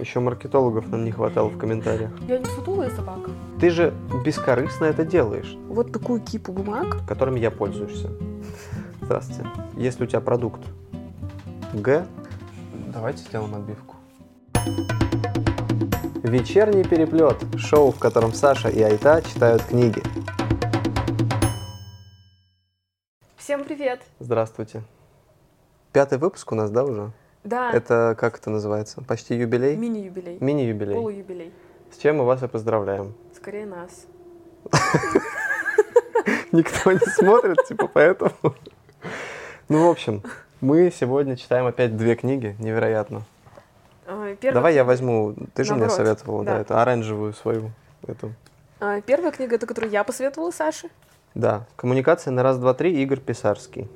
Еще 0.00 0.18
маркетологов 0.20 0.88
нам 0.88 1.04
не 1.04 1.12
хватало 1.12 1.48
в 1.48 1.58
комментариях. 1.58 2.10
Я 2.26 2.38
не 2.38 2.44
сутулая 2.46 2.88
собака. 2.88 3.30
Ты 3.60 3.68
же 3.68 3.92
бескорыстно 4.24 4.86
это 4.86 5.04
делаешь, 5.04 5.58
Вот 5.68 5.92
такую 5.92 6.20
кипу 6.22 6.52
бумаг. 6.52 7.06
которыми 7.06 7.38
я 7.38 7.50
пользуешься. 7.50 8.10
Здравствуйте. 9.02 9.46
Если 9.76 10.04
у 10.04 10.06
тебя 10.06 10.20
продукт 10.22 10.62
Г, 11.74 12.06
давайте 12.94 13.22
сделаем 13.24 13.54
отбивку. 13.54 13.96
Вечерний 16.22 16.84
переплет. 16.84 17.36
Шоу, 17.58 17.90
в 17.92 17.98
котором 17.98 18.32
Саша 18.32 18.70
и 18.70 18.80
Айта 18.80 19.20
читают 19.20 19.62
книги. 19.64 20.02
Всем 23.36 23.64
привет. 23.64 24.00
Здравствуйте. 24.18 24.82
Пятый 25.92 26.16
выпуск 26.16 26.50
у 26.52 26.54
нас, 26.54 26.70
да, 26.70 26.84
уже? 26.84 27.12
Да, 27.44 27.72
Это 27.72 28.14
как 28.18 28.38
это 28.38 28.50
называется? 28.50 29.00
Почти 29.02 29.34
юбилей? 29.34 29.76
мини-юбилей. 29.76 30.38
Мини-юбилей. 30.40 30.94
Полуюбилей. 30.94 31.52
С 31.90 31.96
чем 31.96 32.18
мы 32.18 32.24
вас 32.24 32.42
и 32.42 32.48
поздравляем. 32.48 33.14
Скорее 33.34 33.66
нас. 33.66 34.06
Никто 36.52 36.92
не 36.92 36.98
смотрит, 36.98 37.64
типа, 37.66 37.88
поэтому. 37.92 38.32
Ну, 39.68 39.86
в 39.86 39.90
общем, 39.90 40.22
мы 40.60 40.90
сегодня 40.94 41.36
читаем 41.36 41.66
опять 41.66 41.96
две 41.96 42.14
книги, 42.16 42.56
невероятно. 42.58 43.22
А, 44.06 44.34
первая 44.34 44.54
Давай 44.54 44.74
я 44.74 44.84
возьму, 44.84 45.34
ты 45.54 45.64
же 45.64 45.72
мне 45.74 45.86
Наоборот, 45.86 45.96
советовала, 46.06 46.44
да, 46.44 46.54
да. 46.56 46.60
эту 46.60 46.78
оранжевую 46.78 47.32
свою, 47.32 47.70
эту. 48.06 48.32
а, 48.80 49.00
Первая 49.00 49.30
книга, 49.30 49.54
это 49.54 49.66
которую 49.66 49.90
я 49.92 50.02
посоветовала 50.04 50.50
Саше. 50.50 50.90
Да, 51.34 51.66
коммуникация 51.76 52.32
на 52.32 52.42
раз, 52.42 52.58
два, 52.58 52.74
три, 52.74 53.00
Игорь 53.02 53.20
Писарский. 53.20 53.88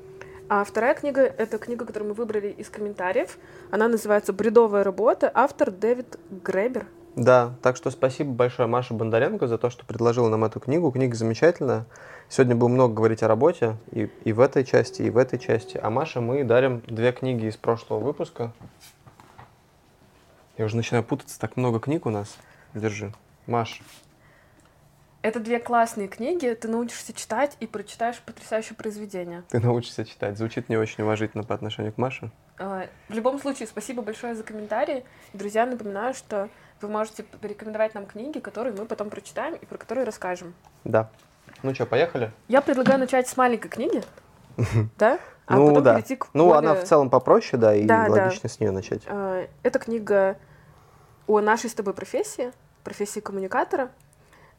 А 0.46 0.62
вторая 0.62 0.94
книга— 0.94 1.22
это 1.38 1.56
книга, 1.56 1.86
которую 1.86 2.10
мы 2.10 2.14
выбрали 2.14 2.48
из 2.48 2.68
комментариев. 2.68 3.38
Она 3.70 3.88
называется 3.88 4.34
«Бредовая 4.34 4.84
работа». 4.84 5.30
Автор 5.32 5.70
Дэвид 5.70 6.18
Гребер. 6.44 6.86
Да, 7.16 7.54
так 7.62 7.76
что 7.76 7.90
спасибо 7.90 8.32
большое 8.32 8.68
Маше 8.68 8.92
Бондаренко 8.92 9.46
за 9.46 9.56
то, 9.56 9.70
что 9.70 9.86
предложила 9.86 10.28
нам 10.28 10.44
эту 10.44 10.60
книгу. 10.60 10.90
Книга 10.90 11.16
замечательная. 11.16 11.86
Сегодня 12.28 12.56
будем 12.56 12.74
много 12.74 12.92
говорить 12.92 13.22
о 13.22 13.28
работе 13.28 13.76
и, 13.90 14.10
и 14.24 14.32
в 14.34 14.40
этой 14.40 14.64
части, 14.64 15.00
и 15.00 15.10
в 15.10 15.16
этой 15.16 15.38
части. 15.38 15.78
А 15.82 15.88
Маше 15.88 16.20
мы 16.20 16.44
дарим 16.44 16.82
две 16.86 17.12
книги 17.12 17.46
из 17.46 17.56
прошлого 17.56 18.00
выпуска. 18.00 18.52
Я 20.58 20.66
уже 20.66 20.76
начинаю 20.76 21.04
путаться, 21.04 21.40
так 21.40 21.56
много 21.56 21.80
книг 21.80 22.04
у 22.04 22.10
нас. 22.10 22.36
Держи. 22.74 23.14
Маш, 23.46 23.80
Это 25.24 25.40
две 25.40 25.58
классные 25.58 26.06
книги. 26.06 26.52
Ты 26.52 26.68
научишься 26.68 27.14
читать 27.14 27.56
и 27.58 27.66
прочитаешь 27.66 28.20
потрясающее 28.20 28.76
произведение. 28.76 29.42
ты 29.48 29.58
научишься 29.58 30.04
читать. 30.04 30.36
Звучит 30.36 30.68
не 30.68 30.76
очень 30.76 31.02
уважительно 31.02 31.42
по 31.44 31.54
отношению 31.54 31.94
к 31.94 31.96
Маше. 31.96 32.30
А, 32.58 32.88
В 33.08 33.14
любом 33.14 33.40
случае, 33.40 33.66
спасибо 33.66 34.02
большое 34.02 34.34
за 34.34 34.42
комментарии. 34.42 35.02
Друзья, 35.32 35.64
напоминаю, 35.64 36.12
что 36.12 36.50
вы 36.82 36.88
можете 36.88 37.22
порекомендовать 37.22 37.94
нам 37.94 38.04
книги, 38.04 38.38
которые 38.38 38.74
мы 38.74 38.84
потом 38.84 39.08
прочитаем 39.08 39.54
и 39.54 39.64
про 39.64 39.78
которые 39.78 40.04
расскажем. 40.04 40.52
Да. 40.84 41.08
Ну 41.62 41.74
что, 41.74 41.86
поехали? 41.86 42.30
Я 42.48 42.60
предлагаю 42.60 42.98
начать 42.98 43.26
с 43.26 43.34
маленькой 43.38 43.70
книги, 43.70 44.02
да? 44.98 45.18
А 45.46 45.56
ну 45.56 45.68
потом 45.68 45.82
да. 45.84 45.94
перейти 45.94 46.16
к 46.16 46.26
Ну, 46.34 46.48
более- 46.48 46.58
она 46.58 46.74
в 46.74 46.84
целом 46.84 47.08
попроще, 47.08 47.58
да, 47.58 47.74
и 47.74 47.84
Да, 47.86 48.08
да. 48.08 48.24
логично 48.24 48.50
с 48.50 48.60
нее 48.60 48.72
начать. 48.72 49.00
А, 49.06 49.46
Это 49.62 49.78
книга 49.78 50.36
о 51.26 51.40
нашей 51.40 51.70
с 51.70 51.74
тобой 51.74 51.94
профессии, 51.94 52.52
профессии 52.82 53.20
коммуникатора. 53.20 53.88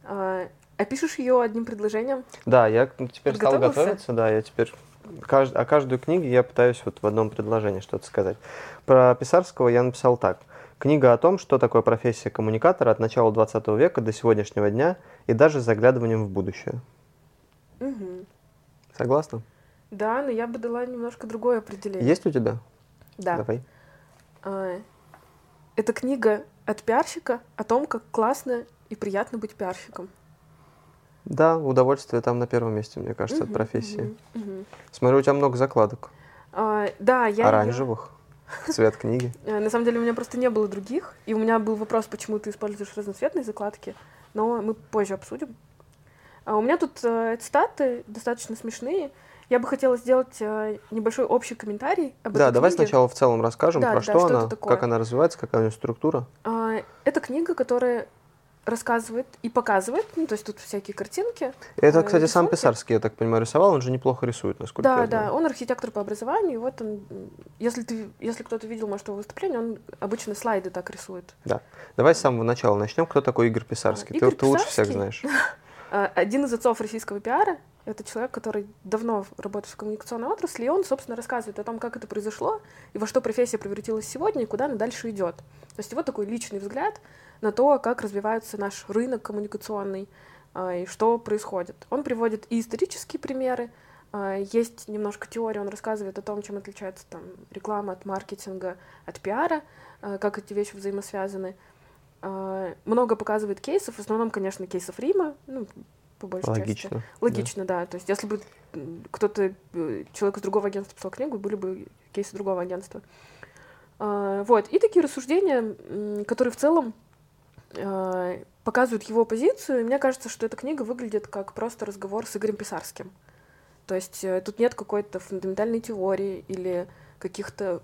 А, 0.05 0.47
Опишешь 0.77 1.19
ее 1.19 1.41
одним 1.41 1.63
предложением? 1.63 2.25
Да, 2.45 2.67
я 2.67 2.87
теперь 2.87 3.35
стал 3.35 3.59
готовиться, 3.59 4.11
да, 4.11 4.29
я 4.29 4.41
теперь 4.41 4.73
кажд- 5.21 5.55
о 5.55 5.63
каждую 5.65 5.99
книгу 5.99 6.25
я 6.25 6.43
пытаюсь 6.43 6.81
вот 6.83 6.97
в 7.01 7.07
одном 7.07 7.29
предложении 7.29 7.79
что-то 7.79 8.05
сказать. 8.05 8.35
Про 8.85 9.15
Писарского 9.15 9.69
я 9.69 9.83
написал 9.83 10.17
так. 10.17 10.39
Книга 10.77 11.13
о 11.13 11.17
том, 11.17 11.37
что 11.37 11.57
такое 11.59 11.81
профессия 11.81 12.29
коммуникатора 12.29 12.91
от 12.91 12.99
начала 12.99 13.31
20 13.31 13.65
века 13.77 14.01
до 14.01 14.11
сегодняшнего 14.11 14.69
дня 14.69 14.97
и 15.27 15.33
даже 15.33 15.61
с 15.61 15.63
заглядыванием 15.63 16.25
в 16.25 16.29
будущее. 16.29 16.81
Мгм. 17.79 18.25
Согласна? 18.97 19.41
Да, 19.91 20.21
но 20.23 20.29
я 20.29 20.45
бы 20.45 20.59
дала 20.59 20.85
немножко 20.85 21.25
другое 21.25 21.59
определение. 21.59 22.05
Есть 22.05 22.25
у 22.25 22.31
тебя? 22.31 22.57
Да. 23.17 23.37
Давай. 23.37 23.61
А, 24.43 24.77
Это 25.77 25.93
книга 25.93 26.43
от 26.65 26.83
пиарщика 26.83 27.39
о 27.55 27.63
том, 27.63 27.85
как 27.85 28.03
классно 28.11 28.65
и 28.89 28.95
приятно 28.95 29.37
быть 29.37 29.55
пиарщиком. 29.55 30.09
Да, 31.25 31.57
удовольствие 31.57 32.21
там 32.21 32.37
на 32.37 32.45
первом 32.47 32.73
месте, 32.75 32.99
мне 32.99 33.13
кажется, 33.15 33.43
от 33.43 33.49
Мгм, 33.49 33.53
профессии. 33.57 34.01
мгм, 34.33 34.43
мгм. 34.53 34.65
Смотрю, 34.91 35.17
у 35.17 35.21
тебя 35.21 35.33
много 35.33 35.57
закладок. 35.57 36.11
А, 36.53 36.87
Да, 36.99 37.25
я... 37.25 37.47
Оранжевых. 37.47 38.11
Цвет 38.69 38.95
книги. 38.95 39.33
Э, 39.45 39.59
На 39.59 39.71
самом 39.71 39.85
деле 39.85 39.97
у 39.99 40.03
меня 40.03 40.13
просто 40.13 40.37
не 40.37 40.49
было 40.51 40.67
других, 40.67 41.15
и 41.25 41.33
у 41.33 41.39
меня 41.39 41.57
был 41.57 41.75
вопрос, 41.75 42.05
почему 42.05 42.37
ты 42.37 42.51
используешь 42.51 42.95
разноцветные 42.95 43.43
закладки, 43.43 43.95
но 44.35 44.61
мы 44.61 44.75
позже 44.75 45.15
обсудим. 45.15 45.55
А 46.45 46.55
у 46.55 46.61
меня 46.61 46.77
тут 46.77 46.99
э, 47.03 47.37
цитаты 47.41 48.03
достаточно 48.05 48.55
смешные. 48.55 49.09
Я 49.49 49.57
бы 49.59 49.67
хотела 49.67 49.97
сделать 49.97 50.37
э, 50.39 50.77
небольшой 50.91 51.25
общий 51.25 51.55
комментарий 51.55 52.13
об 52.21 52.33
Да, 52.33 52.45
этой 52.45 52.53
давай 52.53 52.69
книге. 52.69 52.83
сначала 52.85 53.07
в 53.07 53.15
целом 53.15 53.41
расскажем, 53.41 53.81
Да, 53.81 53.89
про 53.93 53.95
да, 53.97 54.01
что, 54.03 54.19
что 54.19 54.25
она, 54.27 54.47
такое. 54.47 54.75
как 54.75 54.83
она 54.83 54.99
развивается, 54.99 55.39
какая 55.39 55.57
у 55.57 55.61
нее 55.61 55.71
структура. 55.71 56.25
А, 56.43 56.83
Это 57.03 57.19
книга, 57.19 57.55
которая 57.55 58.07
рассказывает 58.65 59.27
и 59.43 59.49
показывает, 59.49 60.05
ну, 60.15 60.27
то 60.27 60.33
есть 60.33 60.45
тут 60.45 60.59
всякие 60.59 60.95
картинки. 60.95 61.53
Это, 61.77 61.99
э, 61.99 62.03
кстати, 62.03 62.25
сам 62.25 62.45
рисунки. 62.45 62.51
Писарский, 62.51 62.93
я 62.95 62.99
так 62.99 63.13
понимаю, 63.13 63.41
рисовал, 63.41 63.71
он 63.71 63.81
же 63.81 63.91
неплохо 63.91 64.25
рисует, 64.25 64.59
насколько 64.59 64.81
Да, 64.83 65.01
я 65.01 65.07
да, 65.07 65.19
знаю. 65.19 65.33
он 65.33 65.45
архитектор 65.45 65.91
по 65.91 66.01
образованию, 66.01 66.53
и 66.53 66.57
вот 66.57 66.81
он, 66.81 67.05
если 67.59 67.83
ты, 67.83 68.09
если 68.19 68.43
кто-то 68.43 68.65
видел, 68.67 68.87
может, 68.87 69.07
его 69.07 69.17
выступление, 69.17 69.59
он 69.59 69.79
обычно 69.99 70.35
слайды 70.35 70.69
так 70.69 70.89
рисует. 70.89 71.35
Давай 71.95 72.15
с 72.15 72.17
самого 72.17 72.43
начала 72.43 72.75
начнем. 72.75 73.05
Кто 73.05 73.21
такой 73.21 73.47
Игорь 73.47 73.65
Писарский? 73.65 74.15
А, 74.15 74.19
ты, 74.19 74.25
Игорь 74.25 74.35
ты 74.35 74.45
лучше 74.45 74.65
всех 74.65 74.87
Писарский? 74.87 74.93
знаешь. 74.93 75.23
А, 75.91 76.11
Один 76.15 76.43
из 76.45 76.51
отцов 76.51 76.81
российского 76.81 77.19
пиара— 77.19 77.57
это 77.85 78.03
человек, 78.03 78.31
который 78.31 78.67
давно 78.83 79.23
работает 79.37 79.71
в 79.71 79.77
коммуникационной 79.77 80.27
отрасли, 80.27 80.65
и 80.65 80.67
он, 80.67 80.83
собственно, 80.83 81.15
рассказывает 81.15 81.59
о 81.59 81.63
том, 81.63 81.77
как 81.77 81.95
это 81.95 82.07
произошло, 82.07 82.59
и 82.93 82.97
во 82.97 83.05
что 83.05 83.21
профессия 83.21 83.59
превратилась 83.59 84.07
сегодня, 84.07 84.41
и 84.41 84.45
куда 84.47 84.65
она 84.65 84.75
дальше 84.75 85.11
идет. 85.11 85.35
То 85.37 85.77
есть 85.77 85.91
его 85.91 86.01
такой 86.01 86.25
личный 86.25 86.57
взгляд 86.59 86.99
на 87.41 87.51
то, 87.51 87.79
как 87.79 88.01
развивается 88.01 88.59
наш 88.59 88.85
рынок 88.87 89.21
коммуникационный, 89.21 90.07
а, 90.55 90.73
и 90.73 90.85
что 90.85 91.17
происходит. 91.19 91.75
Он 91.89 92.03
приводит 92.03 92.47
и 92.49 92.61
исторические 92.61 93.19
примеры, 93.19 93.69
а, 94.13 94.37
есть 94.37 94.87
немножко 94.87 95.27
теории, 95.27 95.59
он 95.59 95.67
рассказывает 95.67 96.17
о 96.17 96.21
том, 96.21 96.41
чем 96.41 96.55
отличается 96.55 97.05
там, 97.09 97.23
реклама 97.51 97.93
от 97.93 98.05
маркетинга, 98.05 98.77
от 99.05 99.19
пиара, 99.19 99.61
а, 100.01 100.17
как 100.17 100.37
эти 100.37 100.53
вещи 100.53 100.75
взаимосвязаны. 100.75 101.55
Много 102.85 103.15
показывает 103.15 103.61
кейсов, 103.61 103.95
в 103.95 103.99
основном, 103.99 104.31
конечно, 104.31 104.65
кейсов 104.65 104.97
Рима, 104.97 105.35
ну, 105.45 105.67
по 106.17 106.25
большей 106.25 106.47
части. 106.47 106.61
Логично. 106.61 107.03
Логично, 107.21 107.65
да. 107.65 107.85
То 107.85 107.97
есть, 107.97 108.09
если 108.09 108.25
бы 108.25 108.41
кто-то, 109.11 109.53
э, 109.73 110.03
человек 110.11 110.37
из 110.37 110.41
другого 110.41 110.67
агентства 110.67 110.95
писал 110.95 111.11
книгу, 111.11 111.37
были 111.37 111.53
бы 111.53 111.85
кейсы 112.13 112.33
другого 112.33 112.61
агентства. 112.61 113.01
Вот. 113.99 114.69
И 114.69 114.79
такие 114.79 115.03
рассуждения, 115.03 116.23
которые 116.23 116.51
в 116.51 116.55
целом 116.55 116.95
показывают 118.63 119.03
его 119.03 119.25
позицию. 119.25 119.81
И 119.81 119.83
мне 119.83 119.99
кажется, 119.99 120.29
что 120.29 120.45
эта 120.45 120.57
книга 120.57 120.83
выглядит 120.83 121.27
как 121.27 121.53
просто 121.53 121.85
разговор 121.85 122.25
с 122.25 122.35
Игорем 122.35 122.55
Писарским. 122.55 123.11
То 123.87 123.95
есть 123.95 124.23
э, 124.23 124.41
тут 124.41 124.57
нет 124.59 124.73
какой-то 124.73 125.19
фундаментальной 125.19 125.79
теории 125.79 126.43
или 126.47 126.87
каких-то 127.19 127.81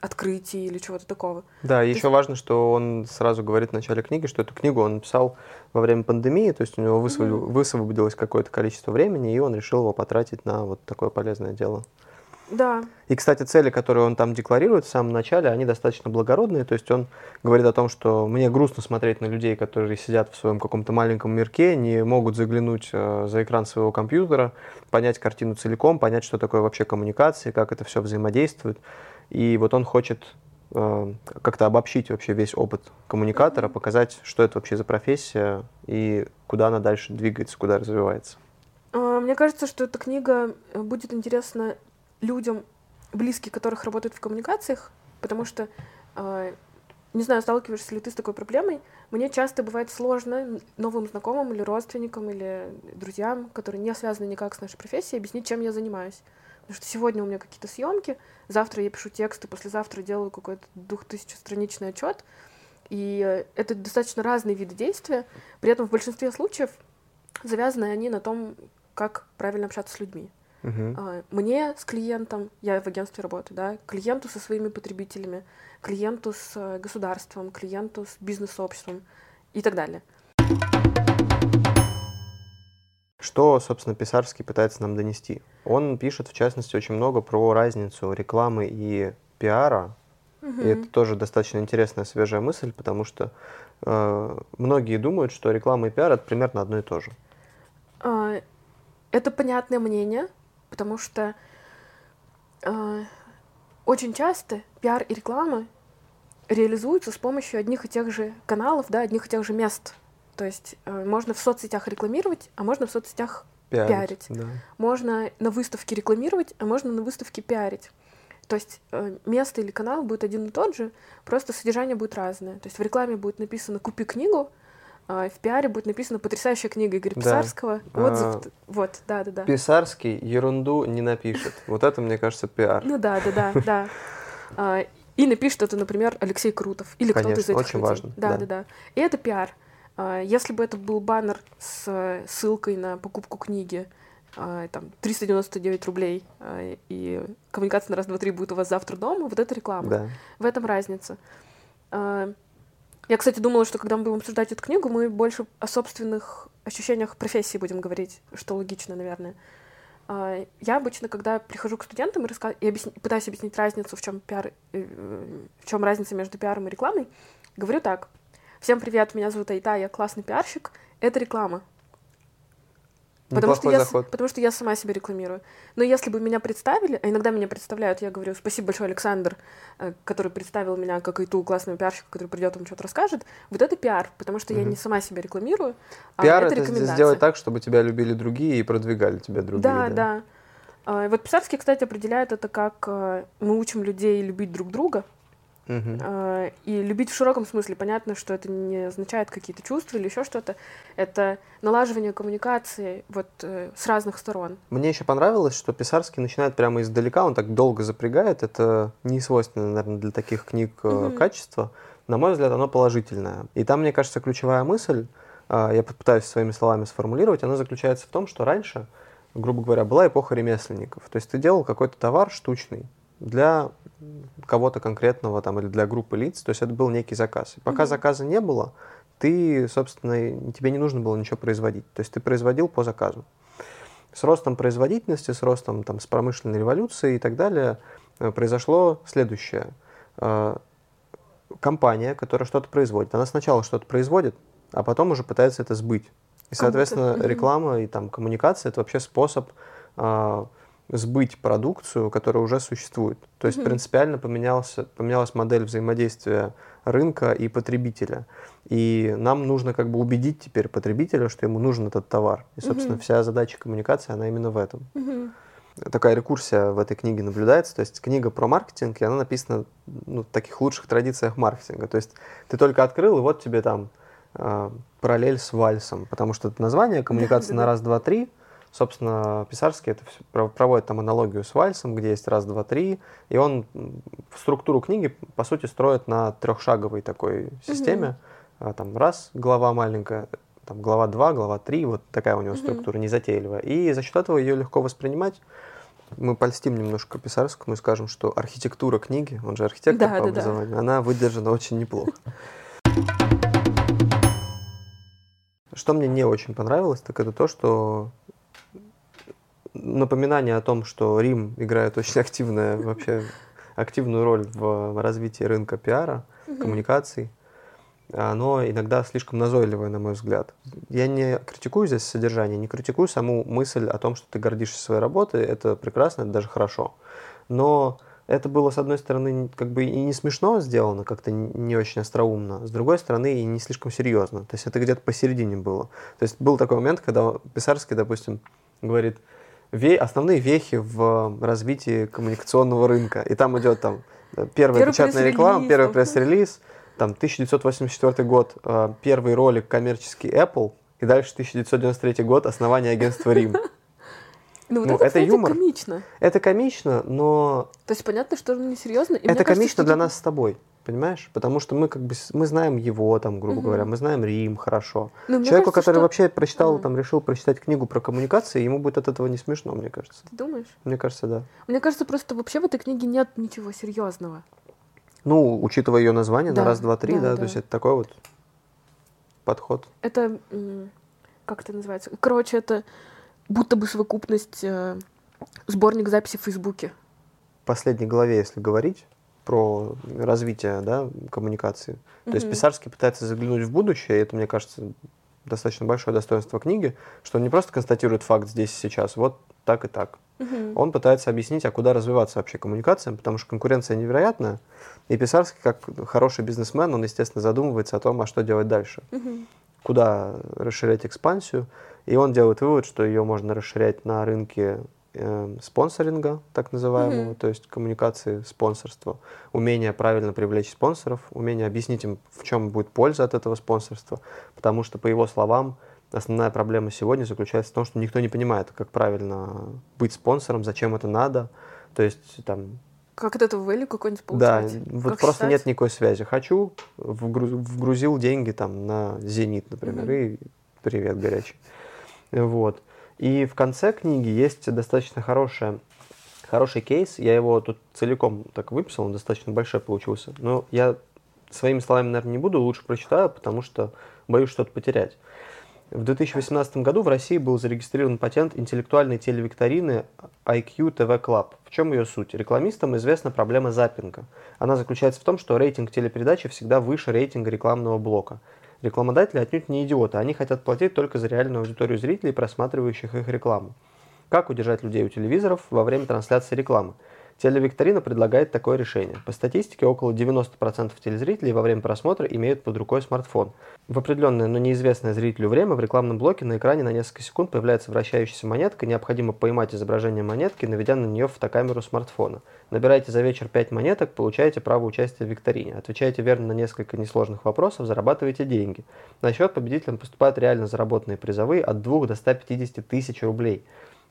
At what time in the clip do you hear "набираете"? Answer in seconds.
492.72-493.12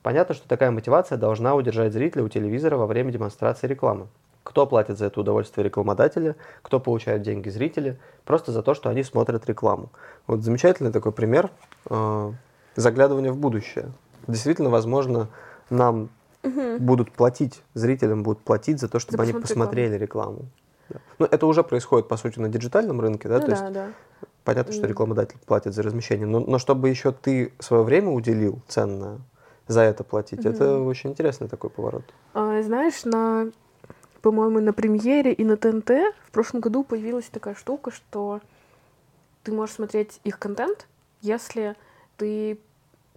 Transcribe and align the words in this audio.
Понятно, 0.04 0.36
что 0.36 0.48
такая 0.48 0.72
мотивация 0.72 1.18
должна 1.18 1.56
удержать 1.56 1.94
зрителя 1.94 2.24
у 2.24 2.30
телевизора 2.30 2.77
во 2.77 2.86
время 2.88 3.12
демонстрации 3.12 3.68
рекламы. 3.68 4.08
Кто 4.44 4.66
платит 4.66 4.98
за 4.98 5.08
это 5.08 5.20
удовольствие 5.20 5.66
рекламодателя, 5.66 6.36
кто 6.62 6.80
получает 6.80 7.22
деньги 7.22 7.50
зрители, 7.50 8.00
просто 8.24 8.51
за 8.54 8.63
то, 8.63 8.74
что 8.74 8.89
они 8.89 9.04
смотрят 9.04 9.46
рекламу. 9.48 9.89
Вот 10.25 10.42
замечательный 10.42 10.92
такой 10.92 11.12
пример 11.12 11.50
э, 11.89 12.32
заглядывания 12.75 13.32
в 13.34 13.38
будущее. 13.38 13.92
Действительно, 14.27 14.70
возможно, 14.70 15.27
нам 15.70 16.10
Мгм. 16.44 16.77
будут 16.77 17.12
платить, 17.12 17.62
зрителям 17.74 18.24
будут 18.24 18.42
платить 18.42 18.80
за 18.80 18.88
то, 18.88 19.00
чтобы 19.00 19.24
они 19.24 19.34
просмотр 19.34 19.54
посмотрели 19.54 19.98
рекламу. 19.98 20.46
Да. 20.89 21.00
Ну, 21.20 21.25
это 21.25 21.46
уже 21.46 21.63
происходит, 21.63 22.08
по 22.08 22.16
сути, 22.16 22.39
на 22.39 22.48
диджитальном 22.48 23.01
рынке, 23.01 23.27
да, 23.27 23.39
Ну 23.39 23.46
то 23.46 23.51
есть 23.51 23.63
да, 23.63 23.70
да. 23.72 23.88
понятно, 24.46 24.72
что 24.72 24.88
рекламодатель 24.88 25.38
платит 25.46 25.74
за 25.74 25.84
размещение, 25.84 26.25
но, 26.25 26.39
но 26.39 26.58
чтобы 26.60 26.88
еще 26.88 27.12
ты 27.12 27.51
свое 27.60 27.84
время 27.84 28.12
уделил 28.12 28.62
ценное 28.68 29.18
за 29.68 29.82
это 29.82 30.04
платить, 30.04 30.46
это 30.46 30.64
Мгм. 30.78 30.88
очень 30.88 31.10
интересный 31.12 31.48
такой 31.48 31.70
поворот. 31.70 32.04
А, 32.34 32.62
знаешь, 32.62 33.04
на, 33.06 33.52
по-моему, 34.22 34.60
на 34.60 34.74
премьере 34.74 35.34
и 35.34 35.44
на 35.44 35.58
ТНТ 35.58 35.90
в 36.26 36.32
прошлом 36.32 36.62
году 36.62 36.84
появилась 36.84 37.26
такая 37.30 37.56
штука, 37.56 37.92
что 37.92 38.42
ты 39.44 39.52
можешь 39.52 39.76
смотреть 39.76 40.20
их 40.24 40.40
контент, 40.40 40.88
если 41.22 41.76
ты 42.18 42.60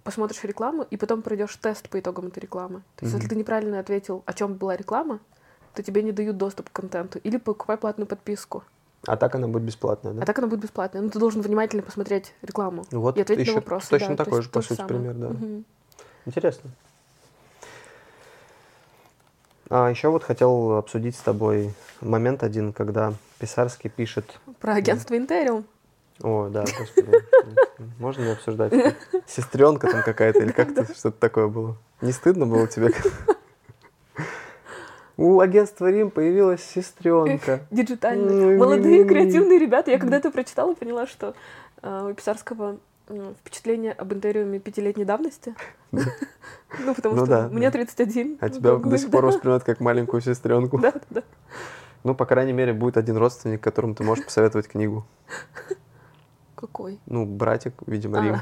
посмотришь 0.03 0.43
рекламу 0.43 0.85
и 0.89 0.97
потом 0.97 1.21
пройдешь 1.21 1.55
тест 1.57 1.89
по 1.89 1.99
итогам 1.99 2.27
этой 2.27 2.39
рекламы. 2.39 2.81
То 2.95 3.05
есть, 3.05 3.13
Мгм. 3.13 3.17
если 3.17 3.29
ты 3.29 3.35
неправильно 3.35 3.79
ответил, 3.79 4.23
о 4.25 4.33
чем 4.33 4.55
была 4.55 4.75
реклама, 4.75 5.19
то 5.73 5.83
тебе 5.83 6.03
не 6.03 6.11
дают 6.11 6.37
доступ 6.37 6.69
к 6.69 6.73
контенту. 6.73 7.19
Или 7.19 7.37
покупай 7.37 7.77
платную 7.77 8.07
подписку. 8.07 8.63
А 9.07 9.17
так 9.17 9.35
она 9.35 9.47
будет 9.47 9.63
бесплатная, 9.63 10.13
да? 10.13 10.23
А 10.23 10.25
так 10.25 10.37
она 10.39 10.47
будет 10.47 10.59
бесплатная. 10.61 11.01
Ну, 11.01 11.09
ты 11.09 11.17
должен 11.17 11.41
внимательно 11.41 11.81
посмотреть 11.81 12.33
рекламу 12.41 12.85
вот 12.91 13.17
и 13.17 13.21
ответить 13.21 13.47
еще 13.47 13.55
на 13.55 13.61
вопросы. 13.61 13.89
точно 13.89 14.15
да, 14.15 14.25
такой 14.25 14.41
же, 14.41 14.49
по 14.49 14.61
сути, 14.61 14.77
самое. 14.77 14.99
пример, 14.99 15.15
да. 15.15 15.29
Мгм. 15.29 15.65
Интересно. 16.25 16.69
А 19.69 19.89
еще 19.89 20.09
вот 20.09 20.23
хотел 20.23 20.77
обсудить 20.77 21.15
с 21.15 21.21
тобой 21.21 21.73
момент 22.01 22.43
один, 22.43 22.73
когда 22.73 23.13
Писарский 23.39 23.89
пишет... 23.89 24.39
Про 24.59 24.73
агентство 24.73 25.15
Интериум. 25.15 25.65
О, 26.21 26.49
да, 26.49 26.65
господи. 26.77 27.23
Можно 27.99 28.23
не 28.23 28.31
обсуждать? 28.31 28.73
Сестренка 29.25 29.89
там 29.89 30.03
какая-то 30.03 30.39
или 30.39 30.51
как-то 30.51 30.83
что-то 30.93 31.17
такое 31.17 31.47
было? 31.47 31.77
Не 32.01 32.11
стыдно 32.11 32.45
было 32.45 32.67
тебе? 32.67 32.93
У 35.17 35.39
агентства 35.39 35.89
Рим 35.89 36.09
появилась 36.09 36.63
сестренка. 36.63 37.61
Диджитальные. 37.71 38.47
Ой, 38.47 38.57
Молодые 38.57 39.05
креативные 39.05 39.59
ребята. 39.59 39.91
Я 39.91 39.99
когда 39.99 40.17
это 40.17 40.31
прочитала, 40.31 40.73
поняла, 40.73 41.05
что 41.05 41.35
э, 41.81 42.09
у 42.11 42.13
Писарского 42.13 42.77
впечатление 43.39 43.91
об 43.93 44.13
интериуме 44.13 44.59
пятилетней 44.59 45.05
давности. 45.05 45.55
Ну, 46.79 46.95
потому 46.95 47.15
Ну 47.15 47.25
что 47.25 47.49
мне 47.49 47.67
да. 47.69 47.71
31. 47.71 48.37
А 48.39 48.49
тебя 48.49 48.77
до 48.77 48.97
сих 48.97 49.11
пор 49.11 49.25
воспринимают 49.25 49.65
как 49.65 49.81
маленькую 49.81 50.21
сестренку. 50.21 50.77
Да, 50.81 50.93
да. 51.09 51.23
Ну, 52.05 52.15
по 52.15 52.25
крайней 52.25 52.53
мере, 52.53 52.71
будет 52.71 52.95
один 52.95 53.17
родственник, 53.17 53.61
которому 53.61 53.93
ты 53.93 54.03
можешь 54.05 54.23
посоветовать 54.23 54.69
книгу. 54.69 55.05
Какой? 56.55 56.99
Ну, 57.07 57.25
братик, 57.25 57.73
видимо, 57.85 58.19
А. 58.19 58.23
Рим. 58.23 58.37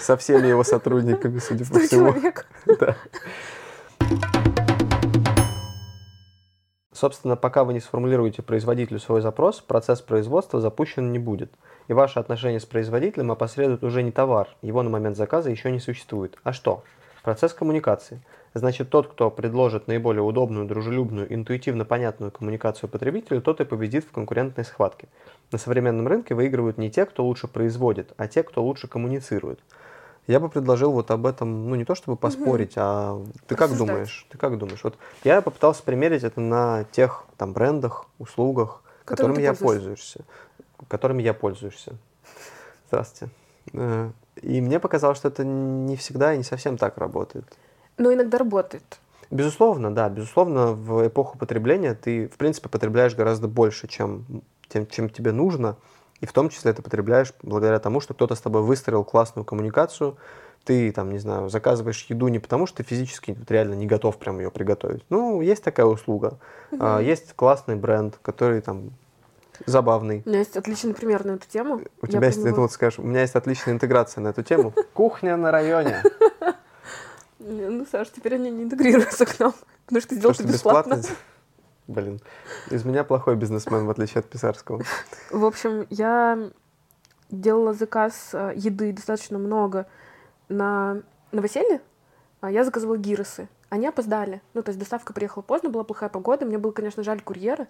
Со 0.00 0.16
всеми 0.16 0.46
его 0.46 0.62
сотрудниками, 0.62 1.38
судя 1.38 1.64
по 1.64 1.80
всему. 1.80 2.12
человек. 2.12 2.46
Да. 2.78 2.96
Собственно, 6.92 7.36
пока 7.36 7.64
вы 7.64 7.74
не 7.74 7.80
сформулируете 7.80 8.40
производителю 8.42 8.98
свой 9.00 9.20
запрос, 9.20 9.60
процесс 9.60 10.00
производства 10.00 10.60
запущен 10.60 11.12
не 11.12 11.18
будет. 11.18 11.52
И 11.88 11.92
ваши 11.92 12.18
отношения 12.18 12.60
с 12.60 12.66
производителем 12.66 13.30
опосредуют 13.30 13.84
уже 13.84 14.02
не 14.02 14.10
товар, 14.10 14.48
его 14.62 14.82
на 14.82 14.90
момент 14.90 15.16
заказа 15.16 15.50
еще 15.50 15.70
не 15.70 15.78
существует. 15.78 16.36
А 16.42 16.52
что? 16.52 16.82
Процесс 17.22 17.52
коммуникации. 17.52 18.20
Значит, 18.54 18.88
тот, 18.88 19.08
кто 19.08 19.30
предложит 19.30 19.86
наиболее 19.86 20.22
удобную, 20.22 20.66
дружелюбную, 20.66 21.32
интуитивно 21.32 21.84
понятную 21.84 22.32
коммуникацию 22.32 22.88
потребителю, 22.88 23.42
тот 23.42 23.60
и 23.60 23.64
победит 23.64 24.04
в 24.04 24.12
конкурентной 24.12 24.64
схватке. 24.64 25.08
На 25.52 25.58
современном 25.58 26.08
рынке 26.08 26.34
выигрывают 26.34 26.78
не 26.78 26.90
те, 26.90 27.04
кто 27.04 27.24
лучше 27.24 27.48
производит, 27.48 28.12
а 28.16 28.28
те, 28.28 28.42
кто 28.42 28.64
лучше 28.64 28.88
коммуницирует. 28.88 29.60
Я 30.26 30.40
бы 30.40 30.48
предложил 30.48 30.90
вот 30.92 31.10
об 31.10 31.26
этом, 31.26 31.68
ну 31.68 31.76
не 31.76 31.84
то 31.84 31.94
чтобы 31.94 32.16
поспорить, 32.16 32.72
а 32.76 33.20
ты 33.46 33.54
как 33.54 33.68
Порассуждать. 33.68 33.88
думаешь? 33.88 34.26
Ты 34.30 34.38
как 34.38 34.58
думаешь? 34.58 34.82
Вот 34.82 34.96
я 35.22 35.42
попытался 35.42 35.82
примерить 35.82 36.24
это 36.24 36.40
на 36.40 36.84
тех 36.90 37.26
там 37.36 37.52
брендах, 37.52 38.06
услугах, 38.18 38.82
Которыми 39.04 39.40
я 39.40 39.54
пользуешься. 39.54 40.24
Которыми 40.88 41.22
я 41.22 41.34
пользуешься. 41.34 41.96
Здравствуйте. 42.88 43.32
Э, 43.72 44.10
И 44.42 44.60
мне 44.60 44.78
показалось, 44.78 45.18
что 45.18 45.28
это 45.28 45.44
не 45.44 45.96
всегда 45.96 46.34
и 46.34 46.38
не 46.38 46.44
совсем 46.44 46.76
так 46.76 46.98
работает. 46.98 47.44
Но 47.98 48.12
иногда 48.12 48.38
работает. 48.38 48.98
Безусловно, 49.30 49.92
да. 49.94 50.08
Безусловно, 50.08 50.72
в 50.72 51.06
эпоху 51.08 51.38
потребления 51.38 51.94
ты, 51.94 52.28
в 52.28 52.36
принципе, 52.36 52.68
потребляешь 52.68 53.14
гораздо 53.14 53.48
больше, 53.48 53.88
чем, 53.88 54.24
тем, 54.68 54.86
чем 54.86 55.10
тебе 55.10 55.32
нужно. 55.32 55.76
И 56.20 56.26
в 56.26 56.32
том 56.32 56.48
числе 56.48 56.72
ты 56.72 56.82
потребляешь 56.82 57.32
благодаря 57.42 57.78
тому, 57.78 58.00
что 58.00 58.14
кто-то 58.14 58.34
с 58.34 58.40
тобой 58.40 58.62
выстроил 58.62 59.04
классную 59.04 59.44
коммуникацию, 59.44 60.16
ты, 60.64 60.90
там, 60.90 61.10
не 61.12 61.18
знаю, 61.18 61.48
заказываешь 61.48 62.06
еду 62.08 62.28
не 62.28 62.38
потому, 62.38 62.66
что 62.66 62.78
ты 62.78 62.82
физически 62.82 63.36
вот, 63.38 63.50
реально 63.50 63.74
не 63.74 63.86
готов 63.86 64.16
прям 64.16 64.38
ее 64.38 64.50
приготовить. 64.50 65.04
Ну, 65.10 65.40
есть 65.40 65.62
такая 65.62 65.86
услуга. 65.86 66.38
Угу. 66.72 66.98
Есть 66.98 67.34
классный 67.34 67.76
бренд, 67.76 68.18
который 68.22 68.60
там 68.60 68.90
забавный. 69.64 70.22
У 70.24 70.28
меня 70.28 70.40
есть 70.40 70.56
отличный 70.56 70.94
пример 70.94 71.24
на 71.24 71.32
эту 71.32 71.48
тему. 71.48 71.82
У 72.02 72.06
тебя 72.06 72.26
есть, 72.26 72.42
ты 72.42 72.52
вот 72.52 72.72
скажешь, 72.72 72.98
у 72.98 73.02
меня 73.02 73.22
есть 73.22 73.34
отличная 73.34 73.74
интеграция 73.74 74.20
на 74.20 74.28
эту 74.28 74.42
тему. 74.42 74.72
Кухня 74.92 75.36
на 75.36 75.50
районе. 75.50 76.02
Ну, 77.38 77.86
Саш, 77.90 78.10
теперь 78.10 78.34
они 78.34 78.50
не 78.50 78.64
интегрируются 78.64 79.24
к 79.26 79.38
нам, 79.38 79.54
потому 79.86 80.02
что 80.02 80.14
сделал 80.14 80.34
это 80.34 80.44
бесплатно. 80.44 81.00
Блин, 81.86 82.20
из 82.70 82.84
меня 82.84 83.04
плохой 83.04 83.36
бизнесмен, 83.36 83.86
в 83.86 83.90
отличие 83.90 84.18
от 84.18 84.26
писарского. 84.26 84.82
В 85.30 85.44
общем, 85.44 85.86
я 85.90 86.50
делала 87.30 87.74
заказ 87.74 88.30
э, 88.32 88.52
еды 88.56 88.92
достаточно 88.92 89.38
много 89.38 89.86
на 90.48 91.02
новоселье. 91.32 91.80
А 92.40 92.50
я 92.50 92.64
заказывала 92.64 92.96
гиросы. 92.96 93.48
Они 93.68 93.86
опоздали. 93.86 94.42
Ну, 94.54 94.62
то 94.62 94.70
есть 94.70 94.78
доставка 94.78 95.12
приехала 95.12 95.42
поздно, 95.42 95.70
была 95.70 95.84
плохая 95.84 96.08
погода. 96.08 96.44
Мне 96.44 96.58
было, 96.58 96.72
конечно, 96.72 97.02
жаль 97.02 97.20
курьера. 97.20 97.66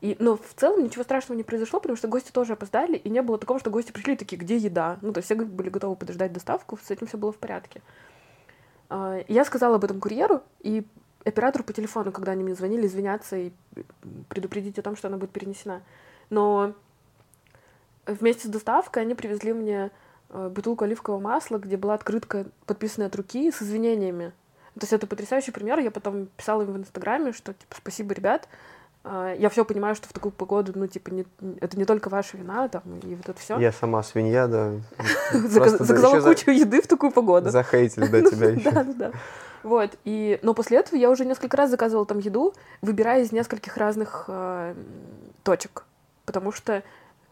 И, 0.00 0.16
но 0.18 0.36
в 0.36 0.54
целом 0.56 0.82
ничего 0.82 1.04
страшного 1.04 1.36
не 1.36 1.44
произошло, 1.44 1.78
потому 1.78 1.96
что 1.96 2.08
гости 2.08 2.30
тоже 2.30 2.54
опоздали, 2.54 2.96
и 2.96 3.10
не 3.10 3.20
было 3.20 3.38
такого, 3.38 3.60
что 3.60 3.70
гости 3.70 3.92
пришли 3.92 4.16
такие, 4.16 4.38
где 4.38 4.56
еда? 4.56 4.98
Ну, 5.02 5.12
то 5.12 5.18
есть 5.18 5.26
все 5.26 5.34
были 5.34 5.68
готовы 5.68 5.94
подождать 5.96 6.32
доставку, 6.32 6.78
с 6.82 6.90
этим 6.90 7.06
все 7.06 7.18
было 7.18 7.32
в 7.32 7.36
порядке. 7.36 7.82
А, 8.88 9.20
я 9.28 9.44
сказала 9.44 9.76
об 9.76 9.84
этом 9.84 10.00
курьеру 10.00 10.42
и 10.60 10.86
оператору 11.24 11.64
по 11.64 11.74
телефону, 11.74 12.12
когда 12.12 12.32
они 12.32 12.42
мне 12.42 12.54
звонили, 12.54 12.86
извиняться 12.86 13.36
и 13.36 13.52
предупредить 14.28 14.78
о 14.78 14.82
том, 14.82 14.96
что 14.96 15.08
она 15.08 15.18
будет 15.18 15.30
перенесена. 15.30 15.82
Но 16.30 16.74
вместе 18.06 18.48
с 18.48 18.50
доставкой 18.50 19.02
они 19.02 19.14
привезли 19.14 19.52
мне 19.52 19.90
э, 20.30 20.48
бутылку 20.48 20.84
оливкового 20.84 21.20
масла, 21.20 21.58
где 21.58 21.76
была 21.76 21.92
открытка, 21.92 22.46
подписанная 22.64 23.08
от 23.08 23.16
руки, 23.16 23.50
с 23.50 23.62
извинениями. 23.62 24.32
То 24.74 24.84
есть 24.84 24.92
это 24.92 25.06
потрясающий 25.06 25.50
пример. 25.50 25.78
Я 25.80 25.90
потом 25.90 26.26
писала 26.36 26.62
им 26.62 26.72
в 26.72 26.76
Инстаграме, 26.76 27.32
что 27.32 27.52
типа 27.52 27.76
спасибо, 27.76 28.14
ребят. 28.14 28.48
А, 29.02 29.34
я 29.34 29.48
все 29.48 29.64
понимаю, 29.64 29.94
что 29.94 30.08
в 30.08 30.12
такую 30.12 30.32
погоду, 30.32 30.72
ну, 30.74 30.86
типа, 30.86 31.10
не, 31.10 31.24
это 31.60 31.78
не 31.78 31.84
только 31.84 32.08
ваша 32.08 32.36
вина, 32.36 32.68
там, 32.68 32.82
и 33.02 33.14
вот 33.14 33.28
это 33.28 33.40
все. 33.40 33.58
Я 33.58 33.72
сама 33.72 34.02
свинья, 34.02 34.46
да. 34.46 34.72
Заказала 35.32 36.20
кучу 36.20 36.50
еды 36.50 36.82
в 36.82 36.86
такую 36.86 37.10
погоду. 37.10 37.50
Захейтили, 37.50 38.06
да, 38.10 38.22
тебя 38.22 38.50
еще. 38.50 38.70
Да, 38.70 38.84
да, 38.84 38.92
да. 38.92 39.10
Вот, 39.62 39.90
и, 40.04 40.38
но 40.42 40.54
после 40.54 40.78
этого 40.78 40.98
я 40.98 41.10
уже 41.10 41.24
несколько 41.24 41.56
раз 41.56 41.70
заказывала 41.70 42.06
там 42.06 42.18
еду, 42.18 42.54
выбирая 42.82 43.22
из 43.22 43.32
нескольких 43.32 43.76
разных 43.76 44.24
э, 44.28 44.74
точек, 45.42 45.84
потому 46.24 46.52
что 46.52 46.82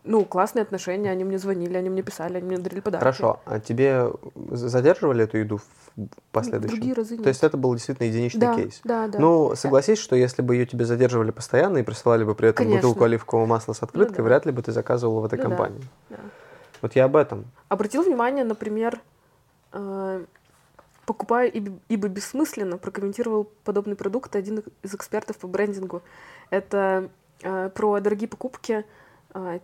ну, 0.08 0.24
классные 0.24 0.62
отношения, 0.62 1.10
они 1.10 1.22
мне 1.22 1.38
звонили, 1.38 1.76
они 1.76 1.90
мне 1.90 2.02
писали, 2.02 2.38
они 2.38 2.46
мне 2.46 2.58
дарили 2.58 2.80
подарки. 2.80 3.04
Хорошо, 3.04 3.40
а 3.44 3.60
тебе 3.60 4.10
задерживали 4.50 5.24
эту 5.24 5.36
еду 5.36 5.58
в 5.58 6.06
последующем? 6.32 6.76
Другие 6.76 6.94
разы 6.94 7.14
нет. 7.14 7.24
То 7.24 7.28
есть 7.28 7.44
это 7.44 7.58
был 7.58 7.74
действительно 7.74 8.06
единичный 8.06 8.40
да, 8.40 8.54
кейс? 8.54 8.80
Да, 8.84 9.06
да. 9.06 9.18
Ну, 9.18 9.54
согласись, 9.54 9.98
что 9.98 10.16
если 10.16 10.40
бы 10.40 10.54
ее 10.56 10.64
тебе 10.64 10.86
задерживали 10.86 11.30
постоянно 11.30 11.78
и 11.78 11.82
присылали 11.82 12.24
бы 12.24 12.34
при 12.34 12.48
этом 12.48 12.64
Конечно. 12.64 12.88
бутылку 12.88 13.04
оливкового 13.04 13.44
масла 13.44 13.74
с 13.74 13.82
открыткой, 13.82 14.18
ну, 14.18 14.24
да. 14.24 14.28
вряд 14.28 14.46
ли 14.46 14.52
бы 14.52 14.62
ты 14.62 14.72
заказывала 14.72 15.20
в 15.20 15.26
этой 15.26 15.38
ну, 15.38 15.44
компании. 15.44 15.82
Да, 16.08 16.16
да. 16.16 16.22
Вот 16.80 16.96
я 16.96 17.04
об 17.04 17.14
этом. 17.14 17.44
Обратил 17.68 18.02
внимание, 18.02 18.44
например, 18.44 19.00
э, 19.74 20.24
покупая 21.04 21.48
ибо 21.48 22.08
бессмысленно, 22.08 22.78
прокомментировал 22.78 23.50
подобный 23.64 23.94
продукт 23.94 24.36
один 24.36 24.62
из 24.82 24.94
экспертов 24.94 25.36
по 25.36 25.46
брендингу. 25.46 26.00
Это 26.48 27.10
э, 27.42 27.68
про 27.74 28.00
дорогие 28.00 28.28
покупки, 28.28 28.86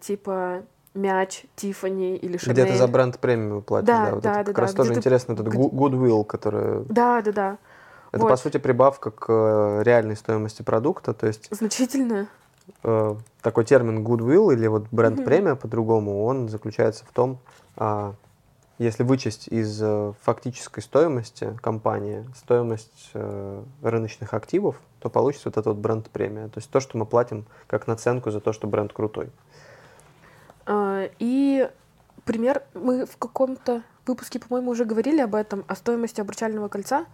типа 0.01 0.63
мяч, 0.95 1.45
Тифани 1.57 2.17
или 2.17 2.37
Шанель. 2.37 2.63
Где 2.63 2.73
ты 2.73 2.79
за 2.79 2.87
бренд 2.87 3.19
премиум 3.19 3.63
платишь, 3.63 3.89
да? 3.89 4.07
Да, 4.07 4.15
вот 4.15 4.23
да, 4.23 4.31
это 4.31 4.39
да. 4.39 4.45
как 4.45 4.57
да, 4.57 4.63
раз 4.63 4.73
тоже 4.75 4.93
ты... 4.93 4.99
интересно, 4.99 5.33
этот 5.33 5.49
goodwill, 5.49 6.25
который... 6.25 6.85
Да, 6.89 7.21
да, 7.23 7.33
да. 7.33 7.59
Это, 8.13 8.23
вот. 8.23 8.31
по 8.31 8.37
сути, 8.37 8.59
прибавка 8.59 9.11
к 9.11 9.27
э, 9.29 9.83
реальной 9.83 10.17
стоимости 10.17 10.63
продукта, 10.63 11.15
то 11.15 11.27
есть... 11.27 11.49
Значительная. 11.51 12.29
Э, 12.85 13.17
такой 13.43 13.65
термин 13.65 14.07
goodwill 14.07 14.53
или 14.53 14.69
вот 14.69 14.87
бренд 14.93 15.25
премия 15.25 15.57
по-другому, 15.57 16.25
он 16.25 16.49
заключается 16.49 17.05
в 17.05 17.13
том, 17.13 17.39
э, 17.77 18.13
если 18.79 19.03
вычесть 19.03 19.49
из 19.49 19.81
э, 19.83 20.13
фактической 20.23 20.81
стоимости 20.81 21.57
компании 21.61 22.25
стоимость 22.37 23.11
э, 23.15 23.63
рыночных 23.83 24.33
активов, 24.33 24.81
то 25.01 25.11
получится 25.11 25.49
вот 25.49 25.55
этот 25.55 25.67
вот 25.67 25.77
бренд 25.77 26.09
премия. 26.11 26.49
То 26.49 26.59
есть 26.59 26.71
то, 26.71 26.79
что 26.79 26.97
мы 26.99 27.07
платим 27.07 27.47
как 27.67 27.89
наценку 27.89 28.31
за 28.31 28.41
то, 28.41 28.53
что 28.53 28.69
бренд 28.69 28.93
крутой. 28.93 29.31
А, 30.67 31.09
и 31.19 31.69
пример, 32.25 32.63
мы 32.75 33.07
в 33.07 33.17
каком-то 33.17 33.83
выпуске, 34.07 34.39
по-моему, 34.39 34.71
уже 34.71 34.85
говорили 34.85 35.21
об 35.21 35.35
этом, 35.35 35.65
о 35.69 35.75
стоимости 35.75 36.21
обручального 36.21 36.69
кольца, 36.69 37.07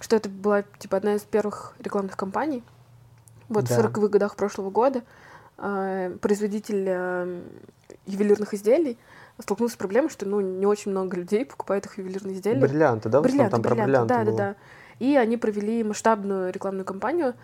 что 0.00 0.16
это 0.16 0.28
была, 0.28 0.62
типа, 0.78 0.96
одна 0.96 1.14
из 1.14 1.22
первых 1.22 1.74
рекламных 1.78 2.16
кампаний. 2.16 2.62
Вот 3.48 3.64
да. 3.64 3.76
в 3.76 3.78
40-х 3.84 4.08
годах 4.08 4.36
прошлого 4.36 4.70
года 4.70 5.02
э, 5.58 6.16
производитель 6.20 6.84
э, 6.86 7.40
ювелирных 8.06 8.54
изделий 8.54 8.98
столкнулся 9.38 9.74
с 9.74 9.78
проблемой, 9.78 10.10
что, 10.10 10.26
ну, 10.26 10.40
не 10.40 10.66
очень 10.66 10.90
много 10.90 11.16
людей 11.16 11.44
покупают 11.44 11.86
их 11.86 11.98
ювелирные 11.98 12.36
изделия. 12.36 12.60
Бриллианты, 12.60 13.08
да? 13.08 13.20
Бриллианты, 13.20 13.50
там 13.50 13.62
бриллианты, 13.62 13.76
про 13.76 13.84
бриллианты 13.84 14.14
да, 14.14 14.24
было. 14.24 14.36
да, 14.36 14.48
да. 14.50 14.56
И 14.98 15.16
они 15.16 15.36
провели 15.36 15.82
масштабную 15.82 16.52
рекламную 16.52 16.84
кампанию, 16.84 17.34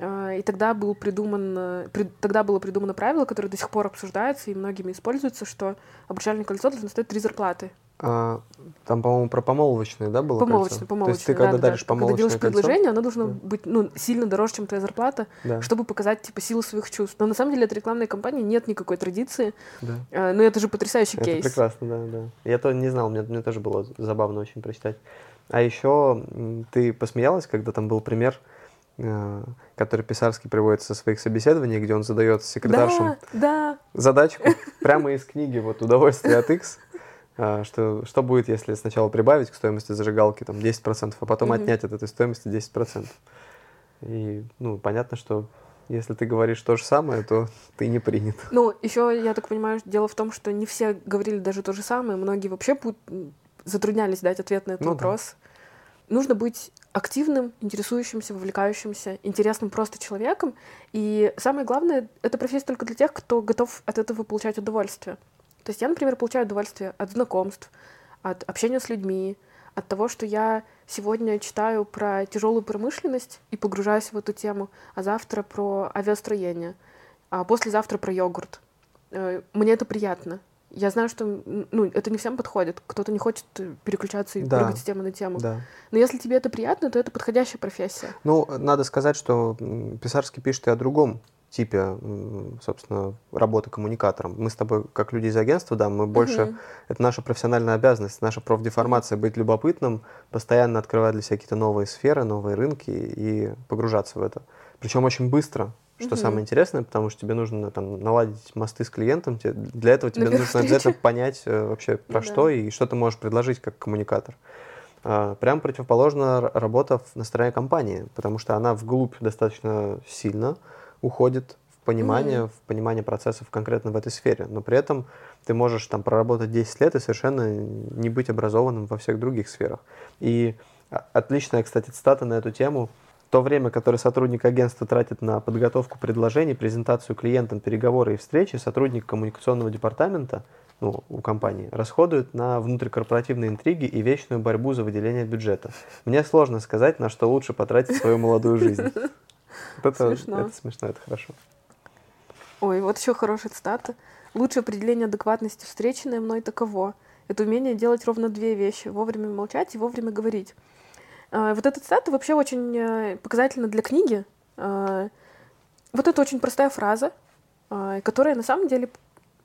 и 0.00 0.42
тогда, 0.42 0.74
был 0.74 0.94
придуман, 0.94 1.88
тогда 2.20 2.42
было 2.42 2.58
придумано 2.58 2.94
правило, 2.94 3.24
которое 3.24 3.48
до 3.48 3.56
сих 3.56 3.70
пор 3.70 3.86
обсуждается 3.86 4.50
и 4.50 4.54
многими 4.54 4.92
используется, 4.92 5.44
что 5.44 5.76
обручальное 6.08 6.44
кольцо 6.44 6.70
должно 6.70 6.88
стоить 6.88 7.08
три 7.08 7.20
зарплаты. 7.20 7.70
А, 8.02 8.40
там, 8.86 9.02
по-моему, 9.02 9.28
про 9.28 9.42
помолвочное, 9.42 10.08
да, 10.08 10.22
было 10.22 10.38
Помолвочное, 10.38 10.78
кольцо? 10.78 10.86
помолвочное, 10.86 11.14
То 11.14 11.18
есть 11.18 11.26
ты 11.26 11.32
да, 11.34 11.38
когда 11.38 11.52
да, 11.52 11.58
даришь 11.58 11.84
да. 11.84 11.94
Когда 11.94 12.16
делаешь 12.16 12.32
помолвочное 12.32 12.40
предложение, 12.40 12.84
кольцо, 12.84 12.90
оно 12.90 13.02
должно 13.02 13.26
да. 13.26 13.34
быть 13.42 13.66
ну, 13.66 13.90
сильно 13.94 14.26
дороже, 14.26 14.54
чем 14.54 14.66
твоя 14.66 14.80
зарплата, 14.80 15.26
да. 15.44 15.60
чтобы 15.60 15.84
показать 15.84 16.22
типа 16.22 16.40
силу 16.40 16.62
своих 16.62 16.90
чувств. 16.90 17.16
Но 17.18 17.26
на 17.26 17.34
самом 17.34 17.52
деле 17.52 17.66
от 17.66 17.72
рекламной 17.74 18.06
кампании 18.06 18.42
нет 18.42 18.68
никакой 18.68 18.96
традиции. 18.96 19.52
Да. 19.82 19.94
А, 20.12 20.32
но 20.32 20.42
это 20.42 20.60
же 20.60 20.68
потрясающий 20.68 21.18
Это 21.18 21.26
кейс. 21.26 21.44
прекрасно, 21.44 21.86
да, 21.86 22.06
да. 22.06 22.50
Я 22.50 22.56
то 22.56 22.72
не 22.72 22.88
знал, 22.88 23.10
мне, 23.10 23.20
мне 23.20 23.42
тоже 23.42 23.60
было 23.60 23.86
забавно 23.98 24.40
очень 24.40 24.62
прочитать. 24.62 24.96
А 25.50 25.60
еще 25.60 26.24
ты 26.70 26.94
посмеялась, 26.94 27.46
когда 27.46 27.72
там 27.72 27.88
был 27.88 28.00
пример, 28.00 28.34
э, 28.34 28.49
который 29.76 30.02
Писарский 30.02 30.50
приводит 30.50 30.82
со 30.82 30.94
своих 30.94 31.20
собеседований, 31.20 31.80
где 31.80 31.94
он 31.94 32.02
задает 32.02 32.44
секретаршам 32.44 33.16
да, 33.32 33.40
да. 33.40 33.78
задачку 33.94 34.48
прямо 34.80 35.12
из 35.12 35.24
книги 35.24 35.58
вот 35.58 35.82
«Удовольствие 35.82 36.36
от 36.36 36.50
X», 36.50 36.78
а, 37.36 37.64
что, 37.64 38.04
что 38.04 38.22
будет, 38.22 38.48
если 38.48 38.74
сначала 38.74 39.08
прибавить 39.08 39.50
к 39.50 39.54
стоимости 39.54 39.92
зажигалки 39.92 40.44
там 40.44 40.56
10%, 40.56 41.14
а 41.18 41.26
потом 41.26 41.48
Мгм. 41.48 41.62
отнять 41.62 41.84
от 41.84 41.92
этой 41.92 42.08
стоимости 42.08 42.48
10%. 42.48 43.06
И, 44.02 44.44
ну, 44.58 44.76
понятно, 44.78 45.16
что 45.16 45.46
если 45.88 46.14
ты 46.14 46.26
говоришь 46.26 46.60
то 46.60 46.76
же 46.76 46.84
самое, 46.84 47.22
то 47.22 47.48
ты 47.76 47.88
не 47.88 47.98
принят. 47.98 48.36
Ну, 48.50 48.74
еще, 48.82 49.18
я 49.24 49.34
так 49.34 49.48
понимаю, 49.48 49.80
дело 49.84 50.06
в 50.08 50.14
том, 50.14 50.32
что 50.32 50.52
не 50.52 50.66
все 50.66 51.00
говорили 51.06 51.38
даже 51.38 51.62
то 51.62 51.72
же 51.72 51.82
самое. 51.82 52.18
Многие 52.18 52.48
вообще 52.48 52.78
затруднялись 53.64 54.20
дать 54.20 54.40
ответ 54.40 54.66
на 54.66 54.72
этот 54.72 54.84
Ну 54.84 54.92
да. 54.92 54.94
вопрос. 54.94 55.36
Нужно 56.08 56.34
быть 56.34 56.70
активным, 56.92 57.52
интересующимся, 57.60 58.34
вовлекающимся, 58.34 59.18
интересным 59.22 59.70
просто 59.70 59.98
человеком. 59.98 60.54
И 60.92 61.32
самое 61.36 61.64
главное, 61.64 62.08
это 62.22 62.38
профессия 62.38 62.66
только 62.66 62.84
для 62.84 62.94
тех, 62.94 63.12
кто 63.12 63.42
готов 63.42 63.82
от 63.86 63.98
этого 63.98 64.22
получать 64.22 64.58
удовольствие. 64.58 65.16
То 65.62 65.70
есть 65.70 65.82
я, 65.82 65.88
например, 65.88 66.16
получаю 66.16 66.46
удовольствие 66.46 66.94
от 66.98 67.10
знакомств, 67.10 67.70
от 68.22 68.42
общения 68.44 68.80
с 68.80 68.88
людьми, 68.88 69.36
от 69.74 69.86
того, 69.86 70.08
что 70.08 70.26
я 70.26 70.64
сегодня 70.86 71.38
читаю 71.38 71.84
про 71.84 72.26
тяжелую 72.26 72.62
промышленность 72.62 73.40
и 73.50 73.56
погружаюсь 73.56 74.12
в 74.12 74.16
эту 74.16 74.32
тему, 74.32 74.68
а 74.94 75.02
завтра 75.02 75.42
про 75.42 75.90
авиастроение, 75.94 76.74
а 77.30 77.44
послезавтра 77.44 77.98
про 77.98 78.12
йогурт. 78.12 78.60
Э, 79.12 79.42
Мне 79.52 79.72
это 79.72 79.84
приятно. 79.84 80.40
Я 80.70 80.90
знаю, 80.90 81.08
что 81.08 81.24
ну, 81.46 81.84
это 81.86 82.10
не 82.10 82.18
всем 82.18 82.36
подходит. 82.36 82.82
Кто-то 82.86 83.12
не 83.12 83.18
хочет 83.18 83.44
э, 83.58 83.74
переключаться 83.84 84.38
и 84.38 84.42
Да. 84.42 84.58
прыгать 84.60 84.78
с 84.78 84.82
темы 84.82 85.02
на 85.02 85.12
тему. 85.12 85.38
Да. 85.38 85.60
Но 85.90 85.98
если 85.98 86.18
тебе 86.18 86.36
это 86.36 86.48
приятно, 86.50 86.90
то 86.90 86.98
это 86.98 87.10
подходящая 87.10 87.58
профессия. 87.58 88.08
Ну, 88.24 88.46
надо 88.58 88.84
сказать, 88.84 89.16
что 89.16 89.56
Писарский 90.00 90.42
пишет 90.42 90.68
и 90.68 90.70
о 90.70 90.76
другом 90.76 91.20
типе, 91.50 91.98
собственно, 92.62 93.14
работы 93.32 93.70
коммуникатором. 93.70 94.36
Мы 94.38 94.50
с 94.50 94.54
тобой, 94.54 94.84
как 94.92 95.12
люди 95.12 95.26
из 95.26 95.36
агентства, 95.36 95.76
да, 95.76 95.88
мы 95.88 96.06
больше... 96.06 96.46
Мгм. 96.46 96.58
Это 96.88 97.02
наша 97.02 97.22
профессиональная 97.22 97.74
обязанность, 97.74 98.22
наша 98.22 98.40
профдеформация 98.40 99.18
быть 99.18 99.36
любопытным, 99.36 100.02
постоянно 100.30 100.78
открывать 100.78 101.12
для 101.12 101.22
себя 101.22 101.36
какие-то 101.36 101.56
новые 101.56 101.86
сферы, 101.86 102.22
новые 102.24 102.54
рынки 102.54 102.90
и 102.90 103.52
погружаться 103.68 104.20
в 104.20 104.22
это. 104.22 104.42
Причем 104.78 105.04
очень 105.04 105.28
быстро, 105.28 105.72
что 106.00 106.14
Мгм. 106.14 106.16
самое 106.22 106.40
интересное, 106.42 106.82
потому 106.82 107.10
что 107.10 107.20
тебе 107.20 107.34
нужно 107.34 107.70
там, 107.70 108.00
наладить 108.00 108.54
мосты 108.54 108.84
с 108.84 108.90
клиентом. 108.90 109.38
Для 109.42 109.92
этого 109.92 110.10
тебе 110.10 110.24
На 110.24 110.30
первой 110.30 110.40
нужно 110.44 110.60
обязательно 110.60 110.78
встрече. 110.92 110.98
понять 111.02 111.42
э, 111.44 111.64
вообще 111.66 111.96
про 112.08 112.20
да. 112.20 112.22
что 112.22 112.48
и 112.48 112.70
что 112.70 112.86
ты 112.86 112.96
можешь 112.96 113.18
предложить 113.18 113.60
как 113.60 113.78
коммуникатор. 113.78 114.36
А, 115.04 115.34
Прям 115.36 115.60
противоположно 115.60 116.50
работа 116.54 116.98
в- 116.98 117.16
на 117.16 117.24
стороне 117.24 117.52
компании, 117.52 118.06
потому 118.14 118.38
что 118.38 118.56
она 118.56 118.74
вглубь 118.74 119.14
достаточно 119.20 120.00
сильно 120.06 120.56
уходит 121.02 121.56
в 121.70 121.84
понимание, 121.84 122.40
Мгм. 122.42 122.48
в 122.50 122.60
понимание 122.66 123.02
процессов 123.02 123.48
конкретно 123.50 123.90
в 123.90 123.96
этой 123.96 124.12
сфере. 124.12 124.46
Но 124.48 124.60
при 124.60 124.76
этом 124.78 125.06
ты 125.44 125.54
можешь 125.54 125.86
там 125.86 126.02
проработать 126.02 126.50
10 126.52 126.80
лет 126.80 126.94
и 126.94 126.98
совершенно 127.00 127.48
не 127.48 128.08
быть 128.10 128.28
образованным 128.30 128.86
во 128.86 128.98
всех 128.98 129.18
других 129.18 129.48
сферах. 129.48 129.80
И 130.20 130.54
а, 130.90 131.04
отличная, 131.12 131.62
кстати, 131.62 131.90
цитата 131.90 132.24
на 132.24 132.34
эту 132.34 132.50
тему. 132.50 132.88
То 133.30 133.42
время, 133.42 133.70
которое 133.70 133.98
сотрудник 133.98 134.44
агентства 134.44 134.86
тратит 134.86 135.22
на 135.22 135.40
подготовку 135.40 135.98
предложений, 135.98 136.54
презентацию 136.54 137.14
клиентам, 137.14 137.60
переговоры 137.60 138.14
и 138.14 138.16
встречи, 138.16 138.56
сотрудник 138.56 139.06
коммуникационного 139.06 139.70
департамента 139.70 140.44
ну, 140.80 141.04
у 141.08 141.20
компании 141.20 141.68
расходует 141.70 142.34
на 142.34 142.58
внутрикорпоративные 142.60 143.50
интриги 143.50 143.84
и 143.84 144.02
вечную 144.02 144.40
борьбу 144.40 144.72
за 144.72 144.82
выделение 144.82 145.24
бюджета. 145.24 145.70
Мне 146.04 146.24
сложно 146.24 146.58
сказать, 146.58 146.98
на 146.98 147.08
что 147.08 147.30
лучше 147.30 147.52
потратить 147.52 147.96
свою 147.96 148.18
молодую 148.18 148.58
жизнь. 148.58 148.90
Вот 149.82 149.94
это 149.94 150.16
Смешно. 150.16 150.40
это 150.42 150.54
смешно, 150.54 150.88
это 150.88 151.00
хорошо. 151.00 151.34
Ой, 152.60 152.80
вот 152.80 152.98
еще 152.98 153.14
хорошая 153.14 153.52
цитата. 153.52 153.94
Лучшее 154.32 154.60
определение 154.60 155.06
адекватности 155.06 155.64
встреченное 155.64 156.20
мной 156.20 156.40
таково. 156.40 156.94
Это 157.28 157.42
умение 157.42 157.74
делать 157.74 158.04
ровно 158.04 158.28
две 158.28 158.54
вещи. 158.54 158.88
Вовремя 158.88 159.28
молчать 159.28 159.74
и 159.74 159.78
вовремя 159.78 160.12
говорить. 160.12 160.54
А, 161.30 161.54
Вот 161.54 161.66
эта 161.66 161.80
цитата 161.80 162.10
вообще 162.10 162.34
очень 162.34 162.76
э, 162.76 163.16
показательна 163.16 163.68
для 163.68 163.82
книги. 163.82 164.24
А, 164.56 165.08
Вот 165.92 166.08
это 166.08 166.20
очень 166.20 166.40
простая 166.40 166.70
фраза, 166.70 167.12
а, 167.70 168.00
которая 168.00 168.34
на 168.34 168.42
самом 168.42 168.68
деле 168.68 168.90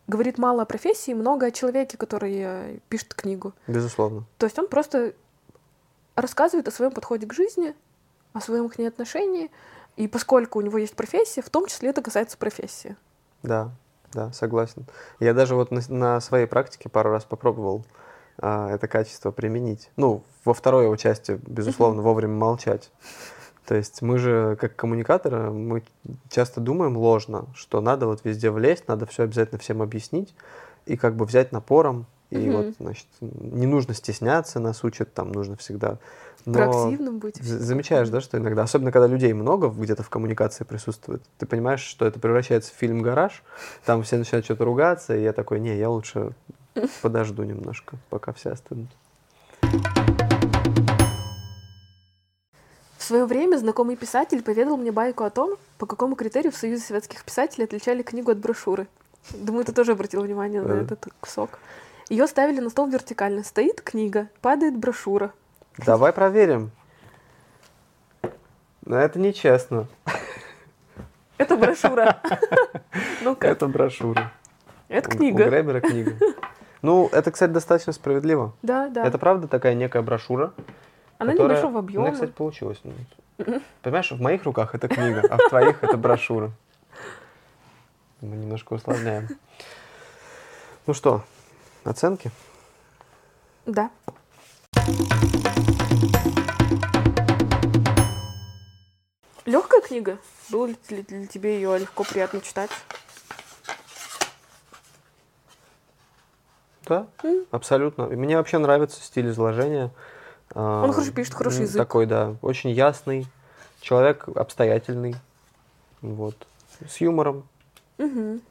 говорит 0.08 0.38
мало 0.38 0.64
о 0.64 0.66
профессии, 0.66 1.14
много 1.14 1.48
о 1.48 1.52
человеке, 1.52 1.98
который 1.98 2.38
э, 2.38 2.78
пишет 2.90 3.14
книгу. 3.14 3.54
Безусловно. 3.68 4.26
То 4.38 4.46
есть 4.46 4.58
он 4.60 4.68
просто 4.68 5.14
рассказывает 6.16 6.68
о 6.68 6.72
своем 6.72 6.92
подходе 6.92 7.28
к 7.28 7.34
жизни, 7.34 7.76
о 8.34 8.42
своем 8.42 8.70
к 8.70 8.78
ней 8.78 8.88
отношении. 8.88 9.52
И 9.96 10.08
поскольку 10.08 10.60
у 10.60 10.62
него 10.62 10.78
есть 10.78 10.96
профессия, 10.96 11.42
в 11.42 11.50
том 11.50 11.68
числе 11.68 11.90
это 11.90 12.02
касается 12.02 12.38
профессии. 12.38 12.96
Да, 13.44 13.72
да, 14.14 14.32
согласен. 14.34 14.86
Я 15.20 15.34
даже 15.34 15.56
вот 15.56 15.72
на, 15.72 15.82
на 15.90 16.20
своей 16.22 16.46
практике 16.46 16.90
пару 16.90 17.12
раз 17.12 17.26
попробовал 17.26 17.86
это 18.38 18.88
качество 18.88 19.32
применить. 19.32 19.90
Ну, 19.98 20.24
во 20.44 20.54
второй 20.54 20.86
его 20.86 20.96
части, 20.96 21.40
безусловно, 21.48 22.02
вовремя 22.02 22.36
молчать. 22.36 22.92
То 23.66 23.76
есть 23.76 24.02
мы 24.02 24.20
же, 24.20 24.58
как 24.60 24.76
коммуникаторы, 24.76 25.52
мы 25.52 25.84
часто 26.30 26.62
думаем 26.62 26.98
ложно, 26.98 27.48
что 27.56 27.82
надо 27.82 28.06
вот 28.06 28.22
везде 28.24 28.52
влезть, 28.52 28.88
надо 28.88 29.06
все 29.08 29.24
обязательно 29.24 29.60
всем 29.60 29.82
объяснить 29.82 30.36
и 30.86 30.98
как 30.98 31.16
бы 31.16 31.26
взять 31.26 31.52
напором. 31.52 32.06
И 32.32 32.38
Мгм. 32.38 32.52
вот, 32.54 32.66
значит, 32.80 33.08
не 33.22 33.66
нужно 33.66 33.94
стесняться, 33.94 34.60
нас 34.60 34.84
учат, 34.84 35.14
там 35.14 35.32
нужно 35.32 35.56
всегда. 35.58 36.00
Но 36.46 36.54
Проактивным 36.54 37.20
быть. 37.20 37.38
замечаешь, 37.42 38.10
да, 38.10 38.20
что 38.22 38.38
иногда, 38.38 38.64
особенно 38.64 38.92
когда 38.92 39.08
людей 39.08 39.34
много 39.34 39.70
где-то 39.70 40.04
в 40.04 40.10
коммуникации 40.10 40.64
присутствует, 40.64 41.24
ты 41.38 41.46
понимаешь, 41.46 41.82
что 41.82 42.06
это 42.06 42.20
превращается 42.20 42.72
в 42.72 42.76
фильм 42.76 43.02
«Гараж», 43.02 43.44
там 43.86 44.04
все 44.04 44.18
начинают 44.18 44.46
что-то 44.46 44.66
ругаться, 44.66 45.16
и 45.16 45.24
я 45.24 45.34
такой, 45.34 45.60
не, 45.60 45.76
я 45.78 45.90
лучше 45.90 46.34
подожду 47.02 47.44
немножко, 47.44 47.98
пока 48.10 48.34
все 48.34 48.52
остынут. 48.52 48.90
В 52.98 53.04
свое 53.08 53.26
время 53.26 53.58
знакомый 53.58 53.96
писатель 53.96 54.42
поведал 54.42 54.78
мне 54.78 54.92
байку 54.92 55.24
о 55.26 55.30
том, 55.30 55.58
по 55.78 55.86
какому 55.86 56.16
критерию 56.16 56.52
в 56.52 56.56
Союзе 56.56 56.82
советских 56.84 57.24
писателей 57.24 57.66
отличали 57.66 58.02
книгу 58.02 58.32
от 58.32 58.40
брошюры. 58.40 58.88
Думаю, 59.32 59.64
ты 59.66 59.74
тоже 59.74 59.92
обратил 59.92 60.22
внимание 60.22 60.62
на 60.62 60.76
Да. 60.76 60.82
этот 60.82 61.08
кусок. 61.20 61.60
Ее 62.10 62.28
ставили 62.28 62.60
на 62.60 62.70
стол 62.70 62.88
вертикально. 62.88 63.44
Стоит 63.44 63.82
книга, 63.82 64.30
падает 64.42 64.76
брошюра. 64.78 65.32
Давай 65.78 66.14
проверим. 66.14 66.72
Но 68.86 68.98
это 68.98 69.20
нечестно. 69.20 69.88
Это 71.38 71.58
брошюра. 71.58 72.22
Ну-ка, 73.22 73.48
Это 73.48 73.68
брошюра. 73.68 74.32
это 74.88 75.10
У- 75.10 75.14
У 75.14 75.18
книга. 75.18 75.46
Гребера 75.50 75.82
книга. 75.82 76.16
Ну, 76.82 77.10
это, 77.12 77.32
кстати, 77.32 77.52
достаточно 77.52 77.94
справедливо. 77.94 78.54
Да, 78.62 78.90
да. 78.90 79.06
Это 79.06 79.18
правда 79.18 79.48
такая 79.48 79.74
некая 79.74 80.02
брошюра, 80.02 80.54
Она 81.18 81.32
которая- 81.32 81.58
небольшого 81.58 81.80
объема. 81.80 82.06
меня, 82.06 82.14
кстати, 82.14 82.32
получилось. 82.32 82.80
ну, 82.84 83.62
Понимаешь, 83.82 84.12
в 84.12 84.22
моих 84.22 84.44
руках 84.44 84.76
это 84.76 84.88
книга, 84.88 85.22
а 85.30 85.38
в 85.38 85.50
твоих 85.50 85.84
это 85.84 85.98
брошюра. 85.98 86.52
Мы 88.22 88.36
немножко 88.38 88.74
усложняем. 88.74 89.28
Ну 90.88 90.94
что, 90.94 91.24
оценки? 91.84 92.32
Да. 93.66 93.90
Легкая 99.46 99.82
книга? 99.82 100.18
Было 100.50 100.68
ли 100.68 100.76
для 100.88 101.28
тебе 101.28 101.56
ее 101.56 101.78
легко, 101.78 102.04
приятно 102.04 102.42
читать? 102.42 102.72
Да, 106.88 107.08
М. 107.24 107.46
абсолютно. 107.52 108.06
Мне 108.08 108.38
вообще 108.38 108.58
нравится 108.58 109.02
стиль 109.02 109.30
изложения. 109.30 109.92
А, 110.54 110.84
Он 110.84 110.92
хорошо 110.94 111.12
пишет, 111.12 111.34
хороший 111.34 111.62
язык. 111.62 111.78
Такой, 111.78 112.06
да, 112.06 112.36
очень 112.42 112.70
ясный. 112.72 113.28
Человек 113.82 114.28
обстоятельный. 114.36 115.16
Вот. 116.02 116.36
С 116.88 116.98
юмором. 116.98 117.48
Мгм. 117.98 118.42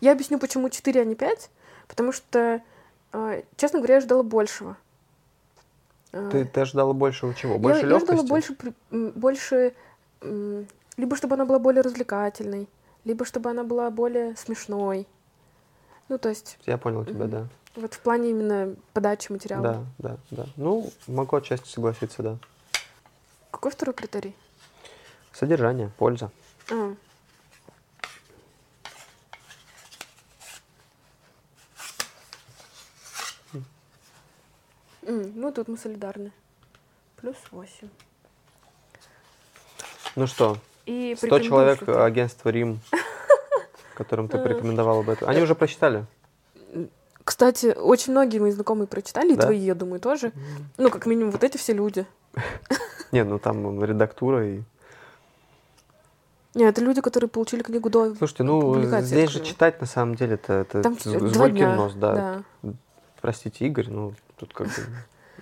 Я 0.00 0.12
объясню, 0.12 0.38
почему 0.38 0.68
4, 0.70 1.00
а 1.00 1.04
не 1.04 1.14
5. 1.14 1.50
Потому 1.86 2.12
что, 2.12 2.60
э, 3.12 3.42
честно 3.56 3.78
говоря, 3.78 3.96
я 3.96 4.00
ждала 4.00 4.22
большего. 4.22 4.76
Э, 6.12 6.28
Ты, 6.32 6.44
ты 6.44 6.60
ожидала 6.60 6.92
большего 6.92 7.34
чего? 7.34 7.54
я- 7.54 7.58
Больше 7.58 7.80
я, 7.80 7.86
легкости? 7.86 8.12
ждала 8.14 8.28
больше, 8.28 8.56
больше, 8.90 9.74
либо 10.96 11.16
чтобы 11.16 11.34
она 11.34 11.44
была 11.44 11.58
более 11.58 11.82
развлекательной, 11.82 12.68
либо 13.04 13.24
чтобы 13.24 13.50
она 13.50 13.62
была 13.64 13.90
более 13.90 14.34
смешной. 14.36 15.06
Ну, 16.08 16.18
то 16.18 16.28
есть, 16.28 16.58
Я 16.66 16.78
понял 16.78 17.04
тебя, 17.04 17.26
да. 17.26 17.46
вот 17.76 17.94
в 17.94 18.00
плане 18.00 18.30
именно 18.30 18.74
подачи 18.94 19.30
материала. 19.30 19.62
Да, 19.62 19.84
да, 19.98 20.16
да. 20.30 20.46
Ну, 20.56 20.90
могу 21.06 21.36
отчасти 21.36 21.68
согласиться, 21.68 22.22
да. 22.22 22.38
Какой 23.50 23.70
второй 23.70 23.94
критерий? 23.94 24.34
Содержание, 25.32 25.90
польза. 25.98 26.30
А. 26.70 26.94
М, 35.06 35.32
Ну, 35.34 35.52
тут 35.52 35.68
мы 35.68 35.76
солидарны. 35.76 36.32
Плюс 37.16 37.36
8. 37.50 37.88
Ну 40.16 40.26
что, 40.26 40.58
И 40.86 41.14
100 41.16 41.28
порекомендуешь 41.28 41.78
человек 41.78 41.88
агентства 41.88 42.48
Рим, 42.50 42.80
которым 43.98 44.28
ты 44.28 44.38
порекомендовала 44.38 45.02
бы 45.02 45.12
это. 45.12 45.26
Они 45.28 45.42
уже 45.42 45.54
прочитали? 45.54 46.06
Кстати, 47.24 47.74
очень 47.76 48.12
многие 48.12 48.38
мои 48.38 48.52
знакомые 48.52 48.86
прочитали, 48.86 49.32
и 49.32 49.36
Да? 49.36 49.42
твои, 49.42 49.58
я 49.58 49.74
думаю, 49.74 50.00
тоже. 50.00 50.32
Ну, 50.78 50.88
как 50.90 51.04
минимум, 51.04 51.30
вот 51.32 51.44
эти 51.44 51.58
все 51.58 51.74
люди. 51.74 52.06
Не, 53.12 53.24
ну 53.24 53.38
там 53.38 53.84
редактура 53.84 54.46
и... 54.46 54.62
Нет, 56.54 56.70
это 56.70 56.80
люди, 56.80 57.00
которые 57.00 57.28
получили 57.28 57.62
книгу 57.62 57.90
до... 57.90 58.14
Слушайте, 58.14 58.42
ну 58.44 58.82
здесь 59.02 59.30
же 59.30 59.44
читать 59.44 59.80
на 59.80 59.86
самом 59.86 60.14
деле 60.14 60.34
это, 60.34 60.52
это 60.54 60.82
Там 60.82 60.96
нос, 61.76 61.92
да. 61.94 62.42
да. 62.62 62.72
Простите, 63.20 63.66
Игорь, 63.66 63.88
ну 63.90 64.14
тут 64.36 64.54
как 64.54 64.66
бы... 64.68 64.72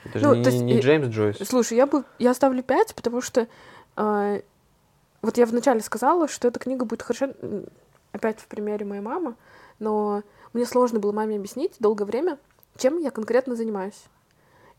Это 0.04 0.18
же 0.18 0.24
Ну, 0.26 0.34
не, 0.34 0.44
то 0.44 0.50
есть 0.50 0.62
не 0.62 0.78
и- 0.78 0.80
Джеймс 0.80 1.08
Джойс. 1.08 1.36
Слушай, 1.48 1.76
я 1.76 1.86
бы 1.86 2.04
я 2.18 2.34
ставлю 2.34 2.62
5, 2.62 2.94
потому 2.94 3.20
что 3.20 3.46
а, 3.96 4.40
вот 5.22 5.38
я 5.38 5.46
вначале 5.46 5.80
сказала, 5.80 6.28
что 6.28 6.48
эта 6.48 6.58
книга 6.60 6.84
будет 6.84 7.02
хорошо, 7.02 7.30
опять 8.16 8.40
в 8.40 8.46
примере 8.46 8.84
моей 8.84 9.02
мамы, 9.02 9.34
но 9.78 10.22
мне 10.52 10.66
сложно 10.66 10.98
было 10.98 11.12
маме 11.12 11.36
объяснить 11.36 11.74
долгое 11.78 12.04
время, 12.04 12.38
чем 12.76 12.98
я 12.98 13.10
конкретно 13.10 13.56
занимаюсь. 13.56 14.04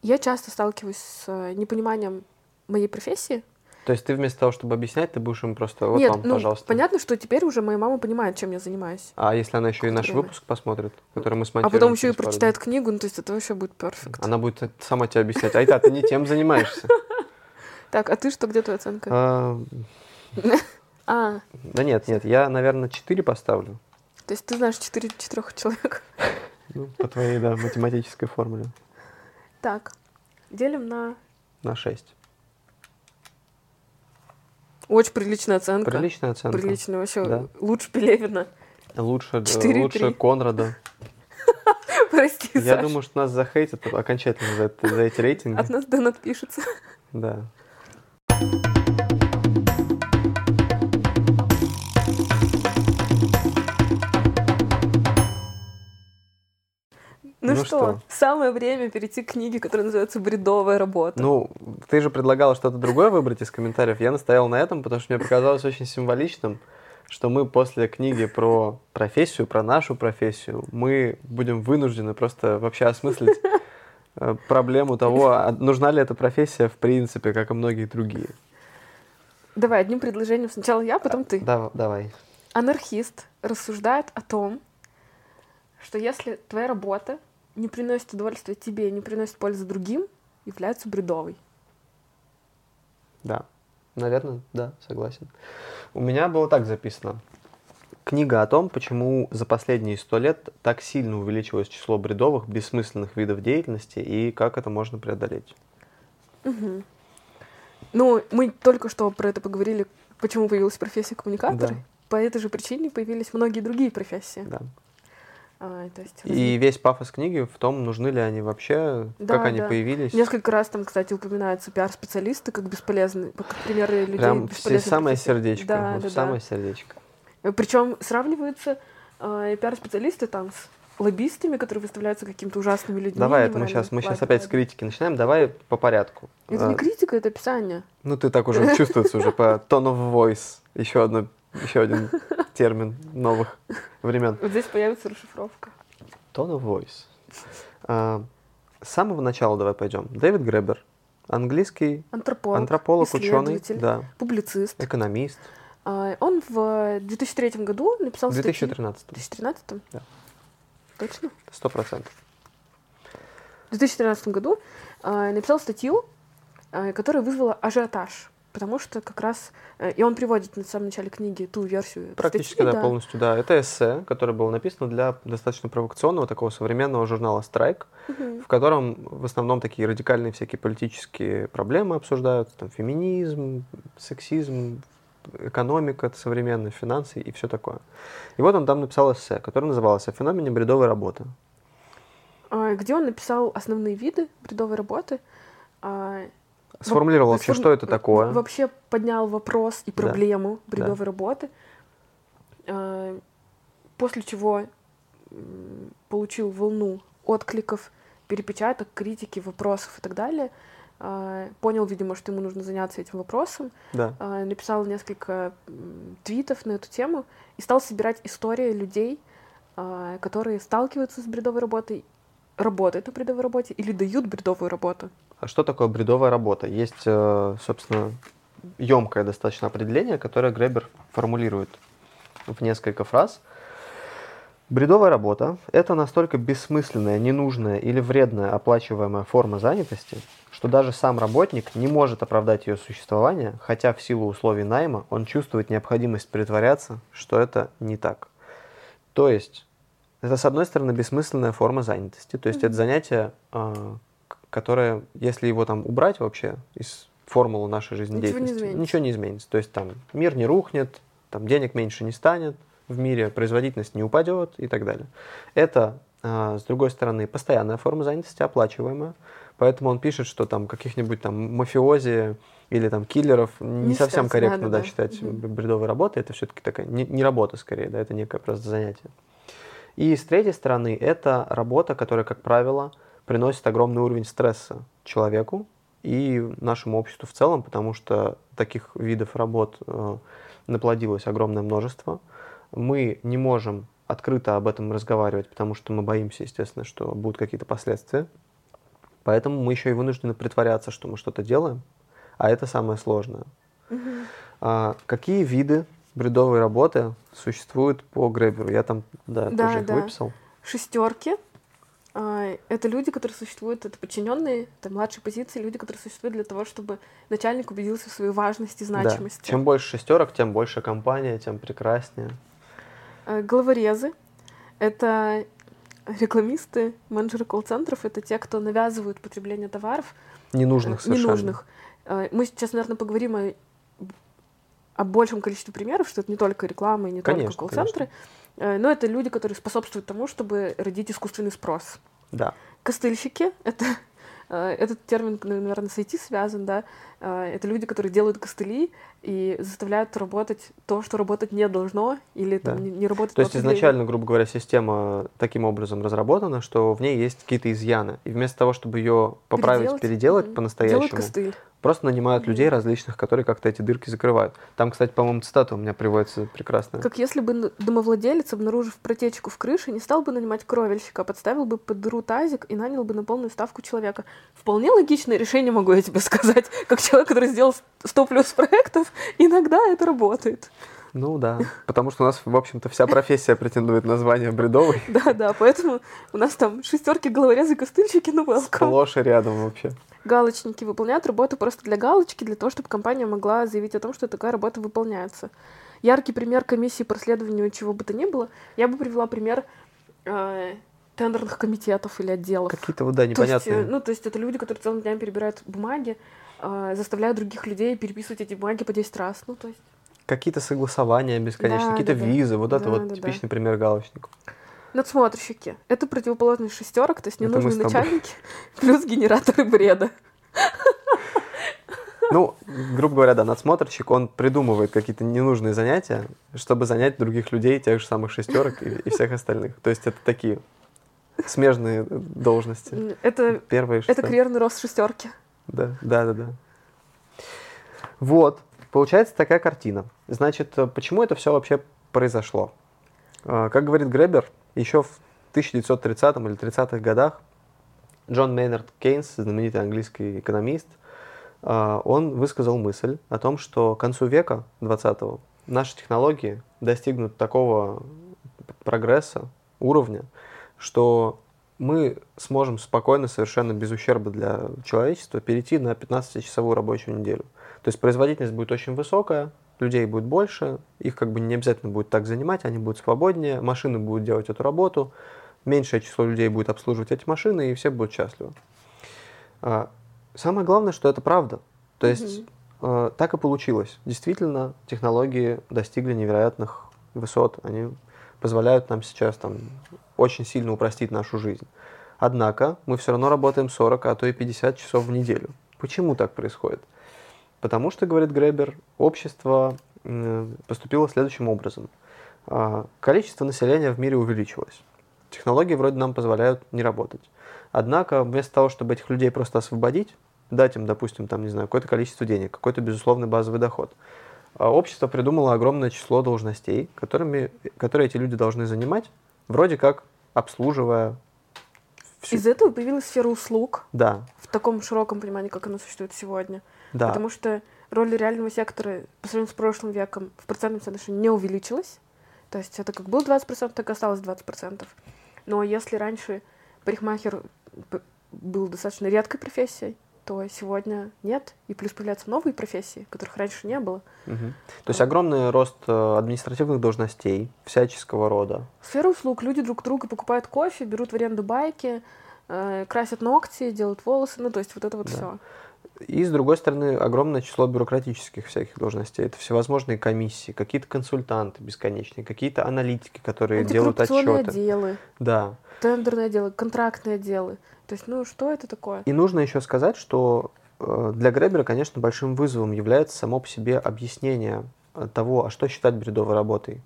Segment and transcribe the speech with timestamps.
[0.02, 2.24] Я часто сталкиваюсь с э, непониманием
[2.68, 3.44] моей профессии.
[3.86, 6.34] То есть ты вместо того, чтобы объяснять, ты будешь им просто, вот Нет, вам, ну,
[6.34, 6.66] пожалуйста.
[6.66, 9.14] понятно, что теперь уже моя мама понимает, чем я занимаюсь.
[9.16, 10.24] А если она еще и наш Время.
[10.24, 13.32] выпуск посмотрит, который мы А смонтируем потом еще и прочитает книгу, ну, то есть это
[13.32, 14.22] вообще будет перфект.
[14.22, 15.56] Она будет сама тебе объяснять.
[15.56, 16.88] Айта, ты не тем занимаешься.
[17.90, 19.58] Так, а ты что, где твоя оценка?
[21.08, 23.80] А, Да нет, нет, я, наверное, 4 поставлю.
[24.26, 26.04] то есть ты знаешь 4 четырех человек.
[26.74, 28.66] Ну, по твоей, да, математической формуле.
[29.62, 29.94] Так,
[30.52, 31.16] делим на
[31.64, 32.06] На 6.
[34.90, 35.90] Очень приличная оценка.
[35.92, 36.58] Приличная оценка.
[36.58, 37.26] Приличная вообще.
[37.26, 37.48] Да.
[37.62, 38.48] Лучше Пелевина.
[38.98, 40.14] Лучше, э, Четыре и лучше.
[40.14, 40.76] Конрада.
[42.12, 42.82] Прости, Я Саш.
[42.86, 45.58] думаю, что нас захейтят окончательно за, это- за эти рейтинги.
[45.60, 46.62] От нас донат пишется.
[47.14, 47.46] Да.
[57.48, 58.02] Ну, Ну что, что?
[58.10, 61.22] самое время перейти к книге, которая называется «Бредовая работа».
[61.22, 61.50] Ну,
[61.90, 64.02] ты же предлагала что-то другое выбрать из комментариев.
[64.02, 66.60] Я настоял на этом, потому что мне показалось очень символичным,
[67.08, 73.38] что мы после книги про профессию, про нашу профессию, мы будем вынуждены просто вообще осмыслить
[74.18, 78.28] э, проблему того, а нужна ли эта профессия в принципе, как и многие другие.
[79.56, 81.40] Давай, одним предложением сначала я, потом ты.
[81.40, 82.12] Да, давай.
[82.54, 84.60] Анархист рассуждает о том,
[85.82, 87.20] что если твоя работа
[87.58, 90.08] не приносит удовольствия тебе, не приносит пользы другим,
[90.46, 91.36] является бредовой.
[93.24, 93.46] Да.
[93.96, 95.28] Наверное, да, согласен.
[95.94, 97.20] У меня было так записано.
[98.04, 103.42] Книга о том, почему за последние сто лет так сильно увеличилось число бредовых, бессмысленных видов
[103.42, 105.56] деятельности и как это можно преодолеть.
[106.44, 106.84] Мгм.
[107.92, 109.88] Ну, мы только что про это поговорили,
[110.20, 111.74] почему появилась профессия коммуникатора.
[111.74, 111.76] Да.
[112.08, 114.44] По этой же причине появились многие другие профессии.
[114.48, 114.62] Да.
[115.60, 119.48] А, то есть И весь пафос книги в том, нужны ли они вообще, Да, как
[119.48, 119.68] они да.
[119.68, 120.14] появились.
[120.14, 125.66] Несколько раз там, кстати, упоминаются пиар-специалисты как бесполезные, как примеры людей Прям все самое сердечко.
[125.68, 126.22] Да, вот да, в да.
[126.22, 126.96] самое сердечко.
[127.56, 128.78] Причем сравниваются
[129.20, 133.20] э, пиар-специалисты там с лоббистами, которые выставляются какими-то ужасными людьми.
[133.20, 135.16] Давай, это мы сейчас, мы сейчас опять с критики начинаем.
[135.16, 136.30] Давай по порядку.
[136.50, 137.84] Это не А, критика, это описание.
[138.04, 140.58] Ну, ты так уже чувствуется уже по tone of voice.
[140.76, 141.28] Еще одно,
[141.64, 142.10] еще один
[142.58, 143.58] термин новых
[144.02, 144.38] времен.
[144.42, 145.70] Вот здесь появится расшифровка.
[146.34, 147.06] Tone of voice.
[147.84, 148.24] А,
[148.82, 150.08] С самого начала давай пойдем.
[150.10, 150.84] Дэвид Гребер,
[151.28, 154.82] английский Антрополог, антрополог, ученый, да, публицист.
[154.82, 155.40] экономист.
[155.86, 158.68] А, Он в 2003 году написал В статью...
[158.68, 159.04] 2013.
[159.04, 159.64] В 2013?
[159.92, 160.02] Да.
[160.98, 161.30] Точно?
[161.52, 162.12] Сто процентов.
[163.68, 164.60] В 2013 году
[165.04, 166.06] а, написал статью,
[166.72, 168.30] которая вызвала ажиотаж.
[168.58, 169.52] Потому что как раз...
[169.78, 173.38] э, И он приводит на самом начале книги ту версию Практически, статьи, да, полностью, да.
[173.38, 178.42] Это эссе, которое было написано для достаточно провокационного такого современного журнала «Страйк», Мгм.
[178.42, 183.64] в котором в основном такие радикальные всякие политические проблемы обсуждаются, там феминизм,
[183.96, 184.82] сексизм,
[185.38, 187.78] экономика современная, финансы и все такое.
[188.38, 191.26] И вот он там написал эссе, которое называлось «О феномене бредовой работы».
[192.50, 195.20] А, где он написал основные виды бредовой работы.
[196.82, 198.32] Сформулировал во- вообще, сформ- что это такое.
[198.32, 200.02] Вообще поднял вопрос и Да.
[200.04, 201.50] проблему бредовой работы.
[202.68, 203.18] а,
[203.98, 204.64] После чего
[206.10, 207.92] получил волну откликов,
[208.28, 210.52] перепечаток, критики, вопросов и так далее.
[211.00, 213.72] А, Понял, видимо, что ему нужно заняться этим вопросом.
[213.94, 214.14] Да.
[214.20, 215.54] а, Написал несколько
[216.24, 217.26] твитов на эту тему
[217.58, 219.20] и стал собирать истории людей,
[220.22, 222.04] которые сталкиваются с бредовой работой,
[222.58, 225.10] работают на бредовой работе или дают бредовую работу.
[225.40, 226.68] А что такое бредовая работа?
[226.68, 228.12] Есть, э, собственно,
[228.78, 231.70] емкое достаточно определение, которое Гребер формулирует
[232.48, 233.40] в несколько фраз.
[234.70, 240.18] Бредовая работа– это настолько бессмысленная, ненужная или вредная оплачиваемая форма занятости,
[240.52, 245.26] что даже сам работник не может оправдать ее существование, хотя в силу условий найма он
[245.26, 248.28] чувствует необходимость притворяться, что это не так.
[249.14, 249.66] То есть,
[250.22, 253.96] это, с одной стороны, бессмысленная форма занятости, то есть это занятие, а,
[254.58, 258.80] которое, если его там убрать вообще из формулы нашей Ничего не жизнедеятельности, изменится.
[258.80, 259.50] ничего не изменится.
[259.52, 262.56] То есть там мир не рухнет, там денег меньше не станет
[262.88, 265.06] в мире, производительность не упадет и так далее.
[265.54, 269.14] Это, а, с другой стороны, постоянная форма занятости, оплачиваемая.
[269.60, 272.36] Поэтому он пишет, что там каких-нибудь там мафиози
[272.72, 274.80] или там киллеров не, Не совсем считать, корректно да-да-да.
[274.80, 275.38] да, считать Мгм.
[275.38, 276.22] б- бредовой работой.
[276.22, 279.12] Это все-таки такая не, не работа скорее, да, это некое просто занятие.
[279.98, 282.92] И с третьей стороны, это работа, которая, как правило,
[283.28, 285.68] приносит огромный уровень стресса человеку
[286.02, 290.18] и нашему обществу в целом, потому что таких видов работ э,
[290.66, 292.20] наплодилось огромное множество.
[292.72, 297.66] Мы не можем открыто об этом разговаривать, потому что мы боимся, естественно, что будут какие-то
[297.66, 298.28] последствия.
[299.26, 301.82] Поэтому мы еще и вынуждены притворяться, что мы что-то делаем,
[302.38, 303.44] а это самое сложное.
[304.62, 305.86] А, какие виды
[306.16, 308.70] бредовой работы существуют по Греберу?
[308.72, 309.96] Я там, да, Да, тоже их да.
[309.96, 310.32] выписал.
[310.64, 311.36] Шестерки.
[312.20, 316.66] А, Это люди, которые существуют, это подчиненные, это младшие позиции, люди, которые существуют для того,
[316.66, 316.98] чтобы
[317.30, 319.02] начальник убедился в своей важности и Да.
[319.04, 319.48] значимости.
[319.50, 322.32] Чем больше шестерок, тем больше компания, тем прекраснее.
[323.26, 324.14] А, Головорезы—
[324.80, 325.46] это
[326.20, 330.16] рекламисты, менеджеры колл-центров, это те, кто навязывают потребление товаров,
[330.54, 331.28] Ненужных э, совершенно.
[331.28, 331.66] ненужных.
[332.06, 333.54] Э, Мы сейчас, наверное, поговорим о,
[334.98, 338.10] о большем количестве примеров, что это не только реклама и не Конечно, только колл-центры,
[338.58, 342.00] э, но это люди, которые способствуют тому, чтобы родить искусственный спрос.
[342.32, 342.54] Да.
[342.84, 343.86] Костыльщики— это
[344.50, 346.84] э, этот термин, наверное, с IT связан, да,
[347.20, 352.58] э, это люди, которые делают костыли и заставляют работать то, что работать не должно, или
[352.58, 352.84] там, Да.
[352.84, 357.18] не, не работать То есть изначально, грубо говоря, система таким образом разработана, что в ней
[357.18, 358.20] есть какие-то изъяны.
[358.24, 360.02] И вместо того, чтобы ее поправить, Переделать.
[360.02, 360.56] переделать Мгм.
[360.56, 361.54] по-настоящему.
[361.88, 364.54] Просто нанимают людей различных, которые как-то эти дырки закрывают.
[364.76, 367.02] Там, кстати, по-моему, цитата у меня приводится прекрасная.
[367.02, 371.64] Как если бы домовладелец, обнаружив протечку в крыше, не стал бы нанимать кровельщика, а подставил
[371.64, 374.26] бы под дыру тазик и нанял бы на полную ставку человека.
[374.54, 376.66] Вполне логичное решение, могу я тебе сказать.
[376.88, 377.74] Как человек, который сделал
[378.04, 380.70] 100 плюс проектов, иногда это работает.
[381.14, 385.02] Ну да, потому что у нас, в общем-то, вся профессия претендует на звание бредовой.
[385.08, 386.00] Да-да, поэтому
[386.34, 388.76] у нас там шестерки, головорезы, костыльщики, ну welcome.
[388.76, 389.92] Сплошь и рядом вообще.
[390.26, 394.28] Галочники выполняют работу просто для галочки, для того, чтобы компания могла заявить о том, что
[394.28, 395.50] такая работа выполняется.
[396.02, 399.64] Яркий пример комиссии по расследованию чего бы то ни было, я бы привела пример
[400.26, 400.76] э,
[401.16, 402.72] тендерных комитетов или отделов.
[402.72, 403.86] Какие-то вот, да, То есть, э, непонятные.
[403.86, 406.18] ну, то есть это люди, которые целыми днями перебирают бумаги,
[406.62, 409.44] э, заставляют других людей переписывать эти бумаги по 10 раз.
[409.48, 409.80] Ну, то есть
[410.28, 412.26] Какие-то согласования бесконечные, Да, какие-то да, да.
[412.26, 412.58] визы.
[412.58, 413.16] Вот это Да, вот да, да.
[413.16, 414.30] типичный пример галочников.
[414.94, 415.76] надсмотрщики.
[415.88, 417.84] Это противоположность шестерок, то есть Это с тобой.
[417.84, 418.32] начальники,
[418.80, 420.12] плюс генераторы бреда.
[422.30, 428.02] Ну, грубо говоря, да, надсмотрщик, он придумывает какие-то ненужные занятия, чтобы занять других людей, тех
[428.02, 429.80] же самых шестерок и, и всех остальных.
[429.80, 430.60] То есть это такие
[431.46, 433.16] смежные должности.
[433.22, 435.30] Это, Первые это карьерный рост шестерки.
[435.68, 436.46] Да, да, да, да.
[438.20, 438.60] Вот,
[438.92, 440.06] получается такая картина.
[440.28, 442.74] Значит, э, почему это все вообще произошло?
[443.44, 444.46] Э, Как говорит Гребер,
[444.76, 445.20] еще в
[445.52, 447.42] 1930 или 30-х годах
[448.30, 450.88] Джон Мейнард Кейнс, знаменитый английский экономист,
[451.64, 458.04] э, он высказал мысль о том, что к концу века 20-го наши технологии достигнут такого
[458.84, 460.24] прогресса, уровня,
[460.78, 461.40] что
[461.78, 467.46] мы сможем спокойно, совершенно без ущерба для человечества, перейти на 15-часовую рабочую неделю.
[467.84, 472.10] То есть производительность будет очень высокая, людей будет больше, их как бы не обязательно будет
[472.10, 475.12] так занимать, они будут свободнее, машины будут делать эту работу,
[475.66, 478.54] меньшее число людей будет обслуживать эти машины, и все будут счастливы.
[479.62, 479.90] А,
[480.38, 481.60] Самое главное, что это правда.
[481.98, 482.44] То есть
[482.82, 483.98] э, так и получилось.
[484.06, 486.86] Действительно, технологии достигли невероятных
[487.16, 487.58] высот.
[487.64, 487.90] Они
[488.40, 489.58] позволяют нам сейчас там
[490.16, 491.66] очень сильно упростить нашу жизнь.
[492.20, 495.50] Однако мы все равно работаем 40, а то и 50 часов в неделю.
[495.80, 496.82] Почему так происходит?
[497.62, 499.78] Потому что, говорит Гребер, общество
[500.68, 501.90] поступило следующим образом.
[502.46, 504.82] А, Количество населения в мире увеличилось.
[505.30, 507.30] Технологии вроде нам позволяют не работать.
[507.72, 510.16] Однако, вместо того, чтобы этих людей просто освободить,
[510.50, 513.92] дать им, допустим, там, не знаю, какое-то количество денег, какой-то безусловный базовый доход,
[514.56, 519.12] а, общество придумало огромное число должностей, которыми, которые эти люди должны занимать,
[519.48, 521.18] вроде как обслуживая
[522.22, 522.38] всю...
[522.38, 526.62] Из этого появилась сфера услуг Да, в таком широком понимании, как она существует сегодня.
[526.94, 527.08] Да.
[527.10, 532.00] Потому что роль реального сектора по сравнению с прошлым веком в процентном соотношении не увеличилась.
[532.50, 534.86] То есть это как было 20%, так и осталось 20%.
[535.46, 536.42] Но если раньше
[536.86, 537.44] парикмахер
[538.32, 541.56] был достаточно редкой профессией, то сегодня нет.
[541.70, 544.02] И плюс появляются новые профессии, которых раньше не было.
[544.26, 544.54] Мгм.
[544.84, 548.66] То есть огромный рост э, административных должностей всяческого рода.
[548.82, 549.42] Сфера услуг.
[549.42, 552.02] Люди друг друга покупают кофе, берут в аренду байки,
[552.50, 554.42] э, красят ногти, делают волосы.
[554.42, 555.14] Ну, то есть вот это вот Да.
[555.14, 555.38] все.
[556.06, 559.26] И, с другой стороны, огромное число бюрократических всяких должностей.
[559.26, 564.32] Это всевозможные комиссии, какие-то консультанты бесконечные, какие-то аналитики, которые делают отчеты.
[564.32, 565.56] отделы, Да.
[565.82, 567.58] тендерные отделы, контрактные отделы.
[567.88, 569.02] То есть, ну, что это такое?
[569.06, 573.80] И нужно еще сказать, что э, для Гребера, конечно, большим вызовом является само по себе
[573.80, 574.64] объяснение
[575.14, 576.82] того, а что считать бредовой работой.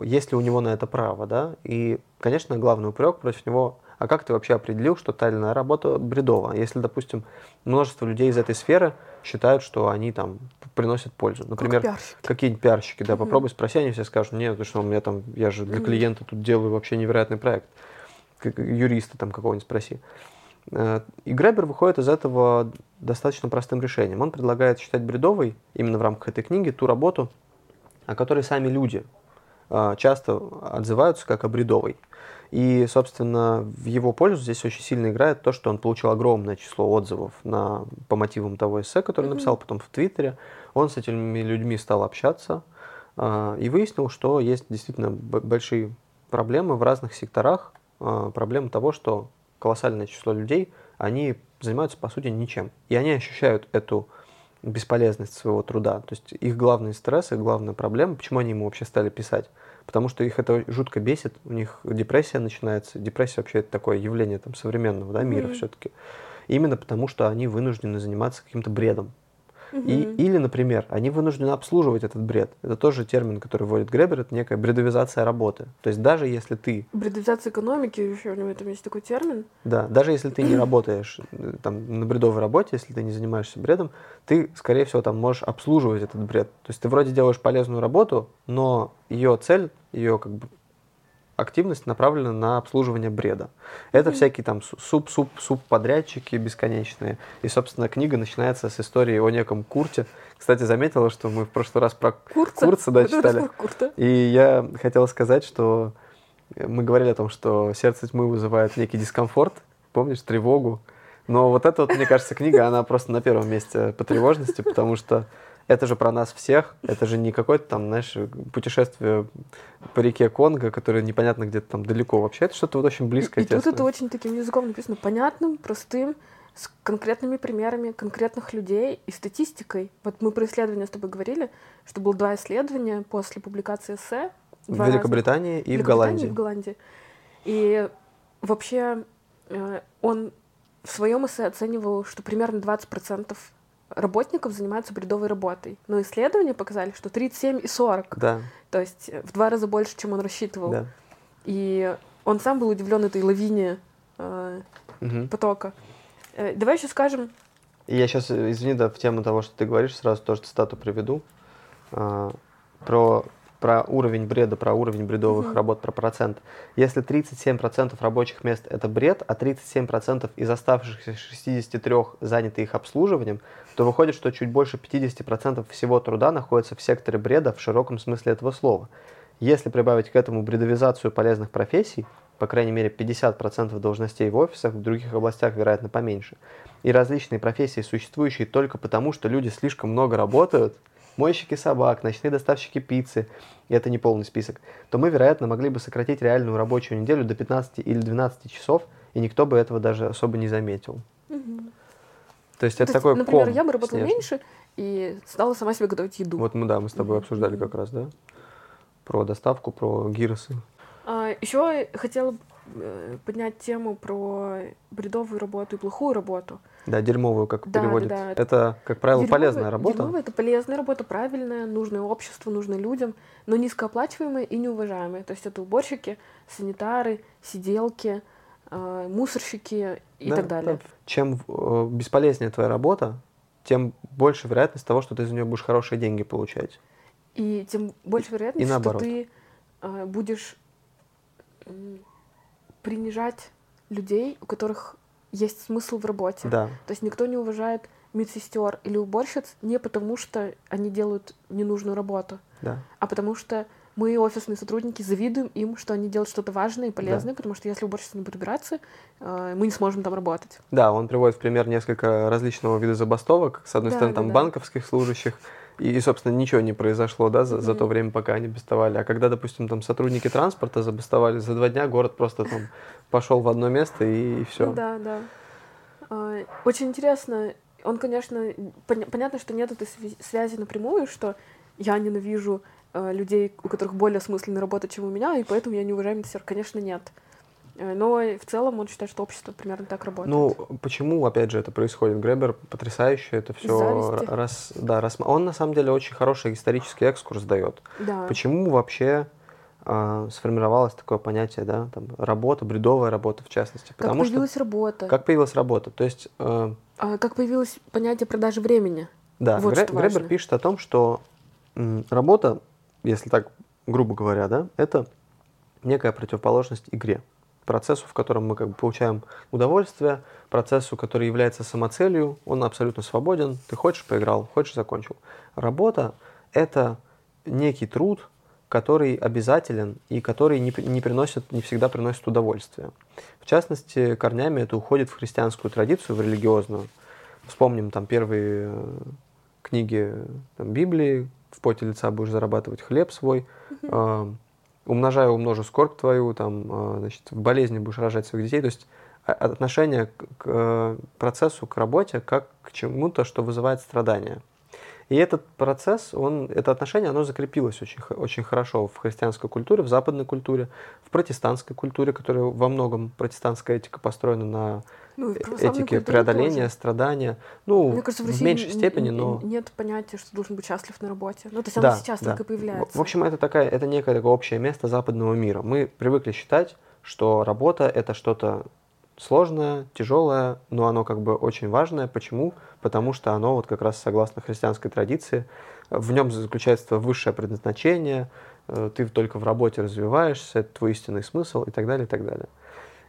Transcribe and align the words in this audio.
Есть 0.00 0.32
ли 0.32 0.38
у 0.38 0.40
него 0.40 0.60
на 0.60 0.68
это 0.68 0.86
право, 0.86 1.26
да? 1.26 1.56
И, 1.62 1.98
конечно, 2.18 2.56
главный 2.58 2.88
упрек 2.88 3.18
против 3.18 3.44
него, 3.46 3.78
а 3.98 4.08
как 4.08 4.24
ты 4.24 4.32
вообще 4.32 4.54
определил, 4.54 4.96
что 4.96 5.12
та 5.12 5.28
или 5.28 5.36
иная 5.36 5.54
работа 5.54 5.98
бредова? 5.98 6.52
Если, 6.52 6.80
допустим, 6.80 7.24
множество 7.64 8.04
людей 8.06 8.28
из 8.28 8.36
этой 8.36 8.54
сферы 8.54 8.92
считают, 9.24 9.62
что 9.62 9.88
они 9.88 10.12
там 10.12 10.38
приносят 10.74 11.12
пользу. 11.12 11.44
Например, 11.48 11.82
как 11.82 11.98
какие-нибудь 12.22 12.62
пиарщики, 12.62 13.02
да, 13.02 13.16
попробуй 13.16 13.48
спроси, 13.48 13.78
они 13.78 13.90
все 13.92 14.04
скажут, 14.04 14.32
нет, 14.32 14.58
ты 14.58 14.64
что, 14.64 14.80
у 14.80 14.82
меня 14.82 15.00
там, 15.00 15.22
я 15.34 15.50
же 15.50 15.64
для 15.64 15.80
клиента 15.80 16.24
тут 16.24 16.42
делаю 16.42 16.70
вообще 16.70 16.96
невероятный 16.96 17.38
проект. 17.38 17.66
Как 18.38 18.58
юриста 18.58 19.16
там 19.16 19.32
какого-нибудь 19.32 19.64
спроси. 19.64 19.98
Э, 20.70 21.00
И 21.24 21.32
Гребер 21.32 21.64
выходит 21.64 21.98
из 21.98 22.08
этого 22.08 22.70
достаточно 23.00 23.48
простым 23.48 23.80
решением. 23.80 24.20
Он 24.20 24.30
предлагает 24.30 24.78
считать 24.78 25.00
бредовой, 25.00 25.56
именно 25.74 25.96
в 25.96 26.02
рамках 26.02 26.28
этой 26.28 26.44
книги, 26.44 26.70
ту 26.70 26.86
работу, 26.86 27.30
о 28.04 28.14
которой 28.14 28.42
сами 28.42 28.68
люди 28.68 29.04
э, 29.70 29.94
часто 29.96 30.40
отзываются 30.62 31.26
как 31.26 31.44
о 31.44 31.48
бредовой. 31.48 31.96
И, 32.50 32.86
собственно, 32.86 33.62
в 33.62 33.86
его 33.86 34.12
пользу 34.12 34.42
здесь 34.42 34.64
очень 34.64 34.82
сильно 34.82 35.10
играет 35.10 35.42
то, 35.42 35.52
что 35.52 35.70
он 35.70 35.78
получил 35.78 36.10
огромное 36.10 36.56
число 36.56 36.90
отзывов 36.90 37.32
на, 37.44 37.84
по 38.08 38.16
мотивам 38.16 38.56
того 38.56 38.80
эссе, 38.80 39.02
который 39.02 39.26
Мгм. 39.26 39.34
написал 39.34 39.56
потом 39.56 39.78
в 39.78 39.88
Твиттере. 39.88 40.38
Он 40.74 40.88
с 40.88 40.96
этими 40.96 41.40
людьми 41.40 41.76
стал 41.76 42.02
общаться 42.04 42.62
э, 43.16 43.56
и 43.60 43.68
выяснил, 43.68 44.08
что 44.08 44.40
есть 44.40 44.66
действительно 44.68 45.10
большие 45.10 45.94
проблемы 46.30 46.76
в 46.76 46.82
разных 46.82 47.14
секторах. 47.14 47.72
э, 48.00 48.30
Проблема 48.34 48.68
того, 48.68 48.92
что 48.92 49.28
колоссальное 49.58 50.06
число 50.06 50.32
людей, 50.32 50.72
они 50.98 51.34
занимаются, 51.60 51.96
по 51.96 52.08
сути, 52.08 52.28
ничем. 52.28 52.70
И 52.88 52.94
они 52.94 53.10
ощущают 53.12 53.68
эту 53.72 54.08
бесполезность 54.62 55.34
своего 55.34 55.62
труда. 55.62 56.00
То 56.00 56.14
есть 56.14 56.32
их 56.32 56.56
главный 56.56 56.92
стресс, 56.92 57.32
их 57.32 57.38
главная 57.38 57.74
проблема, 57.74 58.16
почему 58.16 58.40
они 58.40 58.50
ему 58.50 58.64
вообще 58.64 58.84
стали 58.84 59.08
писать? 59.08 59.48
Потому 59.86 60.08
что 60.08 60.24
их 60.24 60.38
это 60.38 60.64
жутко 60.66 61.00
бесит, 61.00 61.34
у 61.44 61.52
них 61.52 61.80
депрессия 61.84 62.40
начинается. 62.40 62.98
Депрессия 62.98 63.36
вообще 63.38 63.60
это 63.60 63.70
такое 63.70 63.98
явление 63.98 64.38
там, 64.38 64.54
современного 64.54 65.12
да, 65.12 65.22
мира 65.22 65.46
mm-hmm. 65.46 65.54
все-таки. 65.54 65.92
Именно 66.48 66.76
потому, 66.76 67.08
что 67.08 67.28
они 67.28 67.46
вынуждены 67.46 67.98
заниматься 67.98 68.42
каким-то 68.44 68.70
бредом. 68.70 69.12
И, 69.72 70.02
или, 70.02 70.38
например, 70.38 70.86
они 70.88 71.10
вынуждены 71.10 71.50
обслуживать 71.50 72.04
этот 72.04 72.22
бред. 72.22 72.50
Это 72.62 72.76
тоже 72.76 73.04
термин, 73.04 73.40
который 73.40 73.64
вводит 73.66 73.90
Гребер, 73.90 74.20
это 74.20 74.34
некая 74.34 74.56
бредовизация 74.56 75.24
работы. 75.24 75.66
То 75.82 75.88
есть 75.88 76.02
даже 76.02 76.26
если 76.26 76.54
ты... 76.54 76.86
Бредовизация 76.92 77.50
экономики, 77.50 78.00
еще 78.00 78.30
у 78.30 78.34
него 78.34 78.52
там 78.54 78.68
есть 78.68 78.82
такой 78.82 79.00
термин. 79.00 79.44
Да, 79.64 79.88
даже 79.88 80.12
если 80.12 80.30
ты 80.30 80.42
не 80.42 80.56
работаешь 80.66 81.20
э, 81.32 81.54
там, 81.62 82.00
на 82.00 82.06
бредовой 82.06 82.40
работе, 82.40 82.70
если 82.72 82.92
ты 82.92 83.02
не 83.02 83.12
занимаешься 83.12 83.58
бредом, 83.58 83.90
ты, 84.26 84.50
скорее 84.54 84.84
всего, 84.84 85.02
там 85.02 85.16
можешь 85.16 85.42
обслуживать 85.42 86.02
этот 86.02 86.22
бред. 86.22 86.48
То 86.62 86.70
есть 86.70 86.80
ты 86.80 86.88
вроде 86.88 87.12
делаешь 87.12 87.40
полезную 87.40 87.80
работу, 87.80 88.28
но 88.46 88.94
ее 89.08 89.36
цель, 89.40 89.70
ее 89.92 90.18
как 90.18 90.32
бы 90.32 90.48
активность 91.36 91.86
направлена 91.86 92.32
на 92.32 92.56
обслуживание 92.58 93.10
бреда. 93.10 93.50
Это 93.92 94.10
mm-hmm. 94.10 94.12
всякие 94.14 94.44
там 94.44 94.62
суп-суп-суп-подрядчики 94.62 96.36
бесконечные. 96.36 97.18
И, 97.42 97.48
собственно, 97.48 97.88
книга 97.88 98.16
начинается 98.16 98.68
с 98.70 98.80
истории 98.80 99.18
о 99.18 99.28
неком 99.30 99.62
Курте. 99.62 100.06
Кстати, 100.38 100.62
заметила, 100.62 101.10
что 101.10 101.28
мы 101.28 101.44
в 101.44 101.48
прошлый 101.48 101.82
раз 101.82 101.94
про 101.94 102.12
Курца, 102.12 102.66
Курца 102.66 102.90
да, 102.90 103.06
читали. 103.06 103.48
И 103.96 104.06
я 104.06 104.68
хотела 104.80 105.06
сказать, 105.06 105.44
что 105.44 105.92
мы 106.56 106.82
говорили 106.82 107.10
о 107.10 107.14
том, 107.14 107.28
что 107.28 107.72
сердце 107.74 108.08
тьмы 108.08 108.28
вызывает 108.28 108.76
некий 108.76 108.98
дискомфорт, 108.98 109.54
помнишь, 109.92 110.22
тревогу. 110.22 110.80
Но 111.26 111.50
вот 111.50 111.66
эта 111.66 111.82
вот, 111.82 111.94
мне 111.94 112.06
кажется, 112.06 112.34
книга, 112.34 112.66
она 112.66 112.82
просто 112.82 113.10
на 113.10 113.20
первом 113.20 113.48
месте 113.48 113.92
по 113.92 114.04
тревожности, 114.04 114.62
потому 114.62 114.96
что 114.96 115.26
это 115.68 115.86
же 115.86 115.96
про 115.96 116.12
нас 116.12 116.32
всех, 116.32 116.76
это 116.82 117.06
же 117.06 117.18
не 117.18 117.32
какое-то 117.32 117.68
там, 117.68 117.88
знаешь, 117.88 118.16
путешествие 118.52 119.26
по 119.94 120.00
реке 120.00 120.28
Конго, 120.28 120.70
которое 120.70 121.02
непонятно 121.02 121.44
где-то 121.44 121.68
там 121.72 121.84
далеко. 121.84 122.20
Вообще 122.20 122.44
это 122.44 122.54
что-то 122.54 122.78
вот 122.78 122.86
очень 122.86 123.08
близкое. 123.08 123.42
И, 123.42 123.44
и 123.44 123.48
тут 123.48 123.66
это 123.66 123.82
очень 123.82 124.08
таким 124.08 124.34
языком 124.34 124.68
написано, 124.68 124.96
понятным, 124.96 125.56
простым, 125.56 126.14
с 126.54 126.70
конкретными 126.82 127.36
примерами 127.36 127.92
конкретных 127.92 128.54
людей 128.54 129.00
и 129.06 129.10
статистикой. 129.10 129.90
Вот 130.04 130.22
мы 130.22 130.30
про 130.30 130.46
исследования 130.46 130.86
с 130.86 130.90
тобой 130.90 131.10
говорили, 131.10 131.50
что 131.84 132.00
было 132.00 132.14
два 132.14 132.34
исследования 132.34 133.02
после 133.02 133.42
публикации 133.42 133.96
эссе. 133.96 134.30
В 134.66 134.84
Великобритании 134.84 135.60
и 135.60 135.76
в 135.76 135.82
Голландии. 135.82 136.26
в 136.26 136.32
Голландии. 136.32 136.76
И 137.44 137.88
вообще 138.40 139.04
э, 139.48 139.80
он 140.00 140.32
в 140.82 140.90
своем 140.90 141.26
эссе 141.26 141.46
оценивал, 141.46 142.04
что 142.04 142.22
примерно 142.22 142.58
20% 142.58 143.36
работников 143.90 144.52
занимаются 144.52 144.92
бредовой 144.92 145.28
работой. 145.28 145.78
Но 145.86 146.00
исследования 146.00 146.54
показали, 146.54 146.92
что 146.96 147.08
37 147.08 147.60
и 147.62 147.68
40. 147.68 148.18
Да. 148.18 148.40
То 148.70 148.80
есть 148.80 149.10
в 149.22 149.32
два 149.32 149.50
раза 149.50 149.66
больше, 149.66 149.96
чем 149.96 150.12
он 150.12 150.20
рассчитывал. 150.20 150.70
Да. 150.70 150.86
И 151.44 151.96
он 152.24 152.40
сам 152.40 152.58
был 152.58 152.68
удивлен 152.68 153.04
этой 153.04 153.22
лавине 153.22 153.78
э, 154.18 154.60
угу. 155.00 155.28
потока. 155.28 155.72
Э, 156.34 156.54
давай 156.54 156.76
еще 156.76 156.88
скажем. 156.88 157.30
Я 157.86 158.08
сейчас, 158.08 158.30
извини, 158.30 158.74
да, 158.74 158.88
в 158.88 158.98
тему 158.98 159.22
того, 159.22 159.42
что 159.42 159.56
ты 159.56 159.64
говоришь, 159.64 159.96
сразу 159.96 160.22
тоже 160.22 160.42
цитату 160.42 160.76
приведу. 160.76 161.22
Э, 161.92 162.30
про 162.84 163.24
про 163.66 163.82
уровень 163.82 164.26
бреда, 164.26 164.54
про 164.54 164.74
уровень 164.74 165.06
бредовых 165.06 165.46
mm-hmm. 165.46 165.54
работ, 165.54 165.80
про 165.80 165.90
процент. 165.90 166.38
Если 166.76 167.02
37% 167.02 167.94
рабочих 167.98 168.44
мест 168.44 168.64
это 168.70 168.86
бред, 168.86 169.24
а 169.26 169.34
37% 169.34 170.30
из 170.36 170.48
оставшихся 170.48 171.16
63 171.16 171.94
заняты 172.20 172.62
их 172.62 172.76
обслуживанием, 172.76 173.40
то 173.74 173.84
выходит, 173.84 174.14
что 174.14 174.30
чуть 174.30 174.50
больше 174.50 174.76
50% 174.76 175.66
всего 175.68 175.98
труда 175.98 176.30
находится 176.30 176.76
в 176.76 176.80
секторе 176.80 177.18
бреда 177.18 177.52
в 177.52 177.60
широком 177.60 177.98
смысле 177.98 178.34
этого 178.34 178.52
слова. 178.52 178.88
Если 179.40 179.68
прибавить 179.68 180.10
к 180.10 180.14
этому 180.14 180.44
бредовизацию 180.44 181.10
полезных 181.10 181.50
профессий, 181.50 182.06
по 182.38 182.46
крайней 182.46 182.70
мере 182.70 182.88
50% 182.88 183.76
должностей 183.80 184.30
в 184.30 184.36
офисах, 184.36 184.74
в 184.74 184.80
других 184.80 185.12
областях, 185.12 185.56
вероятно, 185.56 185.88
поменьше, 185.88 186.36
и 186.84 186.92
различные 186.92 187.40
профессии, 187.40 187.80
существующие 187.80 188.46
только 188.46 188.78
потому, 188.78 189.12
что 189.12 189.28
люди 189.28 189.48
слишком 189.48 189.90
много 189.90 190.16
работают– 190.16 190.76
мойщики 191.16 191.54
собак, 191.54 192.02
ночные 192.02 192.30
доставщики 192.30 192.78
пиццы, 192.78 193.28
и 193.68 193.74
это 193.74 193.90
не 193.90 193.98
полный 193.98 194.24
список, 194.24 194.60
то 194.90 194.98
мы, 194.98 195.10
вероятно, 195.10 195.46
могли 195.46 195.68
бы 195.68 195.80
сократить 195.80 196.22
реальную 196.22 196.56
рабочую 196.56 197.00
неделю 197.00 197.24
до 197.24 197.34
15 197.34 197.78
или 197.78 197.98
12 197.98 198.50
часов, 198.50 198.82
и 199.14 199.20
никто 199.20 199.46
бы 199.46 199.56
этого 199.56 199.80
даже 199.80 200.06
особо 200.06 200.38
не 200.38 200.48
заметил. 200.48 201.00
Угу. 201.28 201.62
То 202.58 202.66
есть 202.66 202.80
это 202.80 202.92
То 202.92 202.98
такой 202.98 203.16
Например, 203.16 203.46
ком 203.46 203.54
я 203.54 203.64
бы 203.64 203.72
работала 203.72 204.00
снежный. 204.00 204.14
меньше 204.14 204.40
и 204.76 205.18
стала 205.26 205.54
сама 205.54 205.74
себе 205.74 205.88
готовить 205.88 206.18
еду. 206.18 206.38
Вот 206.38 206.54
мы, 206.54 206.66
да, 206.66 206.80
мы 206.80 206.88
с 206.88 206.92
тобой 206.92 207.18
обсуждали 207.18 207.56
как 207.56 207.74
раз, 207.74 207.90
да? 207.90 208.08
Про 209.04 209.24
доставку, 209.24 209.72
про 209.72 210.08
гиросы. 210.10 210.54
А, 211.04 211.34
еще 211.40 211.88
хотела 211.94 212.34
поднять 213.24 213.58
тему 213.58 213.96
про 213.96 214.60
бредовую 214.90 215.38
работу 215.38 215.76
и 215.76 215.78
плохую 215.78 216.14
работу. 216.14 216.60
Да, 216.86 217.02
дерьмовую, 217.02 217.46
как 217.46 217.68
да, 217.68 217.80
переводит. 217.80 218.08
Да, 218.08 218.34
да. 218.34 218.42
Это, 218.42 218.78
как 218.84 219.00
правило, 219.00 219.22
дерьмовая, 219.22 219.40
полезная 219.40 219.70
работа. 219.70 219.96
Дерьмовая— 219.98 220.20
это 220.22 220.32
полезная 220.32 220.76
работа, 220.76 221.04
правильная, 221.04 221.66
нужная 221.66 222.00
обществу, 222.00 222.50
нужная 222.50 222.78
людям, 222.78 223.14
но 223.46 223.56
низкооплачиваемая 223.56 224.44
и 224.44 224.56
неуважаемая. 224.56 225.24
То 225.24 225.32
есть 225.32 225.46
это 225.46 225.62
уборщики, 225.62 226.18
санитары, 226.48 227.20
сиделки, 227.42 228.22
э, 228.70 229.08
мусорщики 229.08 230.00
и 230.18 230.30
да, 230.30 230.36
так 230.36 230.46
далее. 230.46 230.74
Да. 230.74 230.90
Чем 231.06 231.40
э, 231.48 231.88
бесполезнее 231.90 232.50
твоя 232.50 232.68
работа, 232.68 233.16
тем 233.64 233.92
больше 234.12 234.46
вероятность 234.46 234.86
того, 234.86 235.02
что 235.02 235.14
ты 235.14 235.26
за 235.26 235.34
нее 235.34 235.44
будешь 235.44 235.64
хорошие 235.64 235.98
деньги 235.98 236.22
получать. 236.22 236.78
И 237.34 237.66
тем 237.68 237.92
больше 238.04 238.32
вероятность, 238.32 238.72
что 238.72 238.92
ты 238.94 239.28
э, 239.82 240.04
будешь 240.06 240.56
принижать 242.86 243.50
людей, 243.90 244.38
у 244.40 244.46
которых 244.46 244.94
есть 245.32 245.60
смысл 245.60 245.98
в 245.98 246.04
работе. 246.04 246.46
Да. 246.48 246.68
То 246.86 246.92
есть 246.92 247.02
никто 247.02 247.26
не 247.26 247.36
уважает 247.36 247.82
медсестер 248.14 248.78
или 248.84 248.96
уборщиц 248.96 249.56
не 249.60 249.80
потому, 249.80 250.16
что 250.16 250.54
они 250.68 250.88
делают 250.88 251.34
ненужную 251.50 251.96
работу, 251.96 252.38
да. 252.62 252.78
а 253.00 253.08
потому 253.08 253.34
что 253.34 253.66
мы, 253.96 254.16
офисные 254.20 254.56
сотрудники, 254.56 255.02
завидуем 255.02 255.50
им, 255.54 255.76
что 255.76 255.94
они 255.94 256.08
делают 256.08 256.28
что-то 256.28 256.52
важное 256.52 256.88
и 256.88 256.90
полезное, 256.92 257.32
да. 257.32 257.36
потому 257.36 257.56
что 257.56 257.66
если 257.68 257.84
уборщица 257.84 258.16
не 258.16 258.22
будет 258.22 258.36
убираться, 258.36 258.78
э, 259.18 259.54
мы 259.56 259.66
не 259.66 259.72
сможем 259.72 260.04
там 260.04 260.14
работать. 260.14 260.60
Да, 260.70 260.92
он 260.92 261.08
приводит 261.08 261.34
в 261.34 261.40
пример 261.40 261.66
несколько 261.66 262.30
различного 262.30 262.78
вида 262.78 262.94
забастовок. 262.94 263.62
С 263.64 263.74
одной 263.74 263.90
да, 263.90 263.96
стороны, 263.96 264.14
да, 264.14 264.20
там 264.20 264.28
да. 264.28 264.34
банковских 264.34 264.86
служащих, 264.86 265.34
и, 265.78 266.00
собственно, 266.00 266.32
ничего 266.32 266.60
не 266.60 266.72
произошло, 266.72 267.28
да, 267.28 267.44
за, 267.44 267.56
mm-hmm. 267.56 267.60
за 267.60 267.74
то 267.74 267.86
время, 267.86 268.10
пока 268.10 268.34
они 268.34 268.48
бастовали. 268.48 268.98
А 268.98 269.04
когда, 269.04 269.28
допустим, 269.28 269.68
там 269.68 269.82
сотрудники 269.82 270.28
транспорта 270.28 270.82
забастовали, 270.82 271.38
за 271.38 271.54
два 271.54 271.68
дня 271.68 271.86
город 271.86 272.16
просто 272.16 272.44
там 272.44 272.68
пошел 273.10 273.40
в 273.40 273.48
одно 273.48 273.68
место 273.68 274.04
и, 274.04 274.42
и 274.42 274.44
все. 274.44 274.72
Да, 274.72 274.98
да. 274.98 275.20
А, 276.08 276.44
очень 276.64 276.86
интересно. 276.88 277.52
Он, 277.84 277.98
конечно, 277.98 278.36
пон- 278.88 279.08
понятно, 279.10 279.38
что 279.38 279.54
нет 279.54 279.70
этой 279.72 279.88
связи 280.20 280.56
напрямую, 280.56 281.06
что 281.06 281.36
я 281.78 281.98
ненавижу 281.98 282.62
э, 282.94 283.12
людей, 283.12 283.52
у 283.62 283.68
которых 283.68 283.94
более 283.94 284.18
осмысленная 284.18 284.60
работа, 284.60 284.88
чем 284.88 285.04
у 285.04 285.10
меня, 285.10 285.36
и 285.36 285.44
поэтому 285.44 285.76
я 285.76 285.84
не 285.84 285.92
уважаю 285.92 286.16
медсестер. 286.16 286.42
Конечно, 286.44 286.78
нет. 286.78 287.02
Э, 287.78 287.94
но 287.94 288.20
в 288.38 288.46
целом 288.46 288.80
он 288.80 288.88
считает, 288.88 289.10
что 289.10 289.22
общество 289.22 289.52
примерно 289.52 289.86
так 289.86 290.04
работает. 290.04 290.34
Ну, 290.34 290.78
почему, 290.80 291.24
опять 291.26 291.50
же, 291.50 291.58
это 291.58 291.70
происходит? 291.70 292.20
Гребер 292.20 292.54
потрясающе 292.70 293.36
это 293.36 293.52
все 293.52 294.16
раз, 294.26 294.72
да, 294.74 295.00
раз, 295.00 295.16
он 295.20 295.44
на 295.44 295.52
самом 295.52 295.74
деле 295.74 295.92
очень 295.92 296.14
хороший 296.14 296.52
исторический 296.52 297.04
экскурс 297.04 297.42
дает. 297.42 297.82
Да. 297.98 298.26
Почему 298.26 298.70
вообще 298.70 299.26
э, 299.84 300.28
сформировалось 300.32 300.94
такое 300.94 301.18
понятие, 301.18 301.64
да, 301.64 301.88
там, 301.92 302.08
работа, 302.18 302.64
бредовая 302.64 303.10
работа 303.10 303.44
в 303.44 303.48
частности? 303.48 303.94
Потому 303.96 304.20
как 304.22 304.28
появилась 304.28 304.50
что, 304.50 304.58
работа. 304.60 305.06
Как 305.06 305.24
появилась 305.24 305.54
работа? 305.54 305.90
То 305.90 306.04
есть... 306.04 306.28
Э, 306.38 306.72
а 306.98 307.18
как 307.18 307.34
появилось 307.34 307.78
понятие 307.92 308.26
продажи 308.26 308.60
времени? 308.60 309.08
Да, 309.38 309.58
вот 309.58 309.74
Гре- 309.74 309.86
Гребер 309.86 310.24
пишет 310.24 310.52
о 310.54 310.58
том, 310.58 310.78
что 310.78 311.20
м, 311.74 312.06
работа, 312.10 312.60
если 313.02 313.28
так 313.28 313.48
грубо 313.86 314.14
говоря, 314.14 314.48
да, 314.48 314.66
это 314.76 315.06
некая 315.84 316.12
противоположность 316.12 316.84
игре 316.90 317.20
процессу, 317.66 318.06
в 318.06 318.14
котором 318.14 318.46
мы 318.46 318.54
как 318.54 318.68
бы 318.68 318.74
получаем 318.74 319.22
удовольствие, 319.50 320.22
процессу, 320.48 320.96
который 320.96 321.26
является 321.26 321.64
самоцелью, 321.64 322.38
он 322.46 322.64
абсолютно 322.64 323.02
свободен. 323.02 323.58
Ты 323.66 323.76
хочешь— 323.76 324.04
поиграл, 324.08 324.48
хочешь— 324.54 324.74
закончил. 324.74 325.16
Работа— 325.56 326.14
это 326.52 326.96
некий 327.44 327.86
труд, 327.86 328.28
который 328.68 329.14
обязателен 329.16 329.96
и 330.08 330.20
который 330.20 330.58
не, 330.58 330.72
не, 330.78 331.00
приносит, 331.00 331.52
не 331.52 331.60
всегда 331.60 331.88
приносит 331.88 332.26
удовольствие. 332.26 332.90
В 333.40 333.46
частности, 333.46 334.14
корнями 334.14 334.62
это 334.62 334.76
уходит 334.76 335.10
в 335.10 335.16
христианскую 335.16 335.70
традицию, 335.70 336.16
в 336.16 336.20
религиозную. 336.20 336.88
Вспомним 337.46 337.90
там 337.90 338.06
первые 338.06 338.70
э, 338.72 338.98
книги 339.62 340.14
там, 340.56 340.72
Библии, 340.72 341.28
в 341.50 341.60
поте 341.60 341.86
лица 341.86 342.10
будешь 342.10 342.30
зарабатывать 342.30 342.80
хлеб 342.80 343.12
свой, 343.12 343.46
mm-hmm 343.82 344.34
умножаю, 344.86 345.32
умножу 345.32 345.64
скорбь 345.64 345.96
твою, 345.96 346.32
там, 346.34 346.66
а, 346.70 346.96
значит, 347.00 347.22
в 347.30 347.40
болезни 347.40 347.78
будешь 347.78 347.98
рожать 347.98 348.26
своих 348.26 348.46
детей. 348.46 348.60
То 348.60 348.66
есть 348.66 348.86
а, 349.26 349.32
отношение 349.32 350.06
к, 350.06 350.24
к 350.38 350.96
процессу, 351.18 351.66
к 351.66 351.76
работе, 351.76 352.20
как 352.20 352.48
к 352.62 352.72
чему-то, 352.72 353.24
что 353.24 353.42
вызывает 353.42 353.80
страдания. 353.80 354.40
И 355.08 355.14
этот 355.14 355.46
процесс, 355.56 356.14
он, 356.14 356.46
это 356.46 356.72
отношение, 356.72 357.10
оно 357.10 357.22
закрепилось 357.22 357.80
очень, 357.80 358.02
очень 358.10 358.42
хорошо 358.42 358.88
в 358.88 358.96
христианской 358.96 359.48
культуре, 359.48 359.82
в 359.84 359.88
западной 359.88 360.24
культуре, 360.24 360.68
в 361.04 361.10
протестантской 361.10 361.76
культуре, 361.76 362.12
которая 362.12 362.44
во 362.44 362.68
многом 362.68 363.12
протестантская 363.16 363.76
этика 363.76 364.00
построена 364.00 364.44
на 364.44 364.82
ну, 365.16 365.32
этике 365.32 366.00
преодоления, 366.00 366.64
тоже. 366.64 366.74
страдания. 366.74 367.36
Ну, 367.66 367.92
Мне 367.92 368.02
кажется, 368.02 368.22
в, 368.22 368.26
России 368.26 368.40
в 368.40 368.44
меньшей 368.44 368.70
степени, 368.70 369.10
но... 369.10 369.40
Нет 369.42 369.72
понятия, 369.76 370.18
что 370.18 370.34
должен 370.34 370.56
быть 370.56 370.66
счастлив 370.66 371.00
на 371.00 371.08
работе. 371.08 371.48
Ну, 371.50 371.62
то 371.62 371.68
есть 371.68 371.80
да, 371.80 371.92
оно 371.92 371.98
сейчас 371.98 372.20
да. 372.20 372.30
только 372.30 372.44
появляется. 372.44 372.96
В 372.96 373.00
общем, 373.00 373.24
это, 373.24 373.36
такая, 373.36 373.68
это 373.68 373.86
некое 373.86 374.14
такое 374.14 374.32
общее 374.32 374.58
место 374.58 374.88
западного 374.88 375.34
мира. 375.34 375.62
Мы 375.62 375.86
привыкли 375.86 376.32
считать, 376.32 376.76
что 377.02 377.44
работа— 377.44 377.84
это 377.94 378.14
что-то 378.14 378.66
сложное, 379.16 379.86
тяжелое, 379.94 380.58
но 380.70 380.86
оно 380.86 381.04
как 381.04 381.20
бы 381.20 381.34
очень 381.34 381.68
важное. 381.68 382.06
Почему? 382.06 382.54
Потому 382.80 383.12
что 383.12 383.32
оно 383.32 383.54
вот 383.54 383.66
как 383.66 383.82
раз 383.82 383.96
согласно 383.96 384.42
христианской 384.42 384.90
традиции, 384.90 385.46
в 385.90 386.12
нем 386.12 386.30
заключается 386.30 386.98
высшее 386.98 387.34
предназначение, 387.34 388.28
э, 388.68 388.90
ты 388.94 389.06
только 389.06 389.38
в 389.38 389.44
работе 389.44 389.82
развиваешься, 389.82 390.60
это 390.60 390.74
твой 390.74 390.92
истинный 390.92 391.22
смысл 391.22 391.62
и 391.62 391.70
так 391.70 391.86
далее, 391.86 392.06
и 392.06 392.08
так 392.08 392.24
далее. 392.24 392.48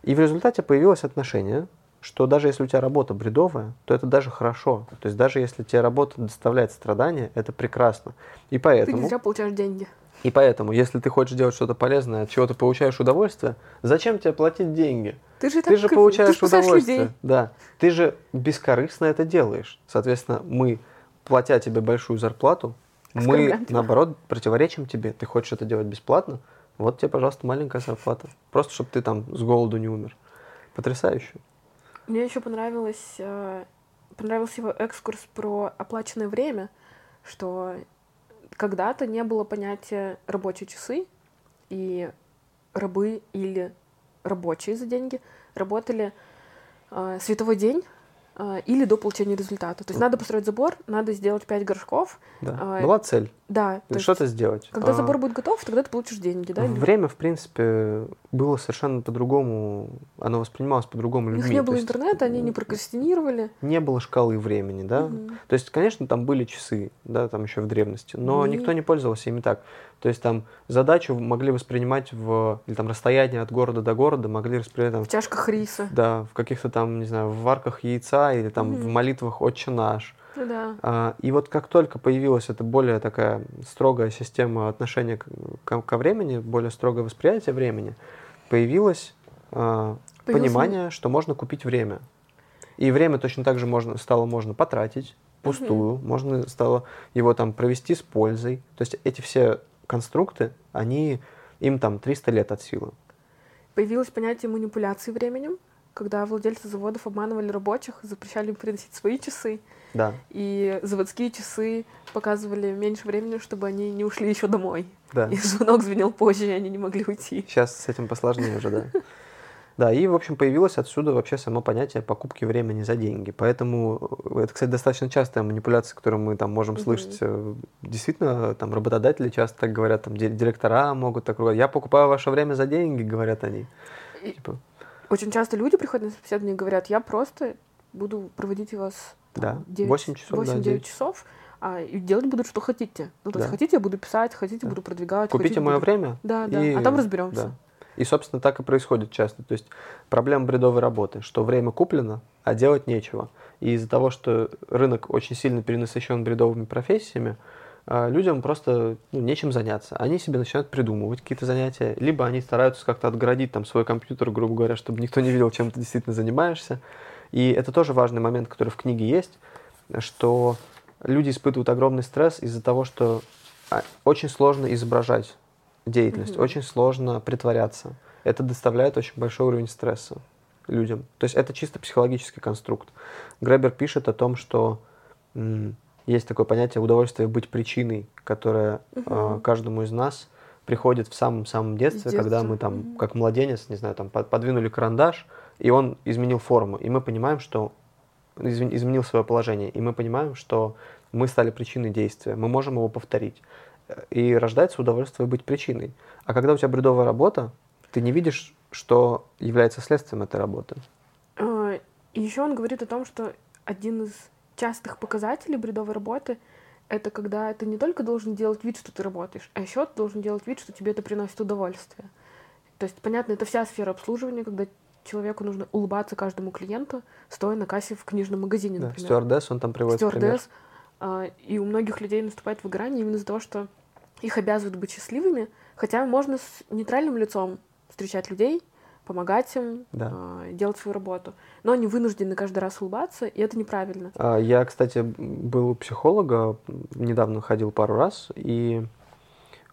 И 0.04 0.16
в 0.16 0.20
результате 0.20 0.62
появилось 0.62 1.04
отношение, 1.04 1.68
что 2.02 2.28
даже 2.28 2.48
если 2.48 2.64
у 2.64 2.68
тебя 2.68 2.82
работа 2.82 3.14
бредовая, 3.14 3.74
то 3.86 3.94
это 3.94 4.06
даже 4.06 4.30
хорошо. 4.30 4.88
То 5.02 5.08
есть 5.08 5.18
даже 5.18 5.40
если 5.40 5.64
тебе 5.64 5.82
работа 5.82 6.22
доставляет 6.22 6.72
страдания, 6.72 7.32
это 7.36 7.52
прекрасно. 7.52 8.14
И 8.50 8.58
поэтому... 8.58 8.98
Ты 8.98 9.04
не 9.04 9.10
зря 9.10 9.20
получаешь 9.20 9.54
деньги. 9.54 9.88
И 10.24 10.32
поэтому, 10.32 10.72
если 10.72 11.00
ты 11.00 11.10
хочешь 11.10 11.38
делать 11.38 11.54
что-то 11.54 11.76
полезное, 11.76 12.24
от 12.24 12.30
чего 12.30 12.48
ты 12.48 12.54
получаешь 12.54 13.00
удовольствие, 13.00 13.56
зачем 13.84 14.18
тебе 14.18 14.34
платить 14.34 14.74
деньги? 14.74 15.16
Ты 15.40 15.50
же, 15.50 15.62
ты 15.62 15.72
так, 15.72 15.78
же 15.78 15.90
получаешь 15.90 16.38
ты 16.38 16.46
удовольствие. 16.46 16.98
Людей. 16.98 17.14
Да. 17.22 17.52
Ты 17.78 17.92
же 17.92 18.16
бескорыстно 18.34 19.06
это 19.06 19.26
делаешь. 19.26 19.80
Соответственно, 19.88 20.42
мы, 20.44 20.80
платя 21.24 21.60
тебе 21.60 21.82
большую 21.82 22.18
зарплату, 22.18 22.74
мы, 23.14 23.66
наоборот, 23.70 24.18
противоречим 24.28 24.86
тебе. 24.86 25.12
Ты 25.14 25.26
хочешь 25.26 25.54
это 25.54 25.66
делать 25.66 25.88
бесплатно? 25.88 26.40
Вот 26.78 27.00
тебе, 27.00 27.10
пожалуйста, 27.10 27.46
маленькая 27.46 27.82
зарплата. 27.82 28.30
Просто, 28.52 28.74
чтобы 28.74 28.90
ты 28.92 29.02
там 29.02 29.24
с 29.36 29.42
голоду 29.42 29.78
не 29.78 29.88
умер. 29.88 30.16
Потрясающе. 30.76 31.34
Мне 32.08 32.24
еще 32.24 32.40
понравилось, 32.40 33.16
э, 33.18 33.66
понравился 34.16 34.62
его 34.62 34.72
экскурс 34.72 35.28
про 35.34 35.74
оплаченное 35.78 36.30
время, 36.30 36.70
что 37.24 37.76
когда-то 38.52 39.06
не 39.06 39.24
было 39.24 39.44
понятия 39.44 40.18
рабочие 40.26 40.68
часы, 40.68 41.06
и 41.70 42.10
рабы 42.74 43.22
или 43.34 43.74
рабочие 44.24 44.76
за 44.78 44.86
деньги. 44.86 45.20
Работали 45.54 46.14
э, 46.92 47.18
световой 47.22 47.56
день 47.56 47.84
или 48.66 48.86
до 48.86 48.98
получения 48.98 49.36
результата. 49.36 49.84
То 49.84 49.92
есть 49.92 50.00
надо 50.00 50.18
построить 50.18 50.46
забор, 50.46 50.76
надо 50.88 51.14
сделать 51.14 51.46
5 51.46 51.64
горшков. 51.66 52.20
Да. 52.42 52.80
Э, 52.80 52.82
Была 52.84 53.00
цель. 53.00 53.32
Да. 53.50 53.82
Что-то 53.98 54.26
сделать. 54.26 54.70
Когда 54.72 54.92
а... 54.92 54.94
забор 54.94 55.18
будет 55.18 55.34
готов, 55.34 55.64
тогда 55.64 55.84
ты 55.84 55.90
получишь 55.90 56.18
деньги, 56.18 56.52
да? 56.52 56.64
Время, 56.64 57.08
в 57.08 57.16
принципе, 57.16 58.08
было 58.32 58.58
совершенно 58.58 59.02
по-другому, 59.02 59.90
оно 60.20 60.40
воспринималось 60.40 60.86
по-другому 60.86 61.30
людьми. 61.30 61.44
У 61.44 61.48
них 61.48 61.54
не 61.54 61.64
было 61.64 61.76
есть... 61.76 61.86
интернета, 61.86 62.26
они 62.26 62.42
не 62.42 62.52
прокрастинировали. 62.52 63.50
Не 63.62 63.80
было 63.80 64.00
шкалы 64.00 64.38
времени, 64.38 64.84
да? 64.84 65.06
Угу. 65.06 65.30
То 65.48 65.54
есть, 65.54 65.70
конечно, 65.70 66.08
там 66.08 66.26
были 66.26 66.44
часы, 66.44 66.92
да, 67.06 67.28
там 67.30 67.44
еще 67.44 67.62
в 67.62 67.68
древности, 67.68 68.18
но 68.18 68.46
и... 68.46 68.50
никто 68.50 68.74
не 68.74 68.82
пользовался 68.82 69.30
ими 69.30 69.42
так. 69.42 69.62
То 70.00 70.10
есть 70.10 70.22
там 70.22 70.44
задачу 70.68 71.16
могли 71.16 71.52
воспринимать 71.52 72.14
в, 72.14 72.62
или 72.68 72.76
там 72.76 72.88
расстояние 72.88 73.42
от 73.42 73.52
города 73.52 73.82
до 73.82 73.96
города 73.96 74.28
могли 74.28 74.60
воспринимать 74.60 74.94
там... 74.94 75.04
В 75.06 75.10
чашках 75.10 75.50
риса. 75.50 75.88
Да, 75.92 76.26
в 76.30 76.34
каких-то 76.34 76.70
там, 76.70 77.00
не 77.00 77.06
знаю, 77.06 77.30
в 77.30 77.42
варках 77.42 77.84
яйца 77.84 78.34
или 78.34 78.50
там 78.50 78.74
угу. 78.74 78.82
в 78.82 78.86
молитвах 78.88 79.42
«Отче 79.42 79.72
наш». 79.72 80.16
Ну 80.36 80.48
да. 80.48 80.76
А, 80.84 81.16
и 81.20 81.32
вот 81.32 81.50
как 81.50 81.68
только 81.68 81.98
появилась 81.98 82.50
эта 82.50 82.64
более 82.64 83.00
такая 83.00 83.42
строгая 83.68 84.12
система 84.12 84.70
отношения 84.70 85.18
к, 85.18 85.82
ко 85.82 85.98
времени, 85.98 86.38
более 86.38 86.70
строгое 86.70 87.04
восприятие 87.04 87.56
времени, 87.56 87.96
появилось, 88.50 89.16
а, 89.52 89.98
появилось 90.26 90.52
понимание, 90.52 90.90
что 90.92 91.10
можно 91.10 91.34
купить 91.34 91.66
время. 91.66 92.00
И 92.78 92.92
время 92.92 93.18
точно 93.18 93.44
так 93.44 93.58
же 93.58 93.66
можно, 93.66 93.98
стало 93.98 94.28
можно 94.28 94.54
потратить 94.54 95.16
пустую, 95.42 95.94
угу. 95.96 96.06
можно 96.06 96.48
стало 96.48 96.84
его 97.16 97.34
там 97.34 97.52
провести 97.52 97.96
с 97.96 98.04
пользой. 98.04 98.58
То 98.76 98.84
есть 98.84 98.98
эти 99.04 99.22
все 99.22 99.60
конструкты, 99.88 100.52
они, 100.74 101.20
им 101.60 101.80
там 101.80 102.00
300 102.00 102.32
лет 102.32 102.52
от 102.52 102.62
силы. 102.62 102.92
Появилось 103.74 104.10
понятие 104.10 104.50
манипуляции 104.52 105.12
временем, 105.12 105.58
когда 105.94 106.26
владельцы 106.26 106.68
заводов 106.68 107.08
обманывали 107.08 107.50
рабочих, 107.50 107.96
запрещали 108.04 108.50
им 108.50 108.56
приносить 108.56 108.94
свои 108.94 109.18
часы. 109.18 109.60
Да. 109.94 110.14
И 110.30 110.80
заводские 110.84 111.32
часы 111.32 111.86
показывали 112.14 112.72
меньше 112.72 113.08
времени, 113.08 113.40
чтобы 113.40 113.68
они 113.68 113.92
не 113.92 114.04
ушли 114.04 114.30
еще 114.30 114.48
домой. 114.48 114.86
Да. 115.14 115.28
И 115.30 115.38
звонок 115.38 115.82
звенел 115.82 116.12
позже, 116.12 116.46
и 116.46 116.52
они 116.52 116.70
не 116.70 116.78
могли 116.78 117.04
уйти. 117.08 117.44
Сейчас 117.48 117.76
с 117.76 117.90
этим 117.90 118.08
посложнее 118.08 118.58
уже, 118.58 118.70
да. 118.70 118.86
Да, 119.78 119.94
и, 119.94 120.08
в 120.08 120.16
общем, 120.16 120.36
появилось 120.36 120.78
отсюда 120.80 121.14
вообще 121.14 121.38
само 121.38 121.62
понятие 121.62 122.02
покупки 122.02 122.46
времени 122.46 122.82
за 122.82 122.96
деньги. 122.96 123.30
Поэтому 123.30 124.10
э, 124.32 124.42
это, 124.42 124.54
кстати, 124.54 124.72
достаточно 124.72 125.08
частая 125.08 125.44
манипуляция, 125.44 125.96
которую 125.96 126.22
мы 126.22 126.36
там 126.36 126.52
можем 126.52 126.78
слышать. 126.78 127.22
Mm-hmm. 127.22 127.66
Действительно, 127.84 128.56
там 128.56 128.74
работодатели 128.74 129.30
часто 129.30 129.60
так 129.60 129.74
говорят, 129.74 130.04
там 130.04 130.18
директора 130.18 130.94
могут 130.96 131.26
так 131.26 131.38
говорить. 131.38 131.60
Я 131.60 131.68
покупаю 131.68 132.08
ваше 132.08 132.32
время 132.32 132.56
за 132.56 132.66
деньги, 132.66 133.04
говорят 133.04 133.44
они. 133.44 133.68
И 134.24 134.32
типа. 134.32 134.58
Очень 135.10 135.32
часто 135.32 135.58
люди 135.58 135.78
приходят 135.78 136.08
на 136.08 136.12
собеседование 136.12 136.56
и 136.56 136.58
говорят, 136.58 136.88
я 136.88 137.00
просто 137.00 137.56
буду 137.94 138.32
проводить 138.36 138.74
у 138.74 138.80
вас 138.80 139.16
там, 139.34 139.64
да, 139.68 139.74
9, 139.74 139.90
8 139.90 140.16
часов. 140.16 140.40
8-9 140.40 140.64
да, 140.64 140.80
часов 140.80 141.26
а, 141.62 141.82
и 141.82 142.00
делать 142.00 142.26
буду, 142.26 142.44
что 142.44 142.62
хотите. 142.62 143.12
Ну, 143.24 143.32
то 143.32 143.40
да. 143.40 143.46
есть 143.46 143.52
хотите, 143.52 143.78
я 143.78 143.80
буду 143.80 143.98
писать, 143.98 144.34
хотите, 144.34 144.62
да. 144.64 144.70
буду 144.70 144.82
продвигать. 144.82 145.30
Купите 145.30 145.50
хотите, 145.50 145.62
мое 145.62 145.76
буду... 145.76 145.86
время. 145.86 146.18
Да, 146.24 146.48
да. 146.48 146.64
И... 146.64 146.74
А 146.74 146.82
там 146.82 146.98
разберемся. 146.98 147.44
Да. 147.44 147.52
И, 147.98 148.04
собственно, 148.04 148.40
так 148.40 148.60
и 148.60 148.64
происходит 148.64 149.12
часто. 149.12 149.44
То 149.44 149.54
есть 149.54 149.66
проблема 150.10 150.46
бредовой 150.46 150.82
работы, 150.82 151.22
что 151.22 151.44
время 151.44 151.72
куплено, 151.72 152.22
а 152.44 152.54
делать 152.54 152.88
нечего. 152.88 153.30
И 153.60 153.72
из-за 153.74 153.90
того, 153.90 154.12
что 154.12 154.50
рынок 154.70 155.10
очень 155.10 155.36
сильно 155.36 155.64
перенасыщен 155.64 156.24
бредовыми 156.24 156.66
профессиями, 156.66 157.38
а, 157.88 158.10
людям 158.10 158.42
просто 158.42 158.98
ну, 159.12 159.22
нечем 159.22 159.52
заняться. 159.52 159.96
Они 159.96 160.20
себе 160.20 160.38
начинают 160.38 160.70
придумывать 160.70 161.22
какие-то 161.22 161.46
занятия, 161.46 161.96
либо 162.00 162.26
они 162.26 162.42
стараются 162.42 162.86
как-то 162.86 163.08
отгородить 163.08 163.52
там 163.52 163.66
свой 163.66 163.86
компьютер, 163.86 164.30
грубо 164.30 164.54
говоря, 164.54 164.76
чтобы 164.76 165.02
никто 165.02 165.22
не 165.22 165.32
видел, 165.32 165.50
чем 165.52 165.72
ты 165.72 165.80
действительно 165.80 166.14
занимаешься. 166.14 166.80
И 167.32 167.52
это 167.52 167.72
тоже 167.72 167.94
важный 167.94 168.22
момент, 168.22 168.48
который 168.48 168.70
в 168.70 168.76
книге 168.76 169.08
есть, 169.08 169.40
что 170.00 170.58
люди 171.02 171.30
испытывают 171.30 171.70
огромный 171.70 172.04
стресс 172.04 172.40
из-за 172.42 172.62
того, 172.62 172.84
что 172.84 173.22
а, 173.72 173.82
очень 174.04 174.30
сложно 174.30 174.72
изображать 174.74 175.36
деятельность. 175.90 176.36
Mm-hmm. 176.36 176.44
Очень 176.44 176.62
сложно 176.62 177.20
притворяться. 177.20 177.94
Это 178.24 178.44
доставляет 178.44 178.98
очень 178.98 179.14
большой 179.16 179.48
уровень 179.48 179.68
стресса 179.68 180.18
людям. 180.68 181.06
То 181.18 181.26
есть 181.26 181.36
это 181.36 181.54
чисто 181.54 181.80
психологический 181.80 182.42
конструкт. 182.42 182.90
Гребер 183.42 183.72
пишет 183.72 184.08
о 184.08 184.14
том, 184.14 184.36
что 184.36 184.80
есть 186.06 186.28
такое 186.28 186.46
понятие 186.46 186.82
удовольствие 186.82 187.28
быть 187.28 187.50
причиной, 187.50 188.08
которое 188.24 188.82
mm-hmm. 188.94 189.38
э, 189.38 189.42
каждому 189.42 189.84
из 189.84 189.92
нас 189.92 190.30
приходит 190.66 191.08
в 191.08 191.14
самом-самом 191.14 191.78
детстве, 191.78 192.12
детстве, 192.12 192.20
когда 192.20 192.44
мы 192.44 192.58
там, 192.58 192.74
mm-hmm. 192.74 192.98
как 192.98 193.16
младенец, 193.16 193.70
не 193.70 193.76
знаю, 193.76 193.96
там 193.96 194.10
подвинули 194.10 194.68
карандаш, 194.68 195.26
и 195.60 195.70
он 195.70 195.98
изменил 196.06 196.40
форму. 196.40 196.78
И 196.78 196.90
мы 196.90 197.02
понимаем, 197.02 197.40
что 197.40 197.72
изменил 198.40 199.04
свое 199.04 199.24
положение. 199.24 199.70
И 199.70 199.82
мы 199.82 199.94
понимаем, 199.94 200.36
что 200.36 200.76
мы 201.12 201.28
стали 201.28 201.52
причиной 201.52 201.90
действия. 201.90 202.36
Мы 202.36 202.48
можем 202.48 202.76
его 202.76 202.90
повторить 202.90 203.42
и 204.10 204.36
рождается 204.36 204.82
удовольствие 204.82 205.28
быть 205.28 205.44
причиной. 205.44 205.92
А 206.26 206.34
когда 206.34 206.54
у 206.54 206.58
тебя 206.58 206.68
бредовая 206.68 207.06
работа, 207.06 207.52
ты 207.92 208.02
не 208.02 208.12
видишь, 208.12 208.54
что 208.72 209.28
является 209.40 209.82
следствием 209.82 210.24
этой 210.24 210.38
работы. 210.38 210.76
И 211.40 212.22
еще 212.22 212.42
он 212.42 212.56
говорит 212.56 212.82
о 212.82 212.86
том, 212.86 213.06
что 213.06 213.34
один 213.66 214.04
из 214.04 214.12
частых 214.56 214.98
показателей 214.98 215.58
бредовой 215.58 215.94
работы 215.94 216.38
это 216.90 217.12
когда 217.12 217.54
ты 217.54 217.66
не 217.66 217.78
только 217.78 218.04
должен 218.04 218.36
делать 218.36 218.64
вид, 218.64 218.78
что 218.78 218.92
ты 218.92 219.04
работаешь, 219.04 219.50
а 219.54 219.62
еще 219.62 219.86
ты 219.86 219.92
должен 219.96 220.22
делать 220.22 220.48
вид, 220.48 220.60
что 220.60 220.72
тебе 220.72 220.92
это 220.92 221.02
приносит 221.02 221.40
удовольствие. 221.42 222.10
То 222.78 222.86
есть, 222.86 222.96
понятно, 223.02 223.34
это 223.34 223.46
вся 223.46 223.66
сфера 223.66 223.92
обслуживания, 223.92 224.44
когда 224.44 224.68
человеку 225.04 225.44
нужно 225.44 225.68
улыбаться 225.72 226.16
каждому 226.16 226.52
клиенту, 226.52 227.02
стоя 227.30 227.56
на 227.56 227.66
кассе 227.66 227.96
в 227.96 228.04
книжном 228.06 228.42
магазине, 228.42 228.80
например. 228.80 228.96
Да, 228.96 229.04
стюардесс, 229.04 229.52
он 229.52 229.60
там 229.60 229.74
приводит 229.74 230.00
Стюардесс, 230.00 230.22
пример. 230.22 230.42
А, 231.00 231.26
и 231.46 231.60
у 231.60 231.66
многих 231.66 232.02
людей 232.02 232.22
наступает 232.22 232.64
выгорание 232.64 233.02
именно 233.02 233.16
из-за 233.16 233.26
того, 233.26 233.40
что 233.40 233.68
их 234.22 234.38
обязывают 234.38 234.76
быть 234.76 234.92
счастливыми, 234.92 235.48
хотя 235.76 236.06
можно 236.06 236.38
с 236.38 236.64
нейтральным 236.70 237.18
лицом 237.18 237.60
встречать 237.90 238.30
людей, 238.30 238.62
помогать 239.06 239.56
им, 239.56 239.86
да. 239.92 240.12
э, 240.44 240.54
делать 240.54 240.78
свою 240.78 240.94
работу. 240.94 241.34
Но 241.64 241.72
они 241.72 241.88
вынуждены 241.88 242.36
каждый 242.36 242.60
раз 242.60 242.82
улыбаться, 242.82 243.26
и 243.26 243.42
это 243.42 243.58
неправильно. 243.58 244.12
А, 244.16 244.38
я, 244.38 244.66
кстати, 244.66 245.00
был 245.00 245.70
у 245.70 245.76
психолога, 245.76 246.58
недавно 246.96 247.42
ходил 247.42 247.72
пару 247.72 247.96
раз, 247.96 248.30
и 248.36 248.86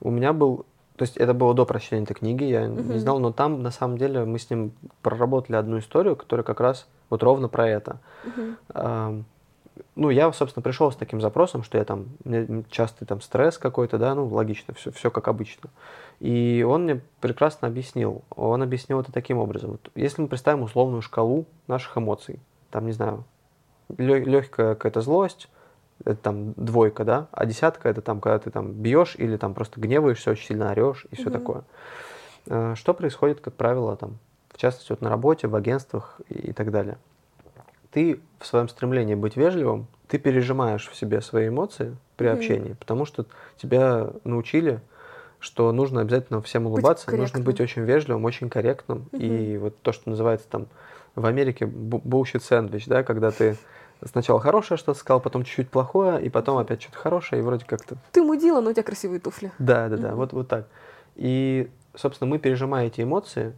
у 0.00 0.10
меня 0.10 0.32
был... 0.32 0.66
То 0.96 1.02
есть 1.02 1.16
это 1.16 1.34
было 1.34 1.54
до 1.54 1.64
прочтения 1.64 2.04
этой 2.04 2.14
книги, 2.14 2.44
я 2.44 2.68
угу. 2.68 2.80
не 2.80 2.98
знал, 2.98 3.18
но 3.18 3.32
там, 3.32 3.62
на 3.62 3.72
самом 3.72 3.98
деле, 3.98 4.24
мы 4.24 4.38
с 4.38 4.48
ним 4.48 4.72
проработали 5.02 5.56
одну 5.56 5.78
историю, 5.78 6.14
которая 6.14 6.44
как 6.44 6.60
раз 6.60 6.86
вот 7.10 7.22
ровно 7.24 7.48
про 7.48 7.68
это. 7.68 7.98
Угу 8.24 9.24
ну, 9.96 10.10
я, 10.10 10.32
собственно, 10.32 10.62
пришел 10.62 10.90
с 10.90 10.96
таким 10.96 11.20
запросом, 11.20 11.62
что 11.62 11.78
я 11.78 11.84
там, 11.84 12.08
у 12.24 12.28
меня 12.28 12.64
частый 12.68 13.06
там 13.06 13.20
стресс 13.20 13.58
какой-то, 13.58 13.98
да, 13.98 14.14
ну, 14.14 14.26
логично, 14.26 14.74
все, 14.74 14.90
все 14.90 15.10
как 15.10 15.28
обычно. 15.28 15.70
И 16.20 16.64
он 16.68 16.84
мне 16.84 17.00
прекрасно 17.20 17.68
объяснил. 17.68 18.22
Он 18.30 18.62
объяснил 18.62 19.00
это 19.00 19.12
таким 19.12 19.38
образом. 19.38 19.72
Вот, 19.72 19.90
если 19.94 20.22
мы 20.22 20.28
представим 20.28 20.62
условную 20.62 21.00
шкалу 21.00 21.46
наших 21.68 21.96
эмоций, 21.96 22.40
там, 22.70 22.86
не 22.86 22.92
знаю, 22.92 23.24
легкая 23.96 24.74
какая-то 24.74 25.00
злость, 25.00 25.48
это 26.04 26.16
там 26.16 26.52
двойка, 26.54 27.04
да, 27.04 27.28
а 27.30 27.46
десятка 27.46 27.88
это 27.88 28.00
там, 28.00 28.20
когда 28.20 28.40
ты 28.40 28.50
там 28.50 28.72
бьешь 28.72 29.14
или 29.16 29.36
там 29.36 29.54
просто 29.54 29.80
гневаешься, 29.80 30.32
очень 30.32 30.46
сильно 30.46 30.70
орешь 30.70 31.06
и 31.10 31.14
все 31.14 31.28
mm-hmm. 31.28 31.30
такое. 31.30 31.64
Э, 32.46 32.74
что 32.74 32.94
происходит, 32.94 33.40
как 33.40 33.54
правило, 33.54 33.96
там, 33.96 34.18
в 34.50 34.58
частности, 34.58 34.90
вот 34.90 35.00
на 35.02 35.08
работе, 35.08 35.46
в 35.46 35.54
агентствах 35.54 36.20
и 36.28 36.52
так 36.52 36.72
далее? 36.72 36.98
Ты 37.94 38.20
в 38.40 38.46
своем 38.46 38.68
стремлении 38.68 39.14
быть 39.14 39.36
вежливым, 39.36 39.86
ты 40.08 40.18
пережимаешь 40.18 40.88
в 40.88 40.96
себе 40.96 41.20
свои 41.20 41.46
эмоции 41.46 41.96
при 42.16 42.26
mm-hmm. 42.26 42.32
общении, 42.32 42.72
потому 42.72 43.04
что 43.04 43.24
тебя 43.56 44.10
научили, 44.24 44.80
что 45.38 45.70
нужно 45.70 46.00
обязательно 46.00 46.42
всем 46.42 46.66
улыбаться, 46.66 47.08
быть 47.08 47.20
нужно 47.20 47.40
быть 47.40 47.60
очень 47.60 47.82
вежливым, 47.82 48.24
очень 48.24 48.50
корректным. 48.50 49.06
Mm-hmm. 49.12 49.54
И 49.54 49.58
вот 49.58 49.80
то, 49.80 49.92
что 49.92 50.10
называется 50.10 50.48
там 50.50 50.66
в 51.14 51.24
Америке 51.24 51.66
bullshit 51.66 52.40
сэндвич, 52.40 52.86
да, 52.86 53.04
когда 53.04 53.30
ты 53.30 53.56
сначала 54.04 54.40
хорошее 54.40 54.76
что-то 54.76 54.98
сказал, 54.98 55.20
потом 55.20 55.44
чуть-чуть 55.44 55.70
плохое, 55.70 56.20
и 56.20 56.28
потом 56.28 56.58
опять 56.58 56.82
что-то 56.82 56.98
хорошее, 56.98 57.40
и 57.40 57.44
вроде 57.44 57.64
как-то... 57.64 57.96
Ты 58.10 58.22
мудила, 58.22 58.60
но 58.60 58.70
у 58.70 58.72
тебя 58.72 58.82
красивые 58.82 59.20
туфли. 59.20 59.52
Да, 59.60 59.88
да, 59.88 59.96
да, 59.96 60.08
mm-hmm. 60.08 60.14
вот, 60.16 60.32
вот 60.32 60.48
так. 60.48 60.66
И, 61.14 61.70
собственно, 61.94 62.28
мы, 62.28 62.40
пережимая 62.40 62.88
эти 62.88 63.02
эмоции, 63.02 63.54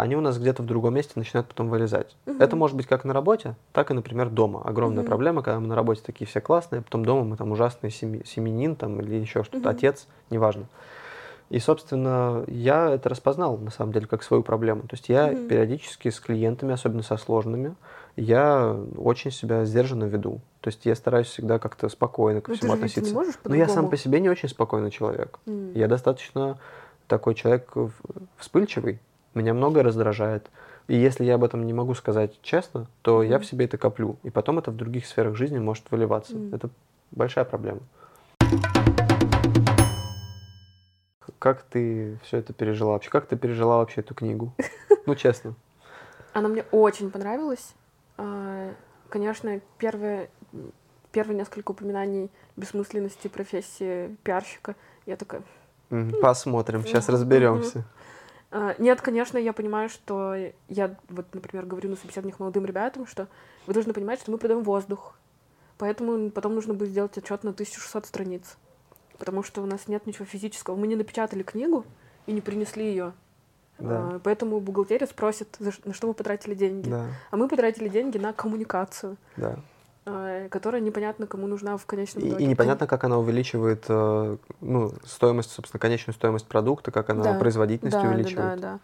они 0.00 0.16
у 0.16 0.20
нас 0.20 0.38
где-то 0.38 0.62
в 0.62 0.66
другом 0.66 0.94
месте 0.94 1.12
начинают 1.16 1.48
потом 1.48 1.68
вылезать. 1.68 2.16
Угу. 2.26 2.36
Это 2.38 2.56
может 2.56 2.76
быть 2.76 2.86
как 2.86 3.04
на 3.04 3.12
работе, 3.12 3.54
так 3.72 3.90
и, 3.90 3.94
например, 3.94 4.30
дома. 4.30 4.62
Огромная 4.64 5.02
угу. 5.02 5.08
проблема, 5.08 5.42
когда 5.42 5.60
мы 5.60 5.66
на 5.66 5.74
работе 5.74 6.02
такие 6.04 6.26
все 6.26 6.40
классные, 6.40 6.80
а 6.80 6.82
потом 6.82 7.04
дома 7.04 7.24
мы 7.24 7.36
там 7.36 7.52
ужасный 7.52 7.90
семи, 7.90 8.22
семенин 8.24 8.76
там, 8.76 9.00
или 9.00 9.16
еще 9.16 9.44
что-то, 9.44 9.68
угу. 9.68 9.76
отец, 9.76 10.06
неважно. 10.30 10.66
И, 11.50 11.58
собственно, 11.58 12.44
я 12.46 12.90
это 12.90 13.08
распознал, 13.08 13.58
на 13.58 13.72
самом 13.72 13.92
деле, 13.92 14.06
как 14.06 14.22
свою 14.22 14.44
проблему. 14.44 14.82
То 14.82 14.94
есть 14.94 15.08
я 15.08 15.32
mm-hmm. 15.32 15.48
периодически 15.48 16.08
с 16.08 16.20
клиентами, 16.20 16.72
особенно 16.72 17.02
со 17.02 17.16
сложными, 17.16 17.74
я 18.14 18.78
очень 18.96 19.32
себя 19.32 19.64
сдержанно 19.64 20.04
веду. 20.04 20.40
То 20.60 20.68
есть 20.68 20.86
я 20.86 20.94
стараюсь 20.94 21.26
всегда 21.26 21.58
как-то 21.58 21.88
спокойно 21.88 22.40
ко 22.40 22.52
Но 22.52 22.56
всему 22.56 22.74
относиться. 22.74 23.12
Но 23.42 23.56
я 23.56 23.66
сам 23.66 23.90
по 23.90 23.96
себе 23.96 24.20
не 24.20 24.28
очень 24.28 24.48
спокойный 24.48 24.92
человек. 24.92 25.40
Mm. 25.46 25.76
Я 25.76 25.88
достаточно 25.88 26.56
такой 27.08 27.34
человек 27.34 27.68
вспыльчивый. 28.38 29.00
Меня 29.34 29.54
многое 29.54 29.84
раздражает. 29.84 30.50
И 30.88 30.96
если 30.96 31.24
я 31.24 31.36
об 31.36 31.44
этом 31.44 31.64
не 31.64 31.72
могу 31.72 31.94
сказать 31.94 32.38
честно, 32.42 32.88
то 33.02 33.22
mm. 33.22 33.28
я 33.28 33.38
в 33.38 33.46
себе 33.46 33.66
это 33.66 33.78
коплю. 33.78 34.16
И 34.24 34.30
потом 34.30 34.58
это 34.58 34.72
в 34.72 34.76
других 34.76 35.06
сферах 35.06 35.36
жизни 35.36 35.58
может 35.58 35.88
выливаться. 35.90 36.34
Mm. 36.34 36.54
Это 36.54 36.70
большая 37.12 37.44
проблема. 37.44 37.80
Как 41.38 41.62
ты 41.62 42.18
все 42.24 42.38
это 42.38 42.52
пережила 42.52 42.92
вообще? 42.92 43.08
Как 43.08 43.26
ты 43.26 43.36
пережила 43.36 43.78
вообще 43.78 44.00
эту 44.00 44.14
книгу? 44.14 44.52
Ну, 45.06 45.14
честно. 45.14 45.54
Она 46.34 46.48
мне 46.48 46.62
очень 46.70 47.10
понравилась. 47.10 47.74
А, 48.18 48.70
конечно, 49.08 49.60
первые, 49.78 50.28
первые 51.10 51.38
несколько 51.38 51.70
упоминаний 51.70 52.30
бессмысленности 52.56 53.28
профессии 53.28 54.14
пиарщика, 54.22 54.76
я 55.06 55.16
такая... 55.16 55.42
Посмотрим, 56.20 56.84
сейчас 56.84 57.08
разберемся. 57.08 57.84
А, 58.50 58.74
нет, 58.78 59.00
конечно, 59.00 59.38
я 59.38 59.52
понимаю, 59.52 59.88
что 59.88 60.34
я, 60.68 60.96
вот, 61.08 61.26
например, 61.34 61.66
говорю 61.66 61.90
на 61.90 61.96
собеседованиях 61.96 62.40
молодым 62.40 62.64
ребятам, 62.64 63.06
что 63.06 63.28
вы 63.66 63.74
должны 63.74 63.92
понимать, 63.92 64.20
что 64.20 64.30
мы 64.30 64.38
продаем 64.38 64.62
воздух. 64.62 65.14
Поэтому 65.78 66.30
потом 66.30 66.54
нужно 66.54 66.74
будет 66.74 66.90
сделать 66.90 67.16
отчет 67.16 67.42
на 67.44 67.50
1600 67.50 68.06
страниц 68.06 68.56
потому 69.20 69.44
что 69.44 69.62
у 69.62 69.66
нас 69.66 69.86
нет 69.86 70.06
ничего 70.06 70.24
физического. 70.24 70.74
Мы 70.74 70.88
не 70.88 70.96
напечатали 70.96 71.44
книгу 71.44 71.84
и 72.26 72.32
не 72.32 72.40
принесли 72.40 72.86
ее. 72.86 73.12
Да. 73.78 74.14
А, 74.14 74.20
поэтому 74.24 74.58
бухгалтерия 74.58 75.06
спросит, 75.06 75.56
на 75.60 75.94
что 75.94 76.08
вы 76.08 76.14
потратили 76.14 76.54
деньги. 76.54 76.88
Да. 76.88 77.06
А 77.30 77.36
мы 77.36 77.46
потратили 77.46 77.88
деньги 77.88 78.18
на 78.18 78.32
коммуникацию. 78.32 79.16
Да 79.36 79.60
которая 80.50 80.80
непонятно 80.80 81.26
кому 81.26 81.46
нужна 81.46 81.76
в 81.76 81.86
конечном 81.86 82.28
итоге. 82.28 82.44
И, 82.44 82.46
и 82.46 82.50
непонятно, 82.50 82.86
как 82.86 83.04
она 83.04 83.18
увеличивает 83.18 83.84
э, 83.88 84.36
ну, 84.60 84.92
стоимость, 85.04 85.52
собственно, 85.52 85.80
конечную 85.80 86.14
стоимость 86.14 86.46
продукта, 86.46 86.90
как 86.90 87.10
она 87.10 87.24
да. 87.24 87.38
производительность 87.38 87.96
да, 87.96 88.08
увеличивает. 88.08 88.36
Да, 88.36 88.56
да, 88.56 88.60
да. 88.60 88.78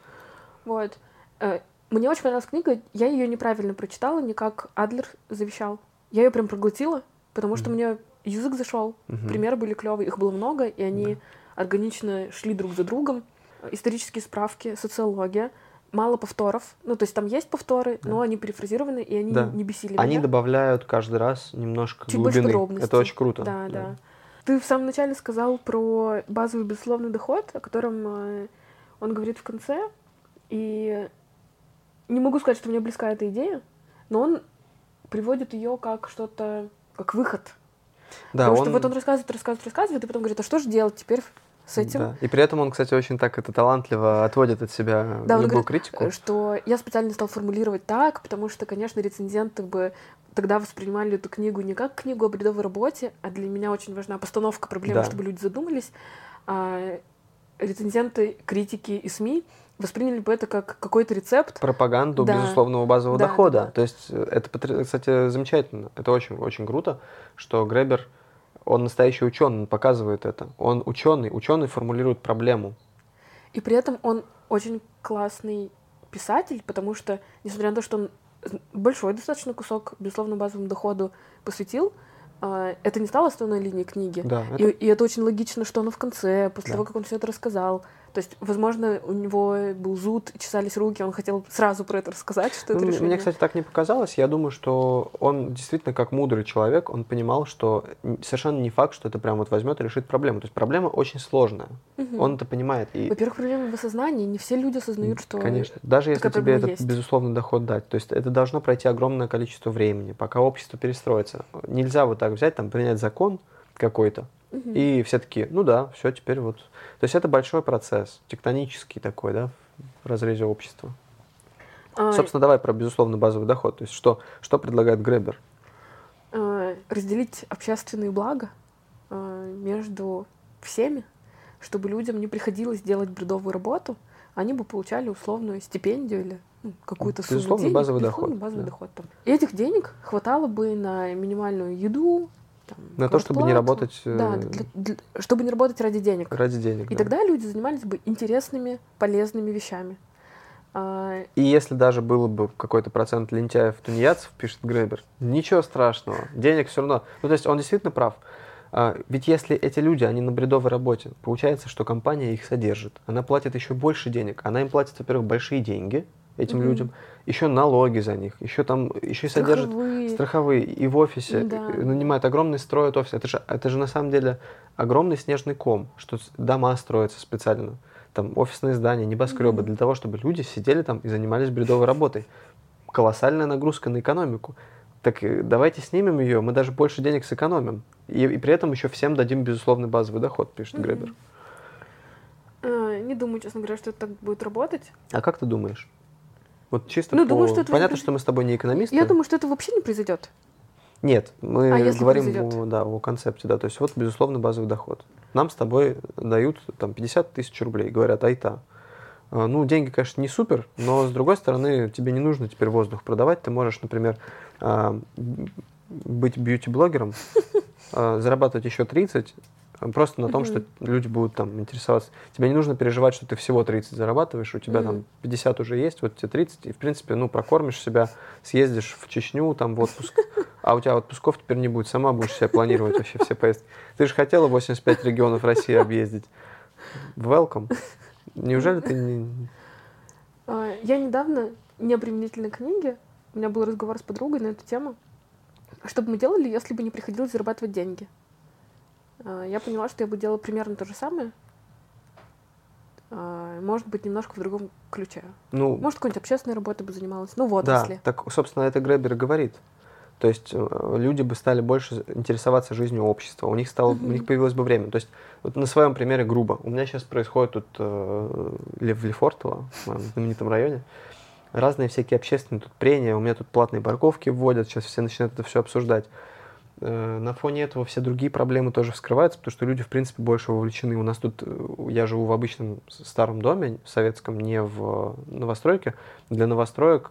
Вот. 0.65 0.99
Э, 1.41 1.61
мне 1.91 2.11
очень 2.11 2.23
понравилась 2.23 2.49
книга. 2.49 2.81
Я 2.93 3.07
ее 3.07 3.29
неправильно 3.29 3.75
прочитала, 3.75 4.21
не 4.21 4.35
как 4.35 4.71
Адлер 4.75 5.07
завещал. 5.29 5.79
Я 6.11 6.25
ее 6.25 6.31
прям 6.31 6.49
проглотила, 6.49 7.03
потому 7.33 7.57
что 7.57 7.71
mm. 7.71 7.73
мне 7.73 7.99
язык 8.27 8.55
зашел, 8.55 8.97
угу. 9.09 9.29
примеры 9.29 9.57
были 9.57 9.73
клевые, 9.73 10.09
их 10.09 10.19
было 10.19 10.31
много, 10.31 10.67
и 10.67 10.83
они 10.83 11.15
да. 11.15 11.21
органично 11.55 12.31
шли 12.33 12.53
друг 12.53 12.75
за 12.75 12.85
другом. 12.85 13.23
Исторические 13.71 14.23
справки, 14.23 14.75
социология, 14.75 15.51
мало 15.97 16.17
повторов. 16.17 16.77
Ну, 16.85 16.95
то 16.97 17.05
есть 17.05 17.15
там 17.15 17.27
есть 17.27 17.49
повторы, 17.49 17.99
да. 18.03 18.11
но 18.11 18.21
они 18.21 18.37
перефразированы, 18.37 19.03
и 19.03 19.17
они 19.17 19.33
да. 19.33 19.47
не 19.47 19.65
бесили 19.65 19.93
меня. 19.93 20.03
Они 20.03 20.19
добавляют 20.19 20.85
каждый 20.85 21.17
раз 21.17 21.51
немножко 21.53 22.11
Чуть 22.11 22.21
глубины. 22.21 22.79
Это 22.81 22.99
очень 22.99 23.17
круто. 23.17 23.43
Да, 23.43 23.67
да, 23.69 23.73
да. 23.73 23.97
Ты 24.45 24.61
в 24.61 24.65
самом 24.65 24.87
начале 24.87 25.15
сказал 25.15 25.59
про 25.59 26.23
базовый 26.29 26.67
безусловный 26.67 27.11
доход, 27.11 27.51
о 27.53 27.61
котором 27.61 28.07
э, 28.07 28.47
он 29.01 29.13
говорит 29.13 29.39
в 29.39 29.43
конце, 29.43 29.91
и 30.51 31.09
не 32.09 32.21
могу 32.21 32.39
сказать, 32.39 32.59
что 32.59 32.69
мне 32.69 32.79
близка 32.79 33.11
эта 33.11 33.29
идея, 33.29 33.61
но 34.09 34.21
он 34.21 34.43
приводит 35.11 35.53
ее 35.53 35.77
как 35.79 36.09
что-то, 36.09 36.69
как 36.95 37.15
выход 37.15 37.43
да, 38.33 38.45
Потому 38.45 38.59
он... 38.59 38.65
что 38.65 38.71
вот 38.71 38.85
он 38.85 38.93
рассказывает, 38.93 39.31
рассказывает, 39.31 39.65
рассказывает, 39.65 40.05
и 40.05 40.07
потом 40.07 40.23
говорит, 40.23 40.41
а 40.41 40.43
что 40.43 40.59
же 40.59 40.69
делать 40.69 40.97
теперь 40.97 41.23
с 41.67 41.79
этим? 41.79 42.01
Да. 42.01 42.17
И 42.21 42.29
при 42.29 42.43
этом 42.43 42.61
он, 42.61 42.71
кстати, 42.71 42.95
очень 42.95 43.19
так 43.19 43.39
это 43.39 43.53
талантливо 43.53 44.25
отводит 44.25 44.63
от 44.63 44.71
себя 44.71 45.23
да, 45.27 45.35
любую 45.35 45.63
говорит, 45.63 45.67
критику. 45.67 46.11
Что 46.11 46.57
я 46.65 46.79
специально 46.79 47.13
стал 47.13 47.29
формулировать 47.29 47.85
так, 47.85 48.23
потому 48.23 48.49
что, 48.49 48.67
конечно, 48.67 49.01
рецензенты 49.01 49.63
бы 49.63 49.93
тогда 50.35 50.59
воспринимали 50.59 51.15
эту 51.15 51.29
книгу 51.29 51.63
не 51.63 51.75
как 51.75 51.95
книгу 51.95 52.25
о 52.27 52.29
бредовой 52.29 52.63
работе, 52.63 53.13
а 53.23 53.31
для 53.31 53.49
меня 53.49 53.73
очень 53.73 53.95
важна 53.95 54.19
постановка 54.19 54.69
проблемы, 54.69 55.01
да. 55.01 55.05
чтобы 55.05 55.25
люди 55.25 55.41
задумались. 55.41 55.91
А 56.47 56.99
рецензенты, 57.59 58.37
критики 58.45 58.93
и 58.93 59.09
СМИ 59.09 59.45
восприняли 59.79 60.21
бы 60.21 60.33
это 60.33 60.47
как 60.47 60.79
какой-то 60.79 61.15
рецепт. 61.15 61.61
Пропаганду 61.61 62.25
да. 62.25 62.37
безусловного 62.37 62.87
базового 62.87 63.19
да, 63.19 63.27
дохода. 63.27 63.59
Да, 63.59 63.65
да. 63.67 63.71
То 63.73 63.81
есть 63.83 64.07
э, 64.11 64.27
это, 64.31 64.85
кстати, 64.85 65.29
замечательно. 65.29 65.91
Это 65.97 66.13
очень, 66.13 66.37
очень 66.37 66.67
круто, 66.67 67.01
что 67.35 67.65
Гребер, 67.65 68.07
он 68.67 68.83
настоящий 68.83 69.25
ученый, 69.25 69.61
он 69.61 69.67
показывает 69.67 70.27
это. 70.27 70.49
Он 70.59 70.83
ученый, 70.85 71.31
ученый 71.33 71.69
формулирует 71.69 72.19
проблему. 72.19 72.75
И 73.53 73.61
при 73.61 73.77
этом 73.77 73.99
он 74.03 74.25
очень 74.49 74.83
классный 75.01 75.71
писатель, 76.11 76.63
потому 76.67 76.95
что, 76.95 77.21
несмотря 77.45 77.71
на 77.71 77.77
то, 77.77 77.83
что 77.83 77.97
он 77.97 78.11
большой 78.73 79.15
достаточно 79.15 79.55
кусок, 79.55 79.95
безусловно, 79.99 80.37
базовому 80.37 80.69
доходу 80.69 81.13
посвятил, 81.45 81.93
а, 82.41 82.77
это 82.83 83.01
не 83.01 83.07
стало 83.07 83.29
основной 83.29 83.61
линией 83.61 83.85
книги. 83.85 84.21
Да, 84.25 84.45
это... 84.53 84.65
И, 84.65 84.71
и 84.71 84.87
это 84.87 85.05
очень 85.05 85.23
логично, 85.23 85.65
что 85.65 85.81
оно 85.81 85.91
в 85.91 85.99
конце, 85.99 86.51
после 86.51 86.73
да. 86.73 86.75
того, 86.75 86.85
как 86.85 86.97
он 86.97 87.05
все 87.05 87.17
это 87.17 87.27
рассказал. 87.27 87.85
То 88.17 88.21
есть, 88.21 88.35
возможно, 88.41 88.99
у 89.05 89.13
него 89.13 89.75
был 89.75 89.95
зуд, 89.95 90.33
чесались 90.39 90.79
руки, 90.79 91.03
он 91.03 91.13
хотел 91.13 91.45
сразу 91.51 91.85
про 91.85 91.99
это 91.99 92.13
рассказать, 92.13 92.55
что 92.55 92.73
ну, 92.73 92.79
это 92.79 92.87
решение. 92.87 93.09
Мне, 93.09 93.19
кстати, 93.19 93.37
так 93.37 93.55
не 93.55 93.61
показалось. 93.61 94.17
Я 94.17 94.27
думаю, 94.27 94.51
что 94.51 95.11
он 95.21 95.53
действительно, 95.53 95.93
как 95.93 96.13
мудрый 96.13 96.43
человек, 96.43 96.89
он 96.89 97.05
понимал, 97.05 97.45
что 97.45 97.85
совершенно 98.23 98.59
не 98.59 98.71
факт, 98.71 98.95
что 98.95 99.09
это 99.09 99.19
прям 99.19 99.37
вот 99.37 99.51
возьмет 99.51 99.83
и 99.83 99.85
решит 99.85 100.07
проблему. 100.07 100.41
То 100.41 100.47
есть 100.47 100.55
проблема 100.55 100.87
очень 100.87 101.21
сложная. 101.21 101.69
Угу. 101.99 102.19
Он 102.19 102.37
это 102.37 102.47
понимает. 102.47 102.89
И... 102.95 103.11
Во-первых, 103.11 103.37
проблема 103.37 103.71
в 103.71 103.75
осознании. 103.75 104.25
Не 104.25 104.39
все 104.39 104.57
люди 104.57 104.79
осознают, 104.79 105.21
что 105.21 105.37
Конечно. 105.37 105.77
Даже 105.83 106.09
если 106.09 106.31
тебе 106.31 106.55
этот 106.55 106.71
есть. 106.71 106.87
безусловный 106.87 107.35
доход 107.35 107.67
дать. 107.67 107.87
То 107.91 107.97
есть 107.97 108.13
это 108.13 108.31
должно 108.31 108.63
пройти 108.63 108.89
огромное 108.89 109.29
количество 109.29 109.69
времени, 109.69 110.13
пока 110.13 110.41
общество 110.41 110.79
перестроится. 110.79 111.45
Нельзя 111.69 112.07
вот 112.07 112.19
так 112.19 112.33
взять, 112.33 112.55
там, 112.55 112.71
принять 112.71 112.99
закон 112.99 113.41
какой-то, 113.75 114.25
Угу. 114.53 114.71
И 114.75 115.03
все 115.03 115.19
таки 115.19 115.47
ну 115.51 115.63
да, 115.63 115.89
все, 115.89 116.11
теперь 116.13 116.41
вот. 116.41 116.57
То 116.57 117.05
есть 117.05 117.15
это 117.15 117.29
большой 117.29 117.63
процесс, 117.63 118.21
тектонический 118.29 119.01
такой, 119.01 119.33
да, 119.33 119.51
в 120.05 120.09
разрезе 120.09 120.45
общества. 120.45 120.93
А... 121.97 122.13
Собственно, 122.13 122.41
давай 122.41 122.59
про 122.59 122.73
безусловно 122.73 123.17
базовый 123.17 123.49
доход. 123.49 123.79
То 123.79 123.85
есть 123.85 123.95
что, 123.95 124.21
что 124.41 124.59
предлагает 124.59 125.01
Гребер? 125.01 125.41
А, 126.33 126.77
разделить 126.89 127.45
общественные 127.49 128.11
блага 128.11 128.51
а, 129.11 129.47
между 129.47 130.27
всеми, 130.61 131.05
чтобы 131.61 131.89
людям 131.89 132.21
не 132.21 132.27
приходилось 132.27 132.83
делать 132.83 133.09
бредовую 133.09 133.53
работу, 133.53 133.97
они 134.35 134.53
бы 134.53 134.65
получали 134.65 135.09
условную 135.09 135.61
стипендию 135.63 136.21
или 136.21 136.41
ну, 136.63 136.73
какую-то 136.85 137.23
сумму 137.23 137.59
денег, 137.59 137.73
базовый 137.73 138.03
безусловно, 138.03 138.37
доход. 138.37 138.41
базовый 138.41 138.65
да. 138.65 138.71
доход 138.71 138.91
там. 138.95 139.07
И 139.25 139.31
этих 139.31 139.55
денег 139.55 139.95
хватало 140.03 140.47
бы 140.47 140.75
на 140.75 141.15
минимальную 141.15 141.79
еду, 141.79 142.29
там, 142.67 142.79
на 142.97 143.09
то, 143.09 143.19
чтобы 143.19 143.43
не 143.43 143.53
работать... 143.53 144.01
Да, 144.05 144.37
э, 144.37 144.39
для, 144.39 144.65
для, 144.75 144.97
чтобы 145.19 145.45
не 145.45 145.51
работать 145.51 145.81
ради 145.81 146.01
денег. 146.01 146.33
Ради 146.33 146.59
денег, 146.59 146.91
И 146.91 146.95
да. 146.95 146.99
тогда 146.99 147.25
люди 147.25 147.47
занимались 147.47 147.83
бы 147.83 148.01
интересными, 148.05 148.79
полезными 148.99 149.51
вещами. 149.51 149.97
А, 150.75 151.23
И 151.37 151.43
если 151.43 151.75
даже 151.75 152.03
было 152.03 152.27
бы 152.27 152.49
какой-то 152.49 152.91
процент 152.91 153.33
лентяев, 153.33 153.77
тунеядцев, 153.77 154.31
пишет 154.37 154.59
Гребер, 154.63 155.03
ничего 155.21 155.63
страшного, 155.63 156.29
денег 156.35 156.69
все 156.69 156.83
равно. 156.83 157.05
Ну, 157.23 157.29
то 157.29 157.33
есть 157.33 157.47
он 157.47 157.57
действительно 157.57 157.91
прав. 157.91 158.15
А, 158.73 158.97
Ведь 159.09 159.29
если 159.29 159.57
эти 159.57 159.79
люди, 159.79 160.05
они 160.05 160.21
на 160.21 160.33
бредовой 160.33 160.71
работе, 160.71 161.13
получается, 161.23 161.69
что 161.69 161.85
компания 161.85 162.35
их 162.35 162.45
содержит. 162.45 163.01
Она 163.07 163.23
платит 163.23 163.55
еще 163.55 163.75
больше 163.75 164.11
денег. 164.11 164.41
Она 164.45 164.61
им 164.61 164.69
платит, 164.69 164.99
во-первых, 164.99 165.27
большие 165.27 165.63
деньги 165.63 166.07
этим 166.37 166.59
Мгм. 166.59 166.69
людям, 166.69 166.91
еще 167.27 167.49
налоги 167.49 167.99
за 168.01 168.15
них, 168.17 168.35
еще 168.41 168.63
там, 168.63 168.93
еще 169.03 169.27
и 169.27 169.31
содержит 169.31 169.73
страховые. 170.13 170.63
и 170.65 170.87
в 170.87 170.97
офисе 170.97 171.41
Да. 171.41 171.63
э, 171.69 171.83
нанимают 171.83 172.25
огромный 172.25 172.59
строят 172.59 172.97
офис. 172.97 173.15
Это 173.15 173.27
же, 173.29 173.43
это 173.49 173.69
же 173.69 173.79
на 173.79 173.87
самом 173.87 174.11
деле 174.11 174.39
огромный 174.77 175.17
снежный 175.17 175.55
ком, 175.55 175.89
что 175.97 176.19
дома 176.39 176.77
строятся 176.77 177.19
специально, 177.21 177.77
там 178.13 178.33
офисные 178.37 178.75
здания, 178.75 179.07
небоскребы, 179.07 179.63
Мгм. 179.63 179.67
для 179.67 179.77
того, 179.77 179.95
чтобы 179.95 180.19
люди 180.19 180.43
сидели 180.43 180.83
там 180.83 180.99
и 180.99 181.09
занимались 181.09 181.51
бредовой 181.51 181.87
работой. 181.87 182.27
Колоссальная 182.93 183.47
нагрузка 183.47 183.91
на 183.91 184.01
экономику. 184.01 184.55
Так 185.03 185.23
э, 185.23 185.43
давайте 185.43 185.81
снимем 185.83 186.19
ее, 186.21 186.41
мы 186.41 186.53
даже 186.53 186.73
больше 186.73 187.03
денег 187.03 187.25
сэкономим. 187.25 187.83
И, 188.09 188.25
и 188.25 188.39
при 188.39 188.53
этом 188.55 188.73
еще 188.73 188.89
всем 188.89 189.15
дадим 189.17 189.43
безусловный 189.43 189.89
базовый 189.89 190.21
доход, 190.21 190.53
пишет 190.55 190.75
Мгм. 190.75 190.83
Гребер. 190.83 191.15
А, 192.63 192.99
Не 193.01 193.15
думаю, 193.15 193.41
честно 193.41 193.61
говоря, 193.61 193.77
что 193.77 193.91
это 193.91 194.01
так 194.01 194.11
будет 194.21 194.43
работать. 194.43 194.93
А 195.13 195.21
как 195.21 195.39
ты 195.39 195.47
думаешь? 195.47 195.89
Вот 196.71 196.89
чисто 196.89 197.17
Ну, 197.17 197.23
по... 197.23 197.29
думаю, 197.29 197.49
что 197.49 197.61
это 197.61 197.73
Понятно, 197.73 197.97
что 197.97 198.13
мы 198.13 198.19
с 198.19 198.25
тобой 198.25 198.45
не 198.45 198.57
экономисты. 198.57 198.97
Я 198.97 199.05
думаю, 199.05 199.25
что 199.25 199.37
это 199.37 199.47
вообще 199.47 199.73
не 199.73 199.81
произойдет. 199.81 200.31
Нет, 201.03 201.33
мы 201.41 201.71
А 201.71 201.93
говорим 201.93 202.25
произойдет? 202.25 202.55
о, 202.55 202.65
да, 202.67 202.83
о 202.83 202.99
концепте, 202.99 203.47
да, 203.47 203.59
то 203.59 203.67
есть 203.67 203.79
вот, 203.81 203.93
безусловно, 203.97 204.39
базовый 204.39 204.69
доход. 204.69 205.05
Нам 205.35 205.51
с 205.51 205.55
тобой 205.55 205.99
дают 206.17 206.59
там 206.79 206.95
50 206.95 207.33
тысяч 207.33 207.61
рублей, 207.61 207.91
говорят, 207.91 208.25
айта. 208.25 208.61
А, 209.31 209.47
Ну, 209.47 209.65
деньги, 209.65 209.91
конечно, 209.91 210.21
не 210.21 210.29
супер, 210.29 210.67
но, 210.77 211.07
с 211.07 211.11
другой 211.13 211.37
стороны, 211.37 211.91
тебе 211.91 212.13
не 212.13 212.21
нужно 212.21 212.49
теперь 212.49 212.71
воздух 212.71 213.03
продавать. 213.03 213.43
Ты 213.43 213.51
можешь, 213.51 213.81
например, 213.83 214.17
а, 214.61 214.99
быть 215.89 216.39
бьюти-блогером, 216.39 217.13
а, 217.93 218.19
зарабатывать 218.21 218.65
еще 218.65 218.85
30, 218.85 219.35
а, 219.37 219.41
просто 219.79 220.21
на 220.21 220.29
том, 220.29 220.45
что 220.45 220.59
Мгм. 220.61 220.67
люди 220.81 221.09
будут 221.09 221.35
там 221.35 221.59
интересоваться. 221.61 222.11
Тебе 222.33 222.49
не 222.49 222.55
нужно 222.55 222.77
переживать, 222.77 223.15
что 223.15 223.27
ты 223.27 223.37
всего 223.37 223.65
30 223.65 223.97
зарабатываешь, 223.97 224.55
у 224.55 224.59
тебя 224.59 224.81
Мгм. 224.81 224.89
там 224.89 225.05
50 225.23 225.61
уже 225.61 225.77
есть, 225.77 226.03
вот 226.03 226.17
тебе 226.17 226.29
30, 226.29 226.67
и, 226.67 226.73
в 226.73 226.77
принципе, 226.77 227.15
ну, 227.15 227.29
прокормишь 227.29 227.81
себя, 227.81 228.09
съездишь 228.43 228.97
в 228.99 229.09
Чечню, 229.09 229.55
там, 229.55 229.75
в 229.75 229.81
отпуск, 229.81 230.15
а 230.63 230.75
у 230.75 230.81
тебя 230.81 230.97
отпусков 230.97 231.39
теперь 231.39 231.59
не 231.59 231.69
будет, 231.69 231.89
сама 231.89 232.13
будешь 232.13 232.33
себе 232.35 232.49
планировать 232.49 232.97
вообще 232.97 233.19
все 233.19 233.35
поездки. 233.35 233.67
Ты 233.97 234.07
же 234.07 234.15
хотела 234.15 234.47
85 234.49 235.05
регионов 235.05 235.45
России 235.45 235.75
объездить. 235.75 236.25
Welcome. 237.17 237.75
Неужели 238.35 238.81
ты 238.81 238.95
не... 238.95 239.49
А, 240.47 240.75
Я 240.83 240.99
недавно, 240.99 241.51
необременительной 241.79 242.51
книге, 242.51 242.97
у 243.35 243.39
меня 243.39 243.49
был 243.49 243.65
разговор 243.65 243.99
с 243.99 244.03
подругой 244.03 244.41
на 244.41 244.49
эту 244.49 244.65
тему, 244.65 244.95
что 245.85 246.03
бы 246.03 246.11
мы 246.13 246.19
делали, 246.19 246.49
если 246.49 246.75
бы 246.75 246.83
не 246.83 246.91
приходилось 246.91 247.33
зарабатывать 247.33 247.73
деньги. 247.73 248.09
А, 249.27 249.45
Я 249.45 249.61
поняла, 249.61 249.89
что 249.89 250.05
я 250.05 250.07
бы 250.09 250.17
делала 250.17 250.39
примерно 250.39 250.77
то 250.77 250.85
же 250.85 250.95
самое, 250.95 251.33
а, 253.11 253.61
может 253.61 253.87
быть, 253.89 254.05
немножко 254.05 254.33
в 254.35 254.39
другом 254.39 254.71
ключе. 254.91 255.23
Ну, 255.53 255.77
Может, 255.77 255.99
какой-нибудь 255.99 256.23
общественной 256.23 256.55
работой 256.55 256.85
бы 256.85 256.93
занималась, 256.93 257.37
ну, 257.37 257.47
в 257.47 257.51
да, 257.63 257.83
отрасли. 257.83 258.01
так, 258.05 258.23
собственно, 258.33 258.65
это 258.65 258.81
Гребер 258.81 259.15
говорит. 259.15 259.55
То 260.19 260.29
есть 260.29 260.49
э, 260.55 260.97
люди 260.97 261.21
бы 261.21 261.35
стали 261.35 261.61
больше 261.61 262.03
интересоваться 262.09 262.73
жизнью 262.73 263.05
общества, 263.05 263.49
у 263.49 263.55
них, 263.55 263.69
стало, 263.69 263.91
у 263.91 263.95
Мгм. 263.97 264.13
них 264.13 264.25
появилось 264.25 264.55
бы 264.55 264.63
время. 264.63 264.91
То 264.91 264.97
есть 264.97 265.09
вот 265.43 265.57
на 265.57 265.67
своем 265.67 265.95
примере 265.95 266.25
грубо. 266.25 266.59
У 266.63 266.71
меня 266.71 266.87
сейчас 266.87 267.03
происходит 267.03 267.51
тут 267.53 267.67
э, 267.79 268.51
в 268.81 269.05
Лефортово, 269.05 269.65
в 269.85 269.87
моем 269.89 270.01
знаменитом 270.15 270.49
районе, 270.49 270.81
разные 271.53 271.89
всякие 271.89 272.17
общественные 272.17 272.63
тут 272.63 272.73
прения, 272.73 273.15
у 273.15 273.21
меня 273.21 273.35
тут 273.35 273.47
платные 273.49 273.83
парковки 273.83 274.31
вводят, 274.31 274.69
сейчас 274.69 274.85
все 274.87 275.03
начинают 275.03 275.35
это 275.35 275.43
все 275.43 275.61
обсуждать. 275.61 276.07
Э, 276.81 277.19
На 277.19 277.33
фоне 277.33 277.63
этого 277.63 277.85
все 277.85 278.01
другие 278.01 278.31
проблемы 278.31 278.71
тоже 278.73 278.93
вскрываются, 278.93 279.39
потому 279.39 279.53
что 279.53 279.65
люди, 279.65 279.83
в 279.83 279.89
принципе, 279.89 280.23
больше 280.23 280.53
вовлечены. 280.53 280.97
У 280.97 281.03
нас 281.03 281.17
тут, 281.19 281.43
э, 281.45 281.67
я 281.89 282.07
живу 282.07 282.27
в 282.27 282.33
обычном 282.33 282.81
старом 282.89 283.41
доме, 283.41 283.79
советском, 283.85 284.39
не 284.39 284.61
в 284.63 285.15
э, 285.29 285.35
новостройке. 285.39 285.95
Для 286.31 286.47
новостроек 286.47 287.11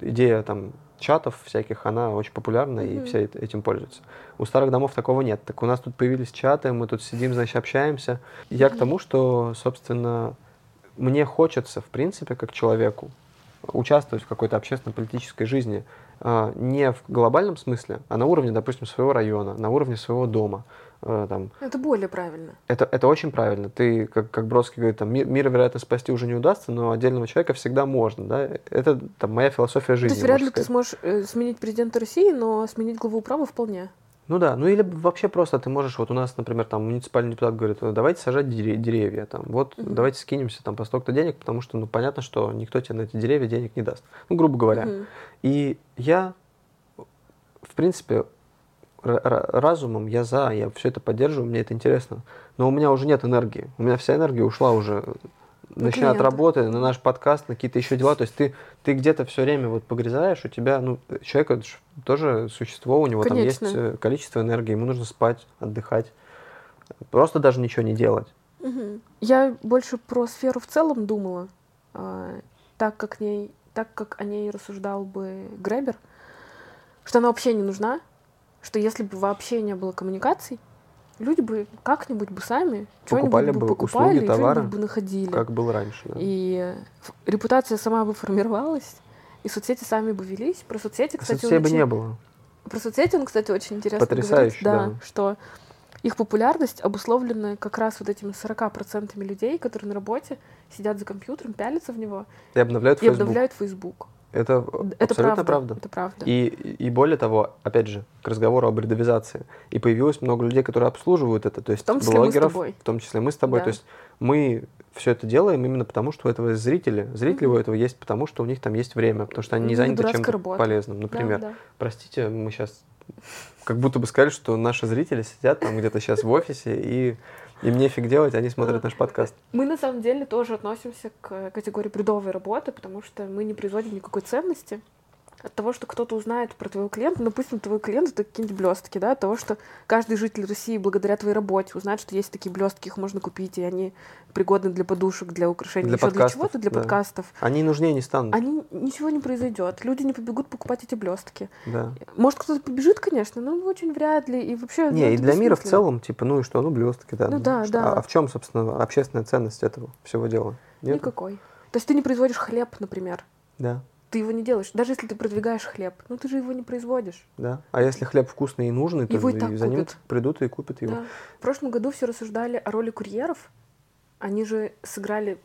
идея 0.00 0.42
там 0.42 0.72
чатов 0.98 1.40
всяких, 1.44 1.86
она 1.86 2.10
очень 2.10 2.32
популярна, 2.32 2.80
и 2.80 2.96
Мгм. 2.98 3.06
все 3.06 3.24
эт- 3.24 3.38
этим 3.38 3.62
пользуются. 3.62 4.02
У 4.38 4.44
старых 4.44 4.70
домов 4.70 4.92
такого 4.94 5.22
нет. 5.22 5.40
Так 5.44 5.62
у 5.62 5.66
нас 5.66 5.80
тут 5.80 5.94
появились 5.94 6.30
чаты, 6.30 6.72
мы 6.72 6.86
тут 6.86 7.02
сидим, 7.02 7.32
значит, 7.34 7.56
общаемся. 7.56 8.20
Я 8.50 8.68
к 8.68 8.72
Мгм. 8.72 8.78
тому, 8.78 8.98
что, 8.98 9.54
собственно, 9.54 10.34
мне 10.96 11.24
хочется, 11.24 11.80
в 11.80 11.86
принципе, 11.86 12.34
как 12.36 12.52
человеку, 12.52 13.10
участвовать 13.72 14.24
в 14.24 14.26
какой-то 14.28 14.56
общественно-политической 14.56 15.44
жизни 15.46 15.84
не 16.54 16.92
в 16.92 17.02
глобальном 17.08 17.56
смысле, 17.56 18.00
а 18.08 18.16
на 18.16 18.26
уровне, 18.26 18.52
допустим, 18.52 18.86
своего 18.86 19.12
района, 19.12 19.54
на 19.54 19.70
уровне 19.70 19.96
своего 19.96 20.26
дома. 20.26 20.64
А, 21.04 21.26
там, 21.26 21.50
Это 21.60 21.78
более 21.78 22.08
правильно. 22.08 22.52
это, 22.68 22.88
это 22.90 23.08
очень 23.08 23.32
правильно. 23.32 23.68
Ты, 23.68 24.06
как, 24.06 24.30
как 24.30 24.46
Бродский 24.46 24.76
говорит, 24.80 24.98
там, 24.98 25.12
мир, 25.12 25.26
мира, 25.26 25.48
вероятно, 25.50 25.80
спасти 25.80 26.12
уже 26.12 26.28
не 26.28 26.34
удастся, 26.34 26.70
но 26.70 26.92
отдельного 26.92 27.26
человека 27.26 27.54
всегда 27.54 27.86
можно. 27.86 28.24
Да? 28.26 28.48
Это 28.70 29.00
там, 29.18 29.32
моя 29.32 29.50
философия 29.50 29.86
То 29.88 29.96
жизни. 29.96 30.14
есть 30.14 30.22
вряд 30.22 30.38
ли 30.40 30.46
ты 30.46 30.62
сказать. 30.62 30.66
сможешь 30.68 30.94
э, 31.02 31.22
сменить 31.24 31.58
президента 31.58 31.98
России, 31.98 32.30
но 32.30 32.64
сменить 32.68 32.98
главу 32.98 33.18
управы 33.18 33.46
вполне. 33.46 33.90
Ну 34.28 34.38
да, 34.38 34.56
ну 34.56 34.68
или 34.68 34.82
вообще 34.82 35.28
просто 35.28 35.58
ты 35.58 35.68
можешь, 35.68 35.98
вот 35.98 36.10
у 36.10 36.14
нас, 36.14 36.36
например, 36.36 36.64
там 36.64 36.84
муниципальный 36.84 37.32
депутат 37.32 37.56
говорит, 37.56 37.78
«Э, 37.82 37.92
давайте 37.92 38.20
сажать 38.20 38.46
дере- 38.48 38.76
деревья, 38.76 39.26
там, 39.26 39.42
вот 39.46 39.76
Мгм. 39.76 39.94
давайте 39.94 40.18
скинемся 40.20 40.62
там 40.62 40.76
по 40.76 40.84
столько-то 40.84 41.12
денег, 41.12 41.36
потому 41.36 41.60
что, 41.60 41.76
ну, 41.76 41.86
понятно, 41.86 42.22
что 42.22 42.52
никто 42.52 42.80
тебе 42.80 42.96
на 42.96 43.02
эти 43.02 43.16
деревья 43.16 43.48
денег 43.48 43.74
не 43.74 43.82
даст. 43.82 44.04
Ну, 44.28 44.36
грубо 44.36 44.56
говоря. 44.56 44.86
Мгм. 44.86 45.06
И 45.42 45.76
я, 45.96 46.34
в 47.62 47.74
принципе, 47.74 48.24
ра- 49.02 49.22
ра- 49.22 49.50
разумом 49.60 50.06
я 50.06 50.22
за, 50.24 50.50
я 50.50 50.70
все 50.70 50.88
это 50.88 51.00
поддерживаю, 51.00 51.48
мне 51.50 51.60
это 51.60 51.74
интересно. 51.74 52.18
Но 52.58 52.68
у 52.68 52.70
меня 52.70 52.92
уже 52.92 53.06
нет 53.06 53.24
энергии. 53.24 53.70
У 53.76 53.82
меня 53.82 53.96
вся 53.96 54.14
энергия 54.14 54.44
ушла 54.44 54.70
уже, 54.70 55.04
начиная 55.74 56.10
от 56.10 56.16
клиента. 56.16 56.22
работы, 56.22 56.68
на 56.68 56.80
наш 56.80 56.98
подкаст, 56.98 57.48
на 57.48 57.54
какие-то 57.54 57.78
еще 57.78 57.96
дела. 57.96 58.14
То 58.14 58.22
есть 58.22 58.34
ты, 58.34 58.54
ты 58.82 58.94
где-то 58.94 59.24
все 59.24 59.42
время 59.42 59.68
вот 59.68 59.84
погрязаешь, 59.84 60.44
у 60.44 60.48
тебя, 60.48 60.80
ну, 60.80 60.98
человек 61.22 61.64
тоже 62.04 62.48
существо, 62.48 63.00
у 63.00 63.06
него 63.06 63.22
Конечно. 63.22 63.68
там 63.68 63.68
есть 63.68 63.76
э, 63.76 63.96
количество 63.98 64.40
энергии, 64.40 64.72
ему 64.72 64.86
нужно 64.86 65.04
спать, 65.04 65.46
отдыхать. 65.60 66.12
Просто 67.10 67.38
даже 67.38 67.60
ничего 67.60 67.82
не 67.82 67.94
делать. 67.94 68.26
Мгм. 68.60 69.00
Я 69.20 69.56
больше 69.62 69.98
про 69.98 70.26
сферу 70.26 70.60
в 70.60 70.66
целом 70.66 71.06
думала, 71.06 71.48
а, 71.94 72.40
так 72.78 72.96
как, 72.96 73.20
ней, 73.20 73.50
так 73.74 73.88
как 73.94 74.20
о 74.20 74.24
ней 74.24 74.50
рассуждал 74.50 75.04
бы 75.04 75.48
Гребер, 75.58 75.96
что 77.04 77.18
она 77.18 77.28
вообще 77.28 77.54
не 77.54 77.62
нужна, 77.62 78.00
что 78.60 78.78
если 78.78 79.02
бы 79.02 79.18
вообще 79.18 79.62
не 79.62 79.74
было 79.74 79.92
коммуникаций, 79.92 80.58
люди 81.18 81.40
бы 81.40 81.66
как-нибудь 81.82 82.30
бы 82.30 82.40
сами 82.40 82.86
Покупали 83.08 83.46
что-нибудь 83.46 83.54
бы 83.54 83.60
бы 83.60 83.66
покупали, 83.68 84.08
услуги, 84.18 84.24
и 84.24 84.26
товары, 84.26 84.54
что-нибудь 84.60 84.74
бы 84.76 84.80
находили. 84.82 85.30
Как 85.30 85.50
было 85.50 85.72
раньше. 85.72 86.00
да. 86.04 86.14
И 86.18 86.74
репутация 87.26 87.78
сама 87.78 88.04
бы 88.04 88.14
формировалась, 88.14 88.96
и 89.44 89.48
соцсети 89.48 89.84
сами 89.84 90.12
бы 90.12 90.24
велись. 90.24 90.64
Про 90.68 90.78
соцсети, 90.78 91.16
кстати, 91.16 91.40
Соцсетей 91.40 91.58
бы 91.58 91.66
очень- 91.66 91.76
не 91.76 91.86
было. 91.86 92.16
Про 92.64 92.78
соцсети 92.78 93.16
он, 93.16 93.24
кстати, 93.26 93.50
очень 93.50 93.76
интересно 93.76 94.06
Потрясающе, 94.06 94.64
говорит, 94.64 94.94
да. 94.94 95.04
что 95.04 95.36
их 96.04 96.16
популярность 96.16 96.80
обусловлена 96.80 97.56
как 97.56 97.78
раз 97.78 97.96
вот 98.00 98.08
этими 98.08 98.32
40% 98.32 99.22
людей, 99.24 99.58
которые 99.58 99.88
на 99.88 99.94
работе 99.94 100.38
сидят 100.76 100.98
за 100.98 101.04
компьютером, 101.04 101.52
пялятся 101.52 101.92
в 101.92 101.98
него 101.98 102.24
И 102.54 102.60
обновляют 102.60 102.98
и 103.00 103.06
Facebook. 103.06 103.20
обновляют 103.20 103.52
Facebook. 103.52 104.06
Это, 104.32 104.64
Это 104.98 105.04
абсолютно 105.04 105.44
правда. 105.44 105.44
правда. 105.44 105.74
Это 105.74 105.88
правда. 105.88 106.24
И, 106.24 106.46
и 106.78 106.90
более 106.90 107.16
того, 107.18 107.54
опять 107.62 107.86
же, 107.86 108.02
к 108.22 108.28
разговору 108.28 108.66
об 108.66 108.74
бредовизации. 108.74 109.44
И 109.70 109.78
появилось 109.78 110.22
много 110.22 110.44
людей, 110.46 110.62
которые 110.62 110.88
обслуживают 110.88 111.44
это. 111.46 111.60
То 111.60 111.72
есть 111.72 111.84
В 111.84 111.86
том 111.86 112.00
числе 112.00 112.12
мы 112.18 112.18
с 112.18 112.28
блогеров, 112.34 112.52
тобой. 112.52 112.74
в 112.78 112.82
том 112.82 112.98
числе 112.98 113.20
мы 113.20 113.30
с 113.30 113.36
тобой. 113.36 113.60
Да. 113.60 113.64
То 113.64 113.68
есть 113.68 113.84
мы 114.20 114.64
все 114.94 115.10
это 115.10 115.26
делаем 115.26 115.64
именно 115.64 115.84
потому, 115.84 116.12
что 116.12 116.28
у 116.28 116.30
этого 116.30 116.50
есть 116.50 116.62
зрители. 116.62 117.08
Зрители 117.14 117.46
у 117.46 117.50
Мгм. 117.52 117.60
этого 117.60 117.74
есть 117.74 117.98
потому, 117.98 118.26
что 118.26 118.42
у 118.42 118.46
них 118.46 118.60
там 118.60 118.74
есть 118.74 118.94
время, 118.94 119.26
потому 119.26 119.42
что 119.42 119.56
они 119.56 119.66
не 119.66 119.74
заняты 119.76 120.02
чем-то 120.10 120.32
работа. 120.32 120.58
полезным. 120.58 120.96
Да, 120.98 121.02
Например, 121.02 121.38
да. 121.38 121.54
простите, 121.78 122.28
мы 122.28 122.50
сейчас 122.50 122.82
как 123.64 123.78
будто 123.78 123.98
бы 123.98 124.06
сказали, 124.06 124.30
что 124.30 124.56
наши 124.56 124.86
зрители 124.86 125.22
сидят 125.22 125.60
там 125.60 125.76
где-то 125.78 126.00
сейчас 126.00 126.22
в 126.24 126.30
офисе, 126.30 126.74
и 126.82 127.16
им 127.62 127.76
нефиг 127.78 128.08
делать, 128.08 128.34
они 128.34 128.50
смотрят 128.50 128.82
наш 128.82 128.94
подкаст. 128.96 129.34
Мы 129.52 129.66
на 129.66 129.76
самом 129.76 130.02
деле 130.02 130.26
тоже 130.26 130.54
относимся 130.54 131.10
к 131.20 131.50
категории 131.50 131.88
бредовой 131.88 132.32
работы, 132.32 132.72
потому 132.72 133.02
что 133.02 133.24
мы 133.24 133.44
не 133.44 133.54
производим 133.54 133.94
никакой 133.94 134.22
ценности 134.22 134.80
от 135.42 135.54
того, 135.54 135.72
что 135.72 135.86
кто-то 135.86 136.16
узнает 136.16 136.54
про 136.54 136.68
твоего 136.68 136.88
клиента, 136.88 137.18
ну, 137.20 137.26
допустим, 137.26 137.58
твой 137.58 137.80
клиент 137.80 138.10
это 138.10 138.24
какие-нибудь 138.24 138.56
блестки, 138.56 138.98
да, 138.98 139.12
от 139.12 139.20
того, 139.20 139.36
что 139.36 139.58
каждый 139.86 140.16
житель 140.16 140.46
России 140.46 140.78
благодаря 140.78 141.16
твоей 141.16 141.34
работе 141.34 141.72
узнает, 141.74 142.00
что 142.00 142.14
есть 142.14 142.30
такие 142.30 142.50
блестки, 142.52 142.88
их 142.88 142.96
можно 142.96 143.20
купить, 143.20 143.58
и 143.58 143.62
они 143.62 143.92
пригодны 144.32 144.70
для 144.70 144.84
подушек, 144.84 145.32
для 145.32 145.50
украшений, 145.50 145.88
Для 145.88 145.96
еще 145.96 146.10
для 146.10 146.28
чего-то, 146.28 146.58
для 146.58 146.70
да. 146.70 146.80
подкастов. 146.80 147.26
Они 147.40 147.62
нужнее 147.62 147.92
не 147.92 148.00
станут. 148.00 148.34
Они 148.34 148.64
ничего 148.70 149.10
не 149.10 149.20
произойдет, 149.20 149.84
люди 149.84 150.02
не 150.02 150.12
побегут 150.12 150.46
покупать 150.48 150.84
эти 150.84 150.94
блестки. 150.94 151.50
Да. 151.66 151.92
Может, 152.16 152.38
кто-то 152.38 152.62
побежит, 152.62 153.00
конечно, 153.00 153.42
но 153.42 153.56
очень 153.66 153.92
вряд 153.92 154.28
ли, 154.28 154.40
и 154.40 154.54
вообще. 154.54 154.90
ну, 154.90 154.96
Не, 154.96 155.10
и 155.10 155.14
это 155.14 155.22
для 155.24 155.34
мира 155.34 155.56
в 155.56 155.62
целом, 155.62 156.00
типа, 156.00 156.24
ну 156.24 156.40
и 156.40 156.42
что, 156.42 156.62
ну 156.62 156.70
блестки, 156.70 157.14
да. 157.14 157.28
Ну 157.28 157.38
да, 157.38 157.64
что- 157.64 157.72
да. 157.72 157.92
А, 157.92 157.98
а 157.98 158.02
в 158.02 158.06
чем, 158.06 158.28
собственно, 158.28 158.82
общественная 158.82 159.24
ценность 159.24 159.62
этого 159.62 159.90
всего 160.02 160.26
дела? 160.26 160.56
Нет? 160.82 160.96
Никакой. 160.96 161.34
То 161.70 161.76
есть 161.76 161.86
ты 161.86 161.94
не 161.94 162.02
производишь 162.02 162.36
хлеб, 162.36 162.68
например. 162.80 163.24
Да. 163.58 163.82
Ты 164.12 164.18
его 164.18 164.30
не 164.30 164.42
делаешь. 164.44 164.70
Даже 164.74 164.92
если 164.92 165.06
ты 165.06 165.14
продвигаешь 165.16 165.64
хлеб, 165.64 165.94
ну 166.10 166.18
ты 166.18 166.28
же 166.28 166.36
его 166.36 166.52
не 166.52 166.62
производишь. 166.62 167.26
Да. 167.38 167.62
А 167.72 167.80
если 167.80 168.04
хлеб 168.04 168.28
вкусный 168.28 168.68
и 168.68 168.70
нужный, 168.70 169.06
то 169.06 169.14
Его 169.14 169.30
и 169.30 169.38
так 169.38 169.56
за 169.56 169.66
ним 169.66 169.80
купят. 169.80 169.96
придут 170.06 170.42
и 170.42 170.48
купят 170.48 170.82
его. 170.82 170.96
Да. 170.96 171.04
В 171.38 171.40
прошлом 171.40 171.70
году 171.70 171.90
все 171.90 172.04
рассуждали 172.04 172.58
о 172.62 172.70
роли 172.70 172.90
курьеров. 172.90 173.50
Они 174.18 174.44
же 174.44 174.72
сыграли 174.82 175.38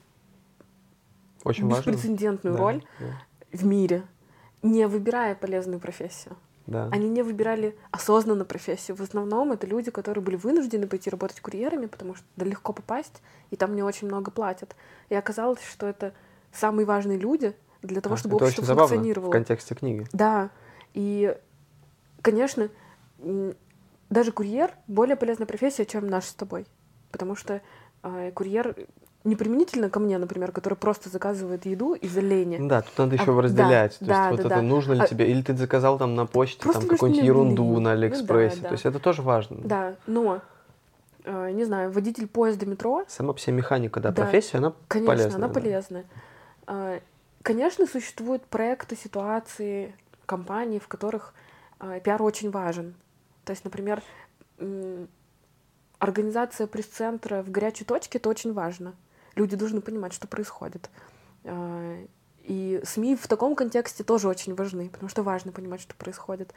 Очень 1.46 1.70
важно. 1.70 1.92
беспрецедентную 1.92 2.58
Да, 2.58 2.62
роль 2.62 2.84
да, 3.00 3.06
в 3.54 3.66
мире, 3.66 4.04
не 4.62 4.86
выбирая 4.86 5.34
полезную 5.34 5.80
профессию. 5.80 6.36
Да. 6.66 6.90
Они 6.92 7.08
не 7.08 7.24
выбирали 7.24 7.74
осознанно 7.92 8.44
профессию. 8.44 8.98
В 8.98 9.02
основном 9.02 9.54
это 9.54 9.66
люди, 9.66 9.92
которые 9.92 10.22
были 10.22 10.36
вынуждены 10.36 10.88
пойти 10.88 11.10
работать 11.10 11.40
курьерами, 11.40 11.86
потому 11.86 12.16
что 12.16 12.26
да, 12.36 12.46
легко 12.46 12.74
попасть, 12.74 13.22
и 13.50 13.56
там 13.56 13.78
не 13.78 13.82
очень 13.82 14.08
много 14.08 14.30
платят. 14.30 14.76
И 15.08 15.16
оказалось, 15.16 15.62
что 15.64 15.88
это 15.88 16.14
самые 16.52 16.86
важные 16.86 17.18
люди 17.18 17.56
для 17.82 18.02
того, 18.02 18.16
А, 18.16 18.18
чтобы 18.18 18.36
это 18.36 18.46
общество 18.46 18.62
очень 18.62 18.68
забавно 18.68 18.88
функционировало. 18.90 19.30
в 19.30 19.32
контексте 19.32 19.76
книги. 19.76 20.06
Да. 20.14 20.50
И, 20.94 21.36
конечно, 22.22 22.70
даже 24.10 24.32
курьер 24.32 24.72
более 24.88 25.16
полезная 25.16 25.48
профессия, 25.48 25.86
чем 25.86 26.08
наш 26.08 26.26
с 26.26 26.34
тобой. 26.34 26.66
Потому 27.12 27.36
что 27.36 27.62
э, 28.04 28.32
курьер 28.32 28.76
не 29.24 29.36
применительно 29.36 29.90
ко 29.90 30.00
мне, 30.00 30.18
например, 30.18 30.52
который 30.52 30.76
просто 30.76 31.10
заказывает 31.10 31.66
еду 31.66 31.94
из-за 31.94 32.22
лени. 32.22 32.58
Да, 32.68 32.82
тут 32.82 32.98
надо 32.98 33.16
А, 33.18 33.22
еще 33.22 33.36
да, 33.36 33.42
разделять. 33.42 34.00
То 34.00 34.06
да, 34.06 34.14
есть 34.30 34.32
вот 34.32 34.38
да, 34.38 34.46
это 34.48 34.56
да. 34.56 34.62
нужно 34.62 34.94
ли 34.94 35.02
А- 35.02 35.08
тебе, 35.08 35.30
или 35.30 35.42
ты 35.42 35.56
заказал 35.56 35.98
там 35.98 36.16
на 36.16 36.26
почте 36.26 36.62
Просто 36.64 36.82
там 36.82 36.90
какую-нибудь 36.90 37.26
ерунду 37.26 37.64
лень. 37.64 37.72
на 37.74 37.78
Ну 37.80 37.84
да, 37.84 37.92
Алиэкспрессе. 37.92 38.62
да. 38.62 38.68
То 38.70 38.74
есть 38.74 38.86
это 38.86 39.00
тоже 39.00 39.22
важно. 39.22 39.58
Да, 39.64 39.96
но, 40.06 40.40
э, 41.26 41.52
не 41.52 41.66
знаю, 41.66 41.92
водитель 41.92 42.28
поезда 42.28 42.66
метро, 42.66 43.04
Сама 43.10 43.34
по 43.34 43.40
себе 43.40 43.54
механика, 43.58 44.00
да, 44.00 44.12
Да. 44.12 44.22
профессия, 44.24 44.60
она 44.60 44.74
конечно, 44.88 45.14
полезная. 45.14 45.36
она 45.36 45.48
да. 45.48 45.54
полезная. 45.54 46.06
Конечно, 47.44 47.86
существуют 47.88 48.46
проекты, 48.46 48.96
ситуации, 48.96 49.96
компании, 50.26 50.80
в 50.80 50.88
которых 50.88 51.34
а, 51.80 52.00
пиар 52.00 52.22
очень 52.22 52.52
важен. 52.52 52.96
То 53.46 53.52
есть, 53.52 53.64
например, 53.64 54.04
организация 56.00 56.68
пресс-центра 56.68 57.42
в 57.44 57.52
горячей 57.52 57.86
точке— 57.86 58.18
это 58.20 58.30
очень 58.30 58.54
важно. 58.54 58.96
Люди 59.36 59.56
должны 59.56 59.82
понимать, 59.82 60.14
что 60.14 60.28
происходит. 60.28 60.90
А, 61.46 62.04
И 62.44 62.82
СМИ 62.84 63.16
в 63.16 63.28
таком 63.28 63.56
контексте 63.56 64.04
тоже 64.04 64.28
очень 64.28 64.56
важны, 64.56 64.90
потому 64.90 65.10
что 65.10 65.24
важно 65.24 65.52
понимать, 65.52 65.82
что 65.82 65.96
происходит. 65.96 66.54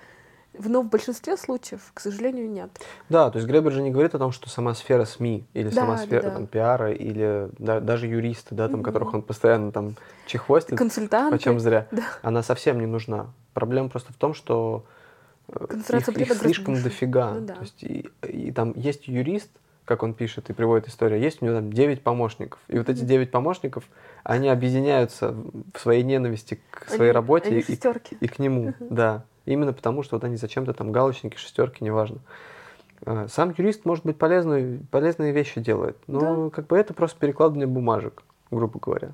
Но 0.59 0.83
в 0.83 0.89
большинстве 0.89 1.37
случаев, 1.37 1.81
к 1.95 2.01
сожалению, 2.01 2.51
нет. 2.51 2.71
Да, 3.09 3.31
то 3.31 3.39
есть 3.39 3.49
Гребер 3.49 3.73
же 3.73 3.83
не 3.83 3.91
говорит 3.91 4.15
о 4.15 4.19
том, 4.19 4.33
что 4.33 4.51
сама 4.51 4.75
сфера 4.75 5.05
СМИ 5.05 5.45
или 5.55 5.69
Да, 5.69 5.75
сама 5.75 5.99
сфера 5.99 6.23
да. 6.23 6.31
там, 6.31 6.47
пиара 6.47 6.93
или 6.93 7.49
да- 7.59 7.81
даже 7.81 8.07
юристы, 8.09 8.55
да, 8.55 8.67
там, 8.67 8.77
Мгм. 8.81 8.83
которых 8.85 9.15
он 9.15 9.23
постоянно 9.23 9.71
там 9.73 9.95
чехвостит, 10.27 10.77
Консультанты. 10.77 11.37
почем 11.37 11.61
зря, 11.61 11.87
Да. 11.93 12.03
она 12.23 12.43
совсем 12.43 12.81
не 12.81 12.87
нужна. 12.87 13.27
Проблема 13.55 13.89
просто 13.89 14.13
в 14.13 14.17
том, 14.17 14.35
что 14.35 14.85
э, 15.49 15.67
Концентрация 15.67 16.15
их, 16.15 16.31
их 16.31 16.37
слишком 16.39 16.75
выше. 16.75 16.85
дофига. 16.85 17.33
Ну 17.35 17.41
да. 17.47 17.55
То 17.55 17.63
есть 17.63 17.83
и, 17.85 18.09
и 18.27 18.51
там 18.53 18.73
есть 18.77 19.07
юрист, 19.09 19.51
как 19.85 20.03
он 20.03 20.15
пишет 20.15 20.51
и 20.51 20.53
приводит 20.53 20.89
историю, 20.89 21.21
есть 21.21 21.43
у 21.43 21.47
него 21.47 21.57
там 21.57 21.73
9 21.73 22.03
помощников. 22.03 22.59
И 22.69 22.77
вот 22.79 22.89
эти 22.89 22.99
Мгм. 23.01 23.07
9 23.09 23.31
помощников, 23.31 23.85
они 24.25 24.49
объединяются 24.49 25.35
в 25.75 25.79
своей 25.81 26.03
ненависти 26.03 26.61
к 26.71 26.89
своей 26.89 27.11
Они- 27.11 27.13
работе 27.13 27.49
они 27.51 27.61
и- 27.61 27.73
и, 27.73 27.79
и 28.21 28.29
к 28.29 28.39
нему, 28.41 28.75
да. 28.81 29.25
Именно 29.47 29.73
потому, 29.73 30.03
что 30.03 30.17
вот 30.17 30.25
они 30.25 30.37
зачем-то 30.37 30.73
там 30.73 30.93
галочники, 30.93 31.37
шестерки, 31.37 31.83
неважно. 31.83 32.19
Э, 33.03 33.27
Сам 33.29 33.55
юрист, 33.57 33.85
может 33.85 34.05
быть, 34.05 34.19
полезные, 34.19 34.81
полезные 34.91 35.33
вещи 35.33 35.61
делает, 35.61 35.97
но 36.07 36.51
как 36.51 36.67
бы 36.67 36.77
это 36.77 36.95
просто 36.95 37.19
перекладывание 37.19 37.67
бумажек, 37.67 38.23
грубо 38.51 38.79
говоря. 38.79 39.13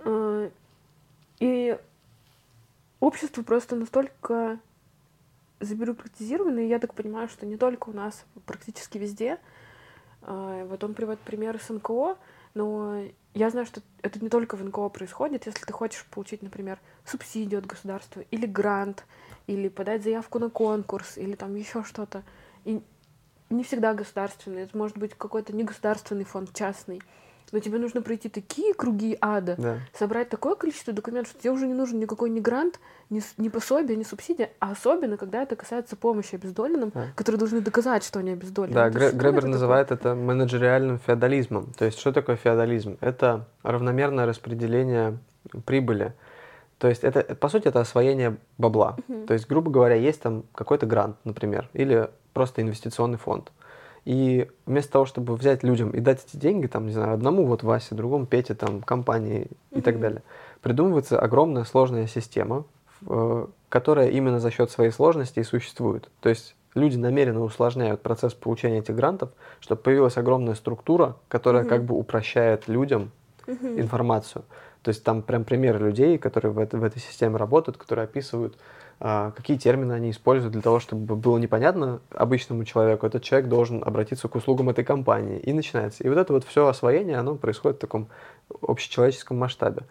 Э, 0.00 0.50
И 1.40 1.76
общество 3.00 3.42
просто 3.42 3.74
настолько 3.76 4.58
забюрократизировано, 5.60 6.60
и 6.60 6.68
я 6.68 6.78
так 6.78 6.94
понимаю, 6.94 7.28
что 7.28 7.46
не 7.46 7.56
только 7.56 7.88
у 7.90 7.92
нас, 7.92 8.24
практически 8.46 8.98
везде. 8.98 9.38
Э, 10.22 10.66
Вот 10.68 10.84
он 10.84 10.94
приводит 10.94 11.20
пример 11.20 11.60
с 11.60 11.68
НКО, 11.68 12.16
но 12.54 13.02
я 13.34 13.50
знаю, 13.50 13.66
что 13.66 13.80
это 14.02 14.22
не 14.22 14.28
только 14.28 14.56
в 14.56 14.64
НКО 14.64 14.88
происходит. 14.90 15.46
Если 15.46 15.64
ты 15.64 15.72
хочешь 15.72 16.04
получить, 16.10 16.42
например, 16.42 16.78
субсидию 17.04 17.58
от 17.58 17.66
государства 17.66 18.20
или 18.30 18.46
грант, 18.46 19.04
или 19.46 19.68
подать 19.68 20.02
заявку 20.02 20.38
на 20.38 20.50
конкурс, 20.50 21.16
или 21.16 21.34
там 21.34 21.54
еще 21.54 21.82
что-то, 21.82 22.22
и 22.64 22.82
не 23.50 23.64
всегда 23.64 23.94
государственный, 23.94 24.62
это 24.62 24.76
может 24.76 24.98
быть 24.98 25.14
какой-то 25.14 25.54
негосударственный 25.54 26.24
фонд, 26.24 26.54
частный, 26.54 27.00
но 27.50 27.58
тебе 27.58 27.78
нужно 27.78 28.02
пройти 28.02 28.28
такие 28.28 28.74
круги 28.74 29.18
ада, 29.20 29.56
Да. 29.58 29.78
собрать 29.98 30.28
такое 30.28 30.54
количество 30.54 30.92
документов, 30.92 31.32
что 31.32 31.40
тебе 31.40 31.50
уже 31.50 31.66
не 31.66 31.74
нужен 31.74 31.98
никакой 31.98 32.30
ни 32.30 32.40
грант, 32.40 32.78
ни, 33.10 33.20
ни 33.36 33.48
пособие, 33.48 33.96
ни 33.96 34.04
субсидия, 34.04 34.50
а 34.60 34.72
особенно, 34.72 35.16
когда 35.16 35.42
это 35.42 35.56
касается 35.56 35.96
помощи 35.96 36.34
обездоленным, 36.36 36.90
Да. 36.94 37.06
которые 37.16 37.38
должны 37.38 37.60
доказать, 37.60 38.04
что 38.04 38.20
они 38.20 38.30
обездолены. 38.30 38.74
Да, 38.74 38.88
Гре- 38.88 39.12
Гребер 39.12 39.38
это 39.40 39.48
называет 39.48 39.90
это 39.90 40.14
менеджериальным 40.14 40.98
феодализмом. 40.98 41.72
То 41.76 41.84
есть, 41.84 41.98
что 41.98 42.12
такое 42.12 42.36
феодализм? 42.36 42.96
Это 43.00 43.46
равномерное 43.62 44.26
распределение 44.26 45.18
прибыли. 45.66 46.12
То 46.78 46.88
есть, 46.88 47.04
это, 47.04 47.22
по 47.36 47.48
сути, 47.48 47.68
это 47.68 47.80
освоение 47.80 48.36
бабла. 48.58 48.96
Мгм. 49.08 49.26
То 49.26 49.34
есть, 49.34 49.46
грубо 49.48 49.70
говоря, 49.70 49.94
есть 49.94 50.20
там 50.20 50.44
какой-то 50.54 50.86
грант, 50.86 51.16
например, 51.24 51.68
или 51.74 52.08
просто 52.32 52.62
инвестиционный 52.62 53.18
фонд. 53.18 53.52
И 54.04 54.48
вместо 54.66 54.92
того, 54.92 55.04
чтобы 55.06 55.36
взять 55.36 55.62
людям 55.62 55.90
и 55.90 56.00
дать 56.00 56.24
эти 56.26 56.36
деньги, 56.36 56.66
там, 56.66 56.86
не 56.86 56.92
знаю, 56.92 57.14
одному 57.14 57.44
вот 57.46 57.62
Васе, 57.62 57.94
другому 57.94 58.26
Пете, 58.26 58.54
там, 58.54 58.80
компании 58.82 59.46
и 59.70 59.80
так 59.80 59.94
Мгм. 59.94 60.02
далее, 60.02 60.22
придумывается 60.60 61.18
огромная 61.20 61.64
сложная 61.64 62.06
система, 62.08 62.64
э, 63.06 63.46
которая 63.68 64.08
именно 64.10 64.40
за 64.40 64.50
счет 64.50 64.70
своей 64.70 64.90
сложности 64.90 65.38
и 65.38 65.44
существует. 65.44 66.10
То 66.20 66.28
есть 66.30 66.56
люди 66.74 66.96
намеренно 66.96 67.42
усложняют 67.42 68.02
процесс 68.02 68.34
получения 68.34 68.78
этих 68.78 68.96
грантов, 68.96 69.30
чтобы 69.60 69.82
появилась 69.82 70.16
огромная 70.16 70.54
структура, 70.54 71.16
которая 71.28 71.62
Мгм. 71.62 71.68
как 71.70 71.84
бы 71.84 71.94
упрощает 71.96 72.66
людям 72.68 73.12
Мгм. 73.46 73.78
информацию. 73.80 74.44
То 74.82 74.88
есть 74.88 75.04
там 75.04 75.22
прям 75.22 75.44
примеры 75.44 75.78
людей, 75.78 76.18
которые 76.18 76.50
в, 76.52 76.58
это- 76.58 76.76
в 76.76 76.82
этой 76.82 76.98
системе 76.98 77.36
работают, 77.36 77.76
которые 77.76 78.04
описывают, 78.04 78.58
какие 79.02 79.56
термины 79.56 79.94
они 79.94 80.12
используют 80.12 80.52
для 80.52 80.62
того, 80.62 80.78
чтобы 80.78 81.16
было 81.16 81.36
непонятно 81.36 82.00
обычному 82.10 82.64
человеку. 82.64 83.04
Этот 83.04 83.24
человек 83.24 83.48
должен 83.48 83.82
обратиться 83.84 84.28
к 84.28 84.34
услугам 84.36 84.70
этой 84.70 84.84
компании. 84.84 85.40
И 85.40 85.52
начинается. 85.52 86.04
И 86.04 86.08
вот 86.08 86.18
это 86.18 86.32
вот 86.32 86.44
все 86.44 86.68
освоение, 86.68 87.18
оно 87.18 87.34
происходит 87.34 87.78
в 87.78 87.80
таком 87.80 88.08
общечеловеческом 88.60 89.38
масштабе. 89.38 89.82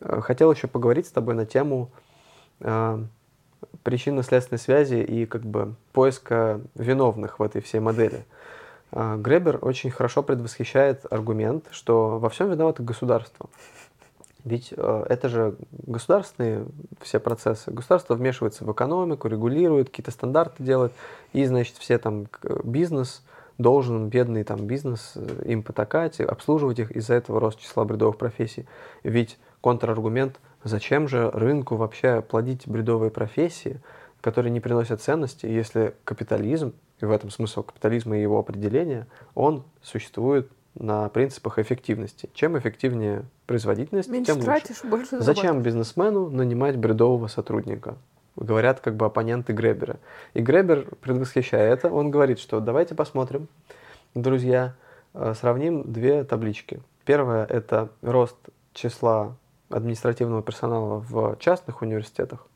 Э, 0.00 0.20
Хотел 0.20 0.52
еще 0.52 0.66
поговорить 0.66 1.06
с 1.06 1.10
тобой 1.10 1.34
на 1.34 1.46
тему 1.46 1.90
а, 2.60 3.02
причинно-следственной 3.82 4.58
связи 4.58 4.96
и 4.96 5.24
как 5.24 5.42
бы 5.42 5.74
поиска 5.92 6.60
виновных 6.74 7.38
в 7.38 7.42
этой 7.42 7.62
всей 7.62 7.80
модели. 7.80 8.24
А, 8.92 9.16
Гребер 9.16 9.58
очень 9.62 9.90
хорошо 9.90 10.22
предвосхищает 10.22 11.06
аргумент, 11.10 11.66
что 11.70 12.18
во 12.18 12.28
всем 12.28 12.50
виновато 12.50 12.82
государство. 12.82 13.48
Ведь 14.44 14.72
э, 14.76 15.04
это 15.08 15.28
же 15.28 15.56
государственные 15.72 16.66
все 17.00 17.20
процессы. 17.20 17.70
Государство 17.70 18.14
вмешивается 18.14 18.64
в 18.64 18.72
экономику, 18.72 19.28
регулирует, 19.28 19.90
какие-то 19.90 20.10
стандарты 20.10 20.62
делает, 20.62 20.92
и, 21.32 21.44
значит, 21.44 21.76
все 21.76 21.98
там 21.98 22.26
бизнес 22.64 23.22
должен, 23.58 24.08
бедный 24.08 24.44
там 24.44 24.66
бизнес, 24.66 25.12
э, 25.14 25.42
им 25.46 25.62
потакать, 25.62 26.20
обслуживать 26.20 26.78
их, 26.78 26.90
из-за 26.90 27.14
этого 27.14 27.40
рост 27.40 27.58
числа 27.60 27.84
бредовых 27.84 28.16
профессий. 28.16 28.66
Ведь 29.02 29.38
контраргумент, 29.60 30.40
зачем 30.64 31.08
же 31.08 31.30
рынку 31.30 31.76
вообще 31.76 32.22
плодить 32.22 32.66
бредовые 32.66 33.10
профессии, 33.10 33.80
которые 34.20 34.50
не 34.50 34.60
приносят 34.60 35.02
ценности, 35.02 35.46
если 35.46 35.94
капитализм, 36.04 36.74
и 37.00 37.04
в 37.04 37.10
этом 37.10 37.30
смысл 37.30 37.62
капитализма 37.62 38.18
и 38.18 38.22
его 38.22 38.38
определения, 38.38 39.06
он 39.34 39.64
существует 39.82 40.50
на 40.74 41.08
принципах 41.08 41.58
эффективности. 41.58 42.30
Чем 42.32 42.58
эффективнее 42.58 43.24
производительность, 43.46 44.08
Меньше 44.08 44.26
тем 44.26 44.36
лучше. 44.36 44.46
тратишь, 44.46 44.84
больше 44.84 45.20
Зачем 45.20 45.62
бизнесмену 45.62 46.30
нанимать 46.30 46.76
бредового 46.76 47.26
сотрудника? 47.26 47.96
Говорят 48.36 48.80
как 48.80 48.96
бы 48.96 49.06
оппоненты 49.06 49.52
Гребера. 49.52 49.98
И 50.34 50.40
Гребер, 50.40 50.86
предвосхищая 51.00 51.72
это, 51.72 51.90
он 51.90 52.10
говорит, 52.10 52.38
что 52.38 52.60
давайте 52.60 52.94
посмотрим, 52.94 53.48
друзья, 54.14 54.74
э, 55.14 55.34
сравним 55.38 55.92
две 55.92 56.24
таблички. 56.24 56.80
Первая– 57.04 57.44
это 57.48 57.88
рост 58.02 58.36
числа 58.72 59.36
административного 59.68 60.42
персонала 60.42 61.00
в 61.00 61.36
частных 61.38 61.82
университетах, 61.82 62.46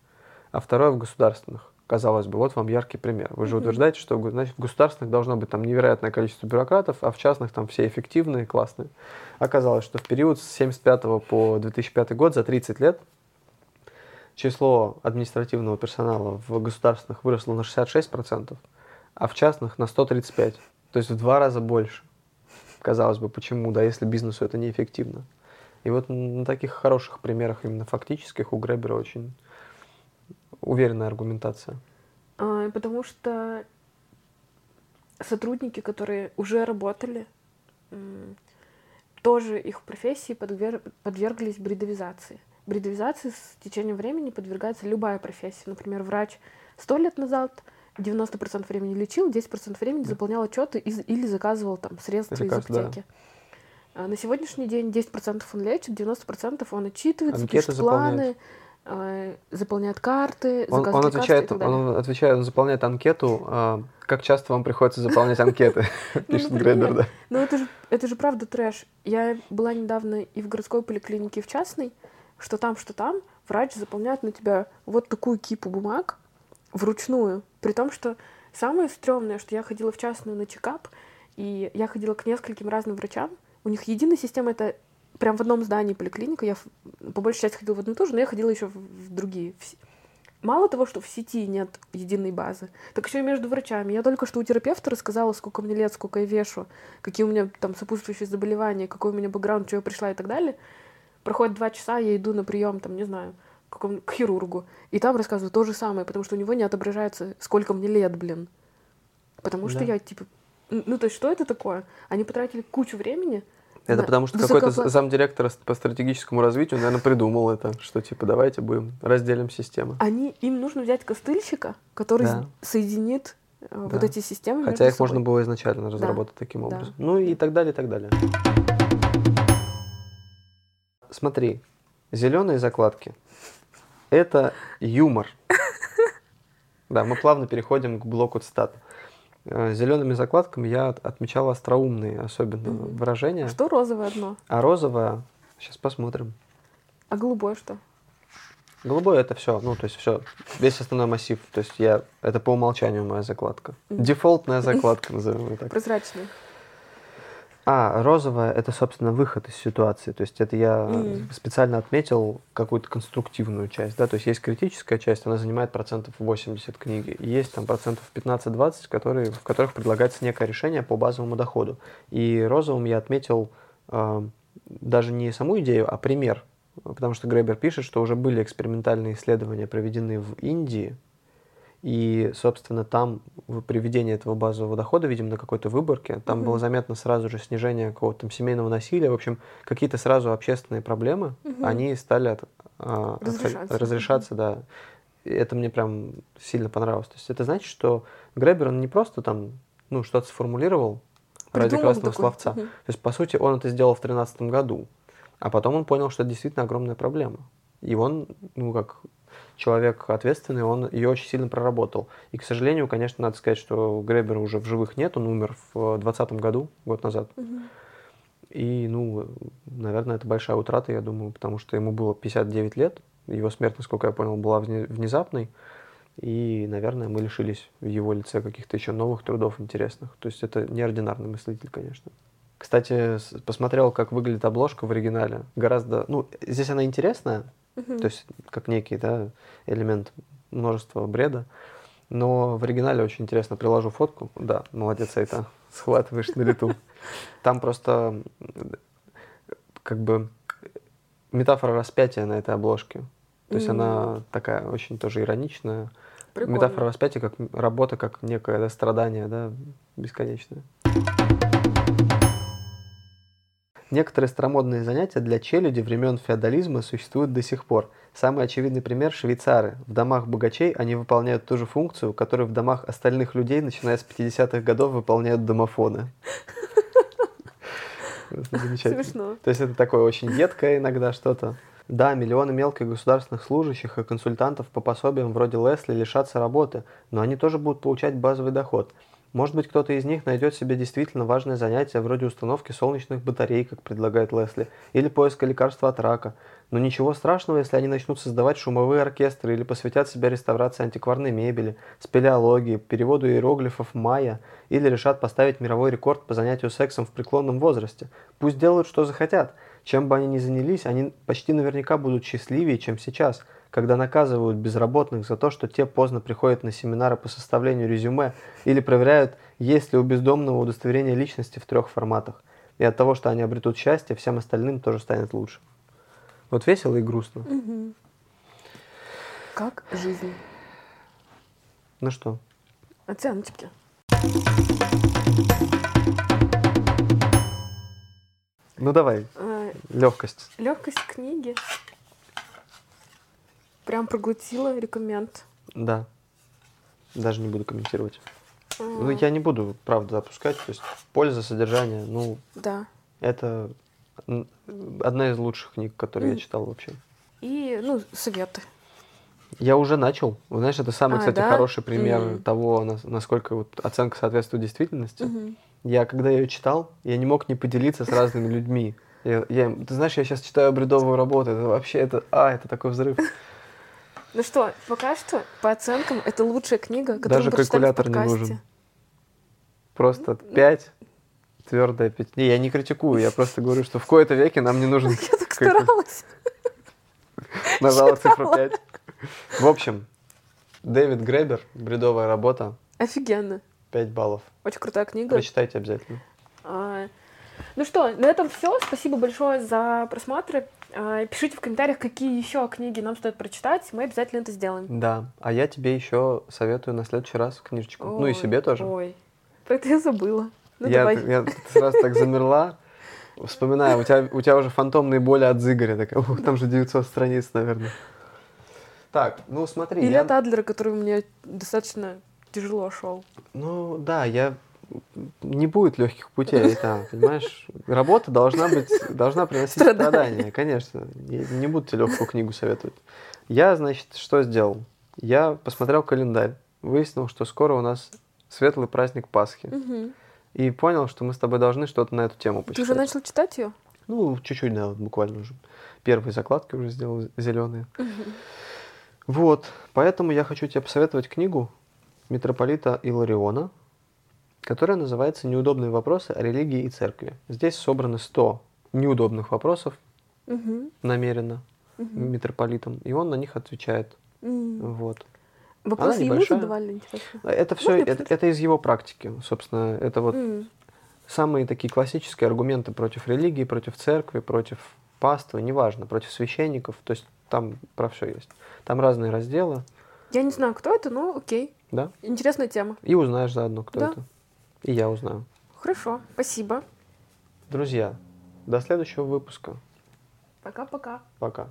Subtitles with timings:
[0.53, 1.74] а второе– в государственных.
[1.87, 3.29] Казалось бы, вот вам яркий пример.
[3.37, 3.63] Вы же Мгм.
[3.65, 7.67] утверждаете, что значит, в государственных должно быть там невероятное количество бюрократов, а в частных там
[7.67, 8.89] все эффективные, классные.
[9.39, 13.01] Оказалось, что в период с 1975 по 2005 год, за 30 лет,
[14.35, 18.57] число административного персонала в государственных выросло на 66%,
[19.15, 20.55] а в частных на 135%.
[20.93, 22.03] То есть в два раза больше.
[22.81, 25.25] Казалось бы, почему, да, если бизнесу это неэффективно.
[25.85, 29.33] И вот на таких хороших примерах, именно фактических, у Гребера очень
[30.65, 31.77] уверенная аргументация.
[32.39, 33.65] А, потому что
[35.21, 37.27] сотрудники, которые уже работали,
[39.23, 40.83] тоже их профессии подвер...
[41.03, 42.41] подверглись бредовизации.
[42.67, 45.65] Бредовизации с течением времени подвергается любая профессия.
[45.67, 46.39] Например, врач
[46.77, 47.63] сто лет назад
[47.97, 51.01] 90% времени лечил, 10% времени заполнял отчеты из...
[51.07, 53.05] или заказывал там средства Лекарств, из аптеки.
[53.07, 54.03] Да.
[54.03, 58.15] А на сегодняшний день 10% он лечит, 90% он отчитывается, Анкеты пишет заполняет.
[58.15, 58.37] планы,
[59.51, 63.47] заполняет карты, он, он отвечает, он отвечает, он заполняет анкету.
[63.49, 65.87] Э, как часто вам приходится заполнять анкеты?
[66.29, 67.07] Пишет ну, Гребер, да.
[67.31, 68.87] Ну это же это же правда трэш.
[69.05, 71.93] Я была недавно и в городской поликлинике, и в частной,
[72.39, 76.19] что там, что там, врач заполняет на тебя вот такую кипу бумаг
[76.73, 77.43] вручную.
[77.61, 78.17] При том, что
[78.53, 80.89] самое стрёмное, что я ходила в частную на чекап,
[81.37, 83.31] и я ходила к нескольким разным врачам.
[83.65, 84.77] У них единая система— это
[85.19, 86.47] прям в одном здании поликлиника.
[86.47, 86.57] Я
[87.15, 89.55] по большей части ходила в одну и ту же, но я ходила еще в другие.
[90.43, 93.95] Мало того, что в сети нет единой базы, так еще и между врачами.
[93.95, 96.67] Я только что у терапевта рассказала, сколько мне лет, сколько я вешу,
[97.01, 100.27] какие у меня там сопутствующие заболевания, какой у меня бэкграунд, что я пришла и так
[100.27, 100.57] далее.
[101.23, 103.35] Проходит два часа, я иду на прием, там, не знаю,
[103.71, 107.35] к, к хирургу, и там рассказывают то же самое, потому что у него не отображается,
[107.39, 108.49] сколько мне лет, блин.
[109.43, 109.87] Потому что да.
[109.87, 110.27] я, типа,
[110.69, 111.85] ну, то есть, что это такое?
[112.11, 113.43] Они потратили кучу времени,
[113.87, 114.03] это да.
[114.05, 119.51] потому что какой-то замдиректора по стратегическому развитию, наверное, придумал это, что типа давайте будем разделим
[119.51, 119.97] системы.
[120.01, 122.47] Они, им нужно взять костыльщика, который да.
[122.63, 123.79] соединит э, да.
[123.79, 124.65] вот эти системы.
[124.65, 125.09] Хотя их собой.
[125.09, 126.39] можно было изначально разработать да.
[126.39, 126.95] таким образом.
[126.97, 127.05] Да.
[127.05, 128.11] Ну и так далее, и так далее.
[131.11, 131.61] Смотри,
[132.11, 133.15] зеленые закладки–
[134.11, 135.29] это юмор.
[136.91, 138.77] Да, мы плавно переходим к блоку цитат.
[139.47, 142.97] Э, зелеными закладками я отмечал остроумные особенно mm-hmm.
[142.97, 143.49] выражения.
[143.49, 144.37] Что розовое одно?
[144.49, 145.23] А розовое,
[145.59, 146.33] сейчас посмотрим.
[147.11, 147.77] А голубое что?
[148.85, 150.21] Голубое это все, ну то есть все,
[150.61, 154.03] весь основной массив, то есть я это по умолчанию моя закладка, mm-hmm.
[154.03, 155.71] дефолтная закладка назовем ее так.
[155.71, 156.27] Прозрачная.
[157.67, 160.13] А, розовая это, собственно, выход из ситуации.
[160.13, 161.33] То есть это я mm.
[161.33, 163.97] специально отметил какую-то конструктивную часть.
[163.97, 164.07] Да?
[164.07, 167.11] То есть есть критическая часть, она занимает процентов 80 книги.
[167.19, 171.79] И есть там процентов 15-20, которые, в которых предлагается некое решение по базовому доходу.
[172.11, 173.51] И розовым я отметил
[173.89, 174.23] э,
[174.67, 176.45] даже не саму идею, а пример.
[176.83, 180.97] Потому что Гребер пишет, что уже были экспериментальные исследования, проведены в Индии,
[181.85, 183.21] и, собственно, там
[183.67, 186.47] при введении этого базового дохода, видимо, на какой-то выборке, там угу.
[186.47, 189.11] было заметно сразу же снижение какого-то там семейного насилия.
[189.11, 191.63] В общем, какие-то сразу общественные проблемы, угу.
[191.63, 192.45] они стали от,
[192.79, 193.79] а, разрешаться.
[193.79, 194.63] разрешаться, да.
[195.25, 197.09] И это мне прям сильно понравилось.
[197.09, 198.05] То есть это значит, что
[198.35, 199.53] Гребер, он не просто там,
[199.91, 201.03] ну, что-то сформулировал
[201.53, 202.23] Придумал ради красного такой.
[202.23, 202.51] словца.
[202.53, 202.61] Угу.
[202.61, 204.87] То есть, по сути, он это сделал в 2013 году.
[205.39, 207.41] А потом он понял, что это действительно огромная проблема.
[207.83, 209.03] И он, ну, как
[209.57, 212.09] человек ответственный, он ее очень сильно проработал.
[212.33, 215.99] И, к сожалению, конечно, надо сказать, что Гребера уже в живых нет, он умер в
[215.99, 217.31] 2020 году, год назад.
[217.37, 217.61] Угу.
[218.51, 219.27] И, ну,
[219.67, 224.07] наверное, это большая утрата, я думаю, потому что ему было 59 лет, его смерть, насколько
[224.07, 225.51] я понял, была внезапной,
[226.21, 230.17] и, наверное, мы лишились в его лице каких-то еще новых трудов интересных.
[230.21, 232.13] То есть это неординарный мыслитель, конечно.
[232.59, 235.43] Кстати, посмотрел, как выглядит обложка в оригинале.
[235.57, 237.99] Гораздо, ну, здесь она интересная, Угу.
[237.99, 239.31] То есть как некий да,
[239.67, 240.13] элемент
[240.51, 241.45] множества бреда.
[242.09, 243.57] Но в оригинале очень интересно.
[243.57, 244.31] Приложу фотку.
[244.37, 246.75] Да, молодец, это схватываешь на лету.
[247.43, 248.23] Там просто
[249.83, 250.29] как бы
[251.33, 253.03] метафора распятия на этой обложке.
[253.49, 253.71] То есть mm.
[253.71, 255.91] она такая очень тоже ироничная.
[256.33, 256.57] Прикольно.
[256.57, 259.53] Метафора распятия как работа, как некое да, страдание, да,
[259.97, 260.63] бесконечное.
[263.95, 267.91] Некоторые старомодные занятия для челяди времен феодализма существуют до сих пор.
[268.13, 269.77] Самый очевидный пример– швейцары.
[269.87, 274.05] В домах богачей они выполняют ту же функцию, которую в домах остальных людей, начиная с
[274.05, 276.09] 50-х годов, выполняют домофоны.
[278.31, 279.37] Смешно.
[279.45, 281.55] То есть это такое очень едкое иногда что-то.
[281.87, 286.83] Да, миллионы мелких государственных служащих и консультантов по пособиям вроде Лесли лишатся работы,
[287.13, 288.93] но они тоже будут получать базовый доход–
[289.35, 293.83] может быть, кто-то из них найдет себе действительно важное занятие, вроде установки солнечных батарей, как
[293.83, 296.37] предлагает Лесли, или поиска лекарства от рака.
[296.71, 301.77] Но ничего страшного, если они начнут создавать шумовые оркестры или посвятят себя реставрации антикварной мебели,
[301.99, 308.11] спелеологии, переводу иероглифов майя, или решат поставить мировой рекорд по занятию сексом в преклонном возрасте.
[308.39, 309.55] Пусть делают, что захотят.
[309.83, 313.45] Чем бы они ни занялись, они почти наверняка будут счастливее, чем сейчас–
[313.75, 318.33] когда наказывают безработных за то, что те поздно приходят на семинары по составлению резюме
[318.65, 322.45] или проверяют, есть ли у бездомного удостоверение личности в трех форматах.
[322.79, 325.59] И от того, что они обретут счастье, всем остальным тоже станет лучше.
[326.51, 327.41] Вот весело и грустно.
[327.41, 327.97] Мгм.
[329.55, 330.33] Как жизнь?
[331.99, 332.39] Ну что,
[333.07, 333.69] Оценочки.
[338.77, 339.27] ну давай,
[339.89, 340.53] легкость.
[340.59, 341.57] Легкость книги.
[343.85, 345.45] Прям проглотила рекоменд.
[345.75, 346.05] Да.
[347.15, 348.21] Даже не буду комментировать.
[348.79, 350.57] Ну, я не буду, правда, опускать.
[350.57, 350.83] То есть
[351.13, 352.87] польза, содержание, ну, Да.
[353.21, 353.71] это
[355.01, 356.93] одна из лучших книг, которые я читал вообще.
[357.41, 358.63] И, ну, советы.
[359.61, 360.37] Я уже начал.
[360.49, 361.51] Вы знаешь, это самый, А, кстати, да?
[361.51, 362.43] хороший пример Мгм.
[362.43, 365.23] того, нас- насколько вот оценка соответствует действительности.
[365.23, 365.57] Мгм.
[365.85, 368.95] Я, когда ее читал, я не мог не поделиться с разными людьми.
[369.23, 372.91] Я, я- ты знаешь, я сейчас читаю бредовую работу, это вообще, это, а, это такой
[372.91, 373.17] взрыв.
[374.35, 378.27] Ну что, пока что, по оценкам, это лучшая книга, которую Даже мы прочитали в калькулятор
[378.27, 378.61] не нужен.
[379.95, 380.93] Просто 5,
[381.69, 382.37] твердая 5.
[382.37, 385.39] Не, я не критикую, я просто говорю, что в кои-то веке нам не нужен Я
[385.39, 386.25] так старалась.
[387.81, 388.73] Нажала цифру 5.
[389.61, 390.07] В общем,
[390.83, 393.61] Дэвид Гребер, бредовая работа, Офигенно.
[393.91, 394.43] 5 баллов.
[394.65, 395.35] Очень крутая книга.
[395.37, 396.21] Прочитайте обязательно.
[396.65, 397.07] А,
[397.77, 398.79] Ну что, на этом все.
[398.81, 400.67] Спасибо большое за просмотры.
[400.97, 403.89] А, Пишите в комментариях, какие еще книги нам стоит прочитать.
[403.93, 404.87] Мы обязательно это сделаем.
[405.01, 408.07] Да, а я тебе еще советую на следующий раз книжечку.
[408.07, 408.85] ну и Ой, себе тоже.
[408.85, 409.15] Ой,
[409.67, 410.51] про это я забыла.
[410.79, 411.25] Ну я, давай.
[411.27, 412.77] я сразу так замерла,
[413.45, 415.97] вспоминаю, у тебя, у тебя уже фантомные боли от Зыгоря.
[415.97, 417.91] Такая, «Ух, там же 900 страниц, наверное.
[419.13, 420.03] Так, ну смотри.
[420.03, 422.17] Или я- от Адлера, который мне достаточно
[422.53, 423.25] тяжело шел.
[423.53, 424.55] Ну да, я
[425.43, 427.67] не будет легких путей, да, понимаешь?
[427.87, 430.09] Работа должна быть, должна приносить Страдания.
[430.09, 431.07] страдания, конечно.
[431.15, 432.95] Не, не буду тебе легкую книгу советовать.
[433.49, 434.79] Я, значит, что сделал?
[435.21, 438.11] Я посмотрел календарь, выяснил, что скоро у нас
[438.49, 439.67] светлый праздник Пасхи.
[439.67, 440.13] Мгм.
[440.55, 442.85] И понял, что мы с тобой должны что-то на эту тему Ты почитать.
[442.85, 443.73] уже начал читать ее?
[444.07, 445.55] Ну, чуть-чуть, да, вот буквально уже.
[446.05, 447.87] Первые закладки уже сделал зеленые.
[449.27, 451.71] Вот, поэтому я хочу тебе посоветовать книгу
[452.29, 453.71] митрополита Илариона,
[454.65, 457.35] которая называется «Неудобные вопросы о религии и церкви».
[457.49, 458.61] Здесь собраны 100
[458.93, 459.95] неудобных вопросов
[461.03, 461.63] намеренно
[461.99, 464.17] митрополитом, и он на них отвечает.
[464.43, 465.25] Вот.
[465.85, 466.59] Вопросы ему небольшая.
[466.61, 467.41] задавали, интересно.
[467.45, 470.69] Это все, это, это из его практики, собственно, это вот М.
[471.27, 474.79] самые такие классические аргументы против религии, против церкви, против
[475.21, 478.49] паствы, неважно, против священников, то есть там про все есть.
[478.85, 479.83] Там разные разделы,
[480.33, 481.73] Я не знаю, кто это, но окей.
[481.93, 482.97] да, Интересная тема.
[483.03, 484.11] и узнаешь заодно, кто Да.
[484.13, 484.23] это.
[484.85, 485.45] И я узнаю.
[485.75, 486.85] Хорошо, спасибо.
[487.71, 488.15] Друзья,
[488.67, 489.77] до следующего выпуска.
[490.63, 491.23] Пока-пока.
[491.39, 491.71] Пока.